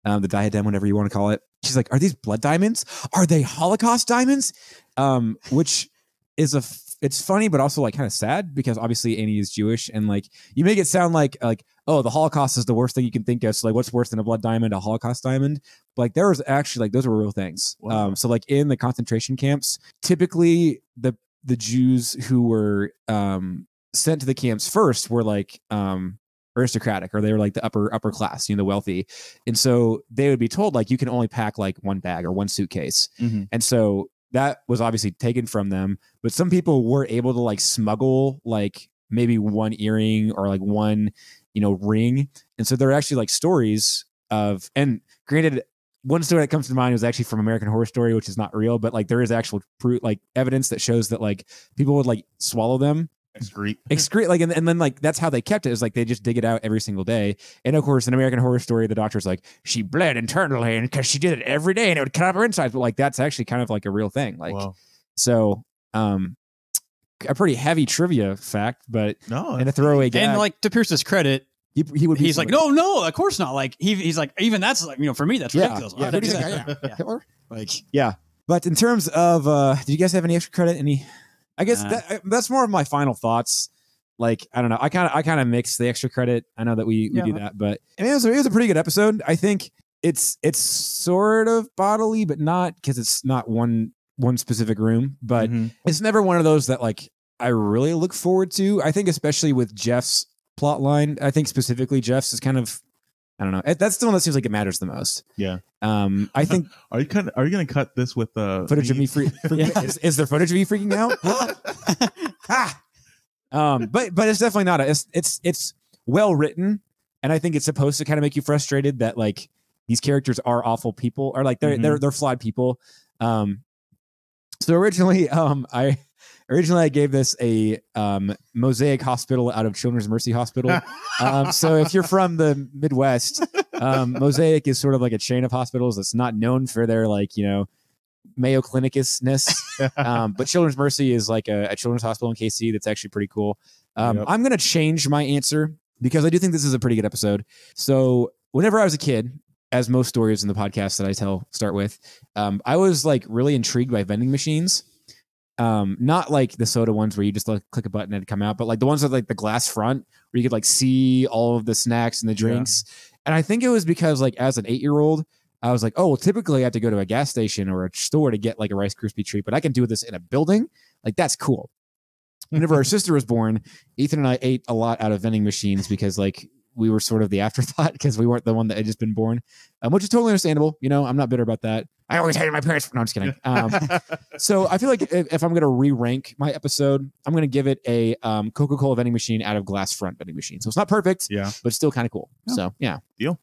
um, 0.06 0.22
the 0.22 0.28
diadem, 0.28 0.66
whatever 0.66 0.86
you 0.86 0.96
want 0.96 1.10
to 1.10 1.16
call 1.18 1.32
it, 1.32 1.42
she's 1.64 1.76
like, 1.76 1.92
"Are 1.92 2.00
these 2.00 2.14
blood 2.14 2.42
diamonds? 2.42 2.86
Are 3.14 3.26
they 3.26 3.42
Holocaust 3.42 4.08
diamonds?" 4.08 4.54
Um, 4.96 5.38
which 5.50 5.90
is 6.38 6.54
a 6.54 6.60
f- 6.60 6.84
it's 7.02 7.20
funny, 7.20 7.48
but 7.48 7.60
also 7.60 7.82
like 7.82 7.96
kind 7.96 8.06
of 8.06 8.14
sad 8.14 8.54
because 8.54 8.78
obviously 8.78 9.18
Annie 9.18 9.40
is 9.40 9.50
Jewish, 9.50 9.90
and 9.92 10.08
like 10.08 10.26
you 10.54 10.64
make 10.64 10.78
it 10.78 10.86
sound 10.86 11.14
like 11.16 11.36
like 11.42 11.66
oh 11.90 12.02
the 12.02 12.10
Holocaust 12.10 12.56
is 12.58 12.66
the 12.66 12.74
worst 12.74 12.94
thing 12.96 13.04
you 13.04 13.12
can 13.12 13.24
think 13.24 13.44
of. 13.44 13.56
So 13.56 13.68
like, 13.68 13.76
what's 13.76 13.92
worse 13.92 14.10
than 14.10 14.20
a 14.20 14.24
blood 14.24 14.42
diamond? 14.42 14.74
A 14.74 14.80
Holocaust 14.80 15.24
diamond? 15.24 15.60
But, 15.96 16.02
like 16.04 16.14
there 16.14 16.30
was 16.30 16.42
actually 16.48 16.86
like 16.86 16.92
those 16.94 17.08
were 17.08 17.18
real 17.18 17.32
things. 17.32 17.76
Wow. 17.80 18.08
Um, 18.08 18.16
so 18.16 18.28
like 18.30 18.44
in 18.48 18.68
the 18.68 18.78
concentration 18.78 19.36
camps, 19.36 19.80
typically 20.02 20.82
the 20.96 21.14
the 21.44 21.58
Jews 21.58 22.14
who 22.28 22.44
were 22.48 22.94
um 23.08 23.66
sent 23.94 24.22
to 24.22 24.26
the 24.28 24.34
camps 24.36 24.70
first 24.70 25.10
were 25.10 25.24
like 25.24 25.60
um 25.72 26.20
aristocratic 26.58 27.12
or 27.14 27.22
they 27.22 27.32
were 27.32 27.40
like 27.40 27.54
the 27.54 27.64
upper 27.64 27.94
upper 27.94 28.12
class 28.12 28.50
you 28.50 28.56
know 28.56 28.62
the 28.62 28.66
wealthy 28.66 29.08
and 29.48 29.58
so 29.58 30.02
they 30.12 30.30
would 30.30 30.40
be 30.40 30.48
told 30.48 30.76
like 30.76 30.90
you 30.92 30.98
can 30.98 31.08
only 31.08 31.28
pack 31.28 31.58
like 31.58 31.78
one 31.82 32.00
bag 32.00 32.26
or 32.26 32.32
one 32.32 32.48
suitcase 32.50 33.08
Mhm. 33.20 33.48
and 33.52 33.64
so 33.64 34.10
that 34.34 34.60
was 34.68 34.82
obviously 34.82 35.12
taken 35.12 35.46
from 35.46 35.70
them 35.70 35.98
but 36.22 36.34
some 36.34 36.50
people 36.50 36.84
were 36.86 37.06
able 37.10 37.34
to 37.34 37.40
like 37.40 37.60
smuggle 37.62 38.42
like 38.44 38.90
maybe 39.10 39.38
one 39.38 39.74
earring 39.80 40.32
or 40.34 40.48
like 40.50 40.60
one 40.62 41.12
you 41.54 41.62
know 41.62 41.72
ring 41.82 42.28
and 42.58 42.68
so 42.68 42.76
there 42.76 42.90
are 42.90 42.94
actually 42.94 43.18
like 43.18 43.30
stories 43.30 44.06
of 44.30 44.70
and 44.76 45.02
granted 45.28 45.64
one 46.04 46.24
story 46.24 46.42
that 46.44 46.48
comes 46.48 46.68
to 46.70 46.74
mind 46.74 46.94
was 46.94 47.04
actually 47.04 47.26
from 47.26 47.42
American 47.42 47.68
Horror 47.68 47.86
Story, 47.86 48.14
which 48.14 48.30
is 48.30 48.38
not 48.38 48.56
real, 48.56 48.80
but 48.80 48.94
like 48.94 49.10
there 49.10 49.22
is 49.22 49.34
actual 49.34 49.62
proof, 49.82 50.02
like 50.02 50.22
evidence 50.34 50.70
that 50.70 50.80
shows 50.80 51.10
that 51.10 51.20
like 51.20 51.46
people 51.76 51.94
would 51.96 52.06
like 52.06 52.24
swallow 52.38 52.78
them 52.78 53.10
Excrete. 53.38 53.78
excrete 53.90 54.30
like 54.30 54.40
and, 54.40 54.52
and 54.54 54.66
then 54.66 54.78
like 54.78 55.02
that's 55.02 55.20
how 55.20 55.30
they 55.30 55.42
kept 55.42 55.66
it 55.66 55.72
is 55.72 55.82
like 55.82 55.94
they 55.94 56.06
just 56.06 56.24
dig 56.24 56.38
it 56.38 56.46
out 56.46 56.62
every 56.64 56.80
single 56.80 57.04
day 57.04 57.36
and 57.66 57.76
of 57.76 57.84
course 57.84 58.08
in 58.08 58.14
american 58.14 58.40
horror 58.40 58.60
story 58.60 58.88
the 58.88 58.96
doctor's 58.96 59.26
like 59.26 59.46
she 59.66 59.82
bled 59.82 60.18
internally 60.18 60.76
and 60.78 60.90
because 60.90 61.06
she 61.06 61.20
did 61.20 61.38
it 61.38 61.42
every 61.44 61.74
day 61.74 61.90
and 61.90 62.00
it 62.00 62.02
would 62.02 62.12
cut 62.14 62.26
up 62.26 62.36
her 62.36 62.44
insides 62.46 62.74
but 62.74 62.80
like 62.80 62.96
that's 62.96 63.20
actually 63.20 63.46
kind 63.46 63.62
of 63.62 63.70
like 63.70 63.86
a 63.86 63.92
real 63.92 64.10
thing 64.10 64.38
like 64.38 64.54
Wow. 64.56 64.74
so 65.16 65.64
um 65.94 66.36
a 67.28 67.36
pretty 67.36 67.56
heavy 67.56 67.86
trivia 67.86 68.36
fact 68.38 68.84
but 68.90 69.18
No, 69.30 69.56
and 69.56 69.68
a 69.68 69.72
throwaway 69.72 70.10
gag 70.10 70.24
And 70.30 70.38
like 70.38 70.60
to 70.62 70.70
Pierce's 70.70 71.04
credit, 71.04 71.46
he, 71.74 71.84
he 71.96 72.08
would 72.08 72.18
be 72.18 72.26
he's 72.26 72.38
like, 72.38 72.50
no, 72.50 72.70
no, 72.70 73.04
of 73.06 73.14
course 73.14 73.40
not. 73.40 73.54
Like 73.54 73.76
he, 73.80 73.96
he's 73.96 74.18
like, 74.18 74.34
even 74.40 74.60
that's 74.62 74.86
like, 74.86 74.98
you 75.00 75.06
know, 75.06 75.14
for 75.14 75.26
me, 75.26 75.38
that's 75.38 75.54
Yeah, 75.54 75.64
ridiculous. 75.68 75.94
yeah, 75.98 76.06
Why 76.06 76.12
who 76.12 76.12
do 76.22 76.28
would 76.28 76.34
you 76.34 76.38
I 76.38 76.42
think 76.42 76.66
do 76.66 76.72
I 76.72 76.74
that? 76.74 76.80
Yeah. 76.90 76.96
Hitler? 76.96 77.26
Like, 77.50 77.70
yeah 77.92 78.14
but 78.48 78.66
in 78.66 78.74
terms 78.76 79.08
of 79.10 79.48
uh 79.48 79.76
do 79.86 79.92
you 79.92 79.98
guys 79.98 80.12
have 80.14 80.24
any 80.26 80.36
extra 80.36 80.52
credit 80.52 80.78
any 80.78 81.06
i 81.58 81.64
guess 81.64 81.84
Nah. 81.84 81.90
that, 81.90 82.22
that's 82.26 82.50
more 82.50 82.64
of 82.64 82.70
my 82.70 82.84
final 82.84 83.14
thoughts 83.14 83.70
like 84.18 84.48
i 84.54 84.62
don't 84.62 84.70
know 84.72 84.78
i 84.82 84.90
kind 84.90 85.08
of 85.08 85.16
i 85.16 85.22
kind 85.22 85.40
of 85.40 85.48
mix 85.48 85.78
the 85.78 85.88
extra 85.88 86.10
credit 86.10 86.46
i 86.58 86.64
know 86.64 86.74
that 86.76 86.86
we, 86.88 87.10
we 87.14 87.18
Yeah. 87.20 87.26
do 87.26 87.34
that 87.34 87.58
but 87.58 87.80
I 88.00 88.04
mean, 88.04 88.12
it 88.12 88.16
was, 88.16 88.26
it 88.26 88.32
was 88.36 88.46
a 88.46 88.52
pretty 88.52 88.68
good 88.68 88.78
episode 88.78 89.22
i 89.28 89.36
think 89.36 89.72
it's 90.02 90.38
it's 90.42 90.58
sort 90.60 91.48
of 91.48 91.68
bodily 91.76 92.26
but 92.26 92.40
not 92.40 92.76
because 92.76 92.98
it's 92.98 93.24
not 93.26 93.48
one 93.50 93.92
one 94.20 94.38
specific 94.38 94.78
room 94.78 95.18
but 95.22 95.50
Mhm. 95.50 95.72
it's 95.86 96.02
never 96.02 96.22
one 96.22 96.38
of 96.38 96.44
those 96.44 96.68
that 96.68 96.82
like 96.82 97.10
i 97.40 97.48
really 97.48 97.94
look 97.94 98.14
forward 98.14 98.52
to 98.52 98.82
i 98.84 98.92
think 98.92 99.08
especially 99.08 99.54
with 99.54 99.74
jeff's 99.74 100.26
plot 100.58 100.82
line 100.82 101.18
i 101.22 101.32
think 101.32 101.48
specifically 101.48 102.02
jeff's 102.02 102.34
is 102.34 102.40
kind 102.42 102.58
of 102.58 102.82
i 103.40 103.44
don't 103.46 103.54
know 103.54 103.62
that's 103.78 103.96
the 103.98 104.06
one 104.06 104.14
that 104.14 104.20
seems 104.22 104.36
like 104.36 104.46
it 104.46 104.52
matters 104.52 104.78
the 104.80 104.86
most 104.86 105.24
Yeah. 105.38 105.60
um 105.82 106.30
i 106.36 106.44
think 106.44 106.68
Are 106.92 107.00
you 107.00 107.06
kind 107.06 107.30
of, 107.30 107.34
are 107.38 107.46
you 107.46 107.52
gonna 107.52 107.66
cut 107.66 107.96
this 107.96 108.14
with 108.16 108.36
uh 108.38 108.68
footage 108.68 108.92
of 108.92 108.98
me 108.98 109.06
free, 109.08 109.28
freaking 109.46 109.84
is, 109.84 109.98
is 110.00 110.18
there 110.18 110.28
footage 110.28 110.52
of 110.52 110.58
you 110.58 110.66
freaking 110.66 110.94
out 110.94 111.14
ah! 112.50 112.82
um 113.52 113.88
but 113.88 114.14
but 114.14 114.28
it's 114.28 114.40
definitely 114.40 114.66
not 114.66 114.82
a, 114.82 114.90
it's 114.90 115.08
it's 115.14 115.40
it's 115.44 115.74
well 116.06 116.36
written 116.36 116.82
and 117.24 117.32
i 117.32 117.40
think 117.40 117.56
it's 117.56 117.66
supposed 117.66 117.98
to 117.98 118.06
kind 118.06 118.18
of 118.18 118.22
make 118.22 118.36
you 118.36 118.42
frustrated 118.42 119.00
that 119.00 119.18
like 119.18 119.50
these 119.88 120.00
characters 120.00 120.40
are 120.40 120.64
awful 120.66 120.94
people 120.94 121.32
or 121.36 121.44
like 121.44 121.60
they're 121.60 121.78
Mhm. 121.78 121.82
they're 121.82 122.00
they're 122.00 122.12
flawed 122.12 122.40
people 122.40 122.80
um 123.22 123.62
so 124.62 124.74
originally 124.76 125.30
um 125.30 125.66
i 125.74 125.98
originally 126.50 126.84
i 126.84 126.90
gave 126.90 127.12
this 127.12 127.36
a 127.42 127.80
um 127.96 128.36
mosaic 128.54 129.02
hospital 129.02 129.52
out 129.52 129.66
of 129.66 129.76
children's 129.76 130.08
mercy 130.10 130.32
hospital 130.32 130.80
um, 131.22 131.52
so 131.52 131.76
if 131.76 131.94
you're 131.94 132.04
from 132.04 132.38
the 132.38 132.70
Midwest, 132.74 133.46
um, 133.74 134.14
Mosaic 134.14 134.68
is 134.70 134.80
sort 134.80 134.94
of 134.96 135.02
like 135.02 135.12
a 135.12 135.18
chain 135.18 135.44
of 135.44 135.52
hospitals 135.52 135.98
that's 135.98 136.14
not 136.16 136.34
known 136.34 136.66
for 136.66 136.88
their 136.88 137.08
like 137.10 137.36
you 137.36 137.46
know 137.46 137.68
Mayo 138.38 138.62
Clinicusness, 138.62 139.54
um, 139.98 140.32
but 140.38 140.48
Children's 140.48 140.78
Mercy 140.78 141.12
is 141.12 141.28
like 141.28 141.50
a, 141.50 141.66
a 141.72 141.76
children's 141.76 142.04
hospital 142.04 142.30
in 142.30 142.36
KC 142.38 142.72
that's 142.72 142.88
actually 142.88 143.10
pretty 143.10 143.28
cool. 143.28 143.58
Um, 143.98 144.18
Yep. 144.18 144.26
I'm 144.30 144.44
gonna 144.44 144.56
change 144.58 145.10
my 145.10 145.24
answer 145.24 145.76
because 146.02 146.24
I 146.24 146.30
do 146.30 146.40
think 146.40 146.54
this 146.54 146.64
is 146.64 146.74
a 146.74 146.80
pretty 146.80 146.96
good 146.96 147.06
episode. 147.06 147.44
So 147.76 148.32
whenever 148.52 148.80
I 148.80 148.86
was 148.86 148.94
a 148.94 148.98
kid, 148.98 149.38
as 149.72 149.90
most 149.90 150.08
stories 150.08 150.44
in 150.44 150.48
the 150.48 150.56
podcast 150.56 150.98
that 150.98 151.08
I 151.08 151.14
tell 151.14 151.48
start 151.52 151.74
with, 151.74 152.00
um, 152.36 152.62
I 152.66 152.78
was 152.78 153.06
like 153.06 153.26
really 153.28 153.56
intrigued 153.56 153.92
by 153.92 154.04
vending 154.04 154.32
machines. 154.32 154.84
Um, 155.58 155.98
not 156.00 156.32
like 156.32 156.54
the 156.54 156.66
soda 156.66 156.94
ones 156.94 157.18
where 157.18 157.26
you 157.26 157.34
just 157.34 157.50
like 157.50 157.64
click 157.72 157.86
a 157.86 157.90
button 157.90 158.14
and 158.14 158.24
it 158.24 158.28
come 158.28 158.42
out, 158.42 158.58
but 158.58 158.66
like 158.66 158.80
the 158.80 158.86
ones 158.86 159.04
with 159.04 159.12
like 159.12 159.28
the 159.28 159.36
glass 159.36 159.68
front 159.68 160.06
where 160.32 160.38
you 160.40 160.44
could 160.44 160.54
like 160.54 160.64
see 160.64 161.28
all 161.28 161.58
of 161.58 161.66
the 161.66 161.76
snacks 161.76 162.22
and 162.22 162.30
the 162.30 162.36
drinks. 162.36 162.86
And 163.26 163.36
I 163.36 163.42
think 163.42 163.62
it 163.62 163.70
was 163.70 163.84
because 163.84 164.22
like 164.22 164.36
as 164.38 164.58
an 164.58 164.66
eight 164.68 164.82
year 164.82 164.98
old, 164.98 165.26
I 165.62 165.72
was 165.74 165.84
like, 165.84 165.94
oh, 165.98 166.08
well, 166.08 166.18
typically 166.18 166.62
I 166.62 166.64
have 166.64 166.74
to 166.74 166.80
go 166.80 166.90
to 166.90 167.00
a 167.00 167.06
gas 167.06 167.30
station 167.30 167.70
or 167.70 167.86
a 167.86 167.90
store 167.94 168.32
to 168.32 168.38
get 168.38 168.58
like 168.58 168.72
a 168.72 168.76
Rice 168.76 168.94
Krispie 168.94 169.26
treat, 169.26 169.44
but 169.44 169.54
I 169.54 169.60
can 169.60 169.74
do 169.74 169.86
this 169.86 170.04
in 170.04 170.16
a 170.16 170.20
building. 170.20 170.70
Like 171.04 171.18
that's 171.18 171.36
cool. 171.36 171.70
Whenever 172.50 172.76
our 172.76 172.84
sister 172.86 173.14
was 173.14 173.26
born, 173.26 173.62
Ethan 173.98 174.20
and 174.20 174.28
I 174.28 174.40
ate 174.42 174.64
a 174.68 174.74
lot 174.74 175.02
out 175.02 175.12
of 175.12 175.22
vending 175.22 175.44
machines 175.44 175.88
because 175.88 176.18
like 176.18 176.50
we 176.80 176.90
were 176.90 177.00
sort 177.00 177.22
of 177.22 177.30
the 177.30 177.40
afterthought 177.42 177.94
because 177.94 178.18
we 178.18 178.26
weren't 178.26 178.46
the 178.46 178.54
one 178.54 178.68
that 178.70 178.78
had 178.78 178.86
just 178.86 179.00
been 179.00 179.14
born, 179.14 179.42
um, 179.82 179.92
which 179.92 180.04
is 180.04 180.10
totally 180.10 180.32
understandable. 180.32 180.78
You 180.82 180.90
know, 180.90 181.06
I'm 181.06 181.18
not 181.18 181.30
bitter 181.30 181.44
about 181.44 181.62
that. 181.62 181.88
I 182.10 182.18
always 182.18 182.36
hated 182.36 182.52
my 182.52 182.62
parents. 182.62 182.92
No, 182.94 183.02
I'm 183.02 183.06
just 183.06 183.14
kidding. 183.14 183.36
Um, 183.44 183.72
so 184.38 184.68
I 184.68 184.78
feel 184.78 184.90
like 184.90 185.02
if, 185.02 185.12
if 185.34 185.44
I'm 185.44 185.52
going 185.52 185.62
to 185.62 185.68
re-rank 185.68 186.36
my 186.38 186.52
episode, 186.52 187.10
I'm 187.26 187.34
going 187.34 187.42
to 187.44 187.48
give 187.48 187.68
it 187.68 187.80
a 187.88 188.16
um, 188.24 188.52
Coca-Cola 188.52 188.96
vending 188.96 189.14
machine 189.14 189.42
out 189.42 189.58
of 189.58 189.66
glass 189.66 189.94
front 189.94 190.18
vending 190.18 190.36
machine. 190.36 190.62
So 190.62 190.68
it's 190.68 190.78
not 190.78 190.88
perfect, 190.88 191.28
yeah. 191.30 191.52
but 191.64 191.74
still 191.74 191.92
kind 191.92 192.06
of 192.06 192.12
cool. 192.12 192.30
Yeah. 192.48 192.54
So 192.54 192.74
yeah, 192.80 192.98
deal. 193.18 193.40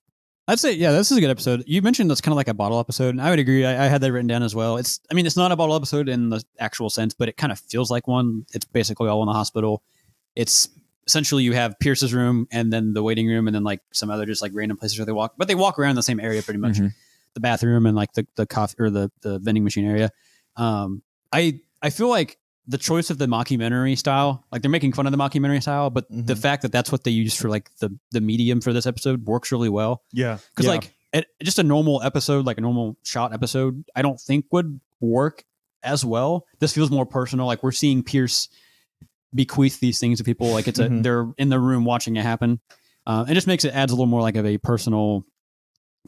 I'd 0.49 0.61
say, 0.61 0.73
yeah, 0.73 0.93
this 0.93 1.11
is 1.11 1.19
a 1.19 1.21
good 1.21 1.31
episode. 1.31 1.65
You 1.67 1.83
mentioned 1.83 2.11
it's 2.13 2.21
kind 2.21 2.33
of 2.33 2.37
like 2.37 2.47
a 2.47 2.55
bottle 2.55 2.79
episode, 2.79 3.11
and 3.11 3.21
I 3.21 3.31
would 3.31 3.41
agree. 3.41 3.65
I, 3.65 3.87
I 3.87 3.89
had 3.89 4.01
that 4.03 4.13
written 4.13 4.29
down 4.29 4.45
as 4.45 4.55
well. 4.55 4.77
It's, 4.77 5.01
I 5.11 5.15
mean, 5.15 5.27
it's 5.27 5.37
not 5.37 5.51
a 5.51 5.57
bottle 5.57 5.75
episode 5.75 6.09
in 6.09 6.29
the 6.29 6.43
actual 6.61 6.89
sense, 6.89 7.15
but 7.15 7.29
it 7.29 7.37
kind 7.37 7.53
of 7.53 7.59
feels 7.59 7.91
like 7.91 8.07
one. 8.07 8.47
It's 8.55 8.65
basically 8.65 9.09
all 9.09 9.23
in 9.23 9.27
the 9.27 9.33
hospital. 9.33 9.83
It's 10.37 10.69
essentially 11.07 11.43
you 11.45 11.53
have 11.53 11.79
Pierce's 11.79 12.13
room 12.13 12.47
and 12.51 12.73
then 12.73 12.93
the 12.93 13.03
waiting 13.03 13.27
room, 13.29 13.47
and 13.49 13.55
then 13.55 13.65
like 13.65 13.81
some 13.93 14.11
other 14.11 14.27
just 14.27 14.43
like 14.43 14.53
random 14.55 14.77
places 14.77 14.99
where 14.99 15.07
they 15.07 15.13
walk, 15.13 15.35
but 15.37 15.49
they 15.49 15.55
walk 15.55 15.79
around 15.79 15.95
the 15.97 16.03
same 16.03 16.21
area 16.21 16.43
pretty 16.43 16.59
much. 16.61 16.77
Mhm. 16.77 16.93
The 17.35 17.41
bathroom 17.41 17.87
and 17.87 17.95
like 17.97 18.13
the 18.15 18.27
the 18.37 18.47
coffee 18.47 18.77
or 18.79 18.91
the 18.91 19.11
the 19.23 19.39
vending 19.39 19.65
machine 19.65 19.85
area. 19.87 20.11
Um, 20.57 21.03
I 21.33 21.61
I 21.83 21.91
feel 21.91 22.09
like 22.09 22.39
the 22.69 22.79
choice 22.79 23.11
of 23.11 23.19
the 23.19 23.27
mockumentary 23.27 23.97
style, 23.97 24.45
like 24.51 24.63
they're 24.63 24.71
making 24.71 24.93
fun 24.93 25.07
of 25.07 25.13
the 25.13 25.19
mockumentary 25.19 25.63
style, 25.63 25.89
but 25.91 26.07
the 26.11 26.35
Mhm. 26.35 26.39
fact 26.39 26.63
that 26.63 26.73
that's 26.73 26.91
what 26.91 27.05
they 27.05 27.11
used 27.13 27.39
for 27.39 27.49
like 27.49 27.71
the 27.79 27.97
the 28.11 28.21
medium 28.21 28.61
for 28.61 28.73
this 28.73 28.87
episode 28.87 29.25
works 29.27 29.53
really 29.53 29.69
well 29.69 30.03
Yeah. 30.13 30.39
because 30.51 30.65
Yeah. 30.67 30.73
like 30.73 30.95
it, 31.13 31.27
just 31.43 31.59
a 31.59 31.63
normal 31.63 32.03
episode 32.03 32.45
like 32.47 32.59
a 32.59 32.61
normal 32.61 32.97
shot 33.05 33.33
episode 33.33 33.85
i 33.95 34.03
don't 34.03 34.21
think 34.21 34.45
would 34.51 34.81
work 35.01 35.45
as 35.85 36.05
well 36.05 36.45
this 36.59 36.75
feels 36.75 36.91
more 36.91 37.07
personal 37.07 37.47
like 37.47 37.63
we're 37.63 37.71
seeing 37.71 38.03
pierce 38.03 38.49
bequeath 39.37 39.79
these 39.81 40.01
things 40.01 40.19
to 40.19 40.25
people 40.25 40.49
like 40.49 40.67
it's 40.69 40.79
a 40.79 40.89
Mhm. 40.89 41.03
they're 41.03 41.27
in 41.39 41.49
the 41.51 41.61
room 41.61 41.85
watching 41.85 42.17
it 42.17 42.23
happen 42.23 42.61
uh, 43.07 43.25
it 43.29 43.35
just 43.35 43.47
makes 43.47 43.65
it 43.65 43.75
adds 43.75 43.93
a 43.93 43.95
little 43.95 44.07
more 44.07 44.21
like 44.23 44.35
of 44.37 44.45
a 44.47 44.59
personal 44.59 45.25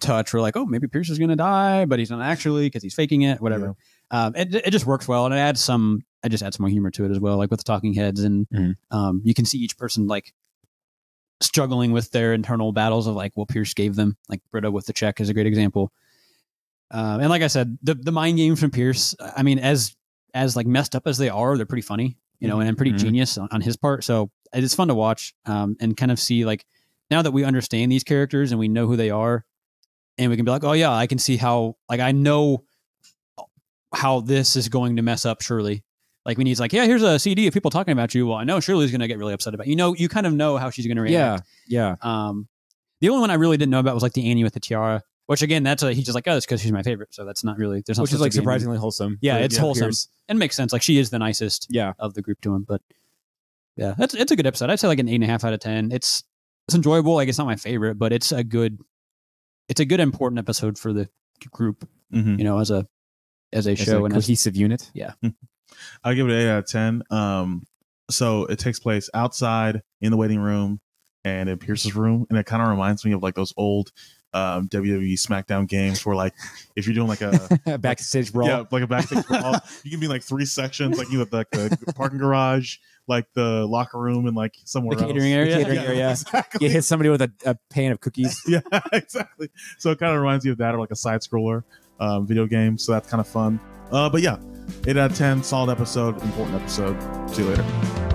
touch 0.00 0.32
where 0.32 0.42
like 0.42 0.56
oh 0.56 0.64
maybe 0.66 0.86
pierce 0.88 1.08
is 1.10 1.18
gonna 1.18 1.36
die 1.36 1.84
but 1.84 1.98
he's 1.98 2.10
not 2.10 2.20
actually 2.22 2.66
because 2.66 2.82
he's 2.82 2.94
faking 2.94 3.22
it 3.22 3.40
whatever 3.40 3.74
um, 4.10 4.34
it, 4.36 4.54
it 4.54 4.70
just 4.70 4.86
works 4.86 5.06
well 5.06 5.26
and 5.26 5.34
it 5.34 5.38
adds 5.38 5.62
some 5.62 6.00
I 6.24 6.28
just 6.28 6.42
add 6.42 6.54
some 6.54 6.64
more 6.64 6.70
humor 6.70 6.90
to 6.92 7.04
it 7.04 7.10
as 7.10 7.20
well 7.20 7.36
like 7.36 7.50
with 7.50 7.60
the 7.60 7.64
talking 7.64 7.94
heads 7.94 8.20
and 8.24 8.46
Mhm. 8.52 8.74
um, 8.90 9.20
you 9.24 9.34
can 9.34 9.44
see 9.44 9.58
each 9.58 9.76
person 9.76 10.06
like 10.06 10.32
struggling 11.40 11.92
with 11.92 12.10
their 12.10 12.32
internal 12.32 12.72
battles 12.72 13.06
of 13.06 13.14
like 13.14 13.32
what 13.36 13.48
Pierce 13.48 13.72
gave 13.74 13.94
them. 13.94 14.16
Like 14.28 14.40
Britta 14.50 14.70
with 14.70 14.86
the 14.86 14.92
check 14.92 15.20
is 15.20 15.28
a 15.28 15.34
great 15.34 15.46
example. 15.46 15.92
Um, 16.90 17.20
and 17.20 17.30
like 17.30 17.42
I 17.42 17.46
said, 17.48 17.78
the 17.82 17.94
the 17.94 18.10
mind 18.12 18.38
games 18.38 18.60
from 18.60 18.70
Pierce, 18.70 19.14
I 19.36 19.42
mean, 19.42 19.58
as 19.58 19.94
as 20.34 20.56
like 20.56 20.66
messed 20.66 20.96
up 20.96 21.06
as 21.06 21.18
they 21.18 21.28
are, 21.28 21.56
they're 21.56 21.66
pretty 21.66 21.82
funny, 21.82 22.16
you 22.40 22.48
know, 22.48 22.60
and, 22.60 22.68
I'm 22.68 22.76
pretty 22.76 22.92
Mhm. 22.92 22.98
genius 22.98 23.36
on, 23.38 23.48
on 23.50 23.60
his 23.60 23.76
part. 23.76 24.04
So 24.04 24.30
it's 24.52 24.74
fun 24.74 24.88
to 24.88 24.94
watch 24.94 25.34
um, 25.46 25.76
and 25.80 25.96
kind 25.96 26.10
of 26.12 26.18
see 26.20 26.44
like 26.44 26.64
now 27.10 27.22
that 27.22 27.32
we 27.32 27.44
understand 27.44 27.90
these 27.92 28.04
characters 28.04 28.50
and 28.52 28.58
we 28.58 28.68
know 28.68 28.86
who 28.86 28.96
they 28.96 29.10
are, 29.10 29.44
and 30.18 30.30
we 30.30 30.36
can 30.36 30.44
be 30.44 30.50
like, 30.50 30.64
oh 30.64 30.72
yeah, 30.72 30.92
I 30.92 31.06
can 31.06 31.18
see 31.18 31.36
how 31.36 31.76
like 31.88 32.00
I 32.00 32.12
know 32.12 32.64
how 33.94 34.20
this 34.20 34.56
is 34.56 34.68
going 34.68 34.96
to 34.96 35.02
mess 35.02 35.24
up 35.24 35.40
Shirley. 35.42 35.82
Like 36.26 36.36
when 36.36 36.46
he's 36.46 36.60
like, 36.60 36.72
yeah, 36.74 36.84
here's 36.84 37.02
a 37.02 37.18
CD 37.18 37.46
of 37.46 37.54
people 37.54 37.70
talking 37.70 37.92
about 37.92 38.14
you. 38.14 38.26
Well, 38.26 38.36
I 38.36 38.44
know 38.44 38.60
Shirley's 38.60 38.90
going 38.90 39.00
to 39.00 39.08
get 39.08 39.16
really 39.18 39.32
upset 39.32 39.54
about 39.54 39.66
you. 39.66 39.70
You 39.70 39.76
know, 39.76 39.94
you 39.94 40.08
kind 40.08 40.26
of 40.26 40.34
know 40.34 40.58
how 40.58 40.68
she's 40.68 40.86
going 40.86 40.96
to 40.96 41.02
react. 41.02 41.46
yeah, 41.66 41.96
yeah. 42.02 42.28
Um, 42.28 42.48
the 43.00 43.08
only 43.08 43.20
one 43.22 43.30
I 43.30 43.34
really 43.34 43.56
didn't 43.56 43.70
know 43.70 43.78
about 43.78 43.94
was 43.94 44.02
like 44.02 44.12
the 44.12 44.30
Annie 44.30 44.44
with 44.44 44.52
the 44.52 44.60
tiara, 44.60 45.02
which 45.28 45.42
again, 45.42 45.62
that's 45.62 45.82
a, 45.82 45.92
he's 45.92 46.04
just 46.06 46.14
like, 46.14 46.26
oh, 46.26 46.36
it's 46.36 46.44
because 46.46 46.60
she's 46.60 46.72
my 46.72 46.82
favorite. 46.82 47.14
So 47.14 47.24
that's 47.24 47.44
not 47.44 47.58
really, 47.58 47.82
there's 47.86 47.98
not 47.98 48.02
Which 48.04 48.12
is 48.14 48.20
like 48.20 48.32
be 48.32 48.38
any- 48.38 48.42
surprisingly 48.42 48.78
wholesome. 48.78 49.18
Yeah, 49.20 49.36
for- 49.38 49.44
it's 49.44 49.54
yeah, 49.54 49.60
wholesome 49.60 49.84
Pierce. 49.88 50.08
and 50.28 50.38
makes 50.38 50.56
sense. 50.56 50.72
Like 50.72 50.82
she 50.82 50.98
is 50.98 51.10
the 51.10 51.18
nicest 51.18 51.66
Yeah, 51.70 51.92
of 51.98 52.14
the 52.14 52.22
group 52.22 52.40
to 52.40 52.54
him, 52.54 52.64
but 52.66 52.80
yeah, 53.76 53.94
that's, 53.96 54.14
it's 54.14 54.32
a 54.32 54.36
good 54.36 54.46
episode. 54.46 54.70
I'd 54.70 54.80
say 54.80 54.88
like 54.88 54.98
an 54.98 55.08
eight 55.08 55.16
and 55.16 55.24
a 55.24 55.26
half 55.28 55.44
out 55.44 55.52
of 55.52 55.60
10. 55.60 55.92
It's, 55.92 56.24
it's 56.66 56.74
enjoyable. 56.74 57.14
Like 57.14 57.28
it's 57.28 57.38
not 57.38 57.46
my 57.46 57.56
favorite, 57.56 57.94
but 57.96 58.12
it's 58.12 58.32
a 58.32 58.42
good, 58.42 58.78
it's 59.68 59.80
a 59.80 59.84
good 59.84 60.00
important 60.00 60.38
episode 60.38 60.78
for 60.78 60.92
the 60.92 61.08
group, 61.52 61.86
hmm 62.10 62.36
you 62.38 62.44
know, 62.44 62.58
as 62.58 62.70
a, 62.70 62.86
as 63.52 63.66
a 63.66 63.72
As 63.72 63.78
show 63.78 64.00
a 64.00 64.04
and 64.06 64.16
as, 64.16 64.24
cohesive 64.24 64.56
unit. 64.56 64.90
Yeah. 64.94 65.12
I 66.04 66.14
give 66.14 66.26
it 66.28 66.32
an 66.32 66.38
eight 66.40 66.50
out 66.50 66.58
of 66.60 66.66
ten. 66.66 67.02
Um, 67.10 67.66
so 68.10 68.46
it 68.46 68.58
takes 68.58 68.80
place 68.80 69.10
outside 69.12 69.82
in 70.00 70.10
the 70.10 70.16
waiting 70.16 70.40
room 70.40 70.80
and 71.24 71.48
in 71.50 71.58
Pierce's 71.58 71.94
room, 71.94 72.26
and 72.30 72.38
it 72.38 72.46
kind 72.46 72.62
of 72.62 72.68
reminds 72.70 73.04
me 73.04 73.12
of 73.12 73.22
like 73.22 73.34
those 73.34 73.52
old 73.58 73.92
um, 74.34 74.68
WWE 74.68 75.14
SmackDown 75.14 75.66
games 75.66 76.04
where 76.04 76.14
like 76.16 76.34
if 76.76 76.86
you're 76.86 76.94
doing 76.94 77.08
like 77.08 77.20
a 77.22 77.78
Backstage 77.78 78.32
brawl. 78.32 78.48
yeah 78.48 78.64
like 78.70 78.82
a 78.82 78.86
backstage 78.86 79.26
brawl, 79.28 79.56
you 79.84 79.90
can 79.90 80.00
be 80.00 80.06
in, 80.06 80.12
like 80.12 80.22
three 80.22 80.44
sections, 80.44 80.98
like 80.98 81.10
you 81.10 81.18
have 81.20 81.32
like 81.32 81.50
the 81.50 81.76
parking 81.96 82.18
garage, 82.18 82.76
like 83.06 83.26
the 83.34 83.66
locker 83.66 83.98
room, 83.98 84.26
and 84.26 84.36
like 84.36 84.54
somewhere 84.64 84.96
The 84.96 85.06
catering 85.06 85.32
else. 85.32 85.48
area? 85.48 85.58
The 85.58 85.64
catering 85.64 85.78
area. 85.78 86.10
exactly. 86.12 86.66
You 86.66 86.72
hit 86.72 86.82
somebody 86.84 87.08
with 87.10 87.22
a, 87.22 87.32
a 87.46 87.56
pan 87.70 87.92
of 87.92 88.00
cookies. 88.00 88.42
yeah, 88.46 88.60
exactly. 88.92 89.48
So 89.78 89.90
it 89.92 89.98
kind 89.98 90.14
of 90.14 90.20
reminds 90.20 90.44
you 90.44 90.52
of 90.52 90.58
that, 90.58 90.74
or 90.74 90.78
like 90.78 90.90
a 90.90 90.96
side 90.96 91.20
scroller 91.22 91.62
um, 92.00 92.26
video 92.26 92.46
game. 92.46 92.76
So 92.78 92.92
that's 92.92 93.08
kind 93.08 93.20
of 93.20 93.26
fun. 93.28 93.58
Uh, 93.90 94.10
but 94.10 94.20
yeah, 94.20 94.36
eight 94.86 94.98
out 94.98 95.10
of 95.12 95.16
ten, 95.16 95.42
solid 95.42 95.70
episode, 95.72 96.20
important 96.22 96.60
episode. 96.60 97.30
See 97.30 97.42
you 97.42 97.48
later. 97.48 98.07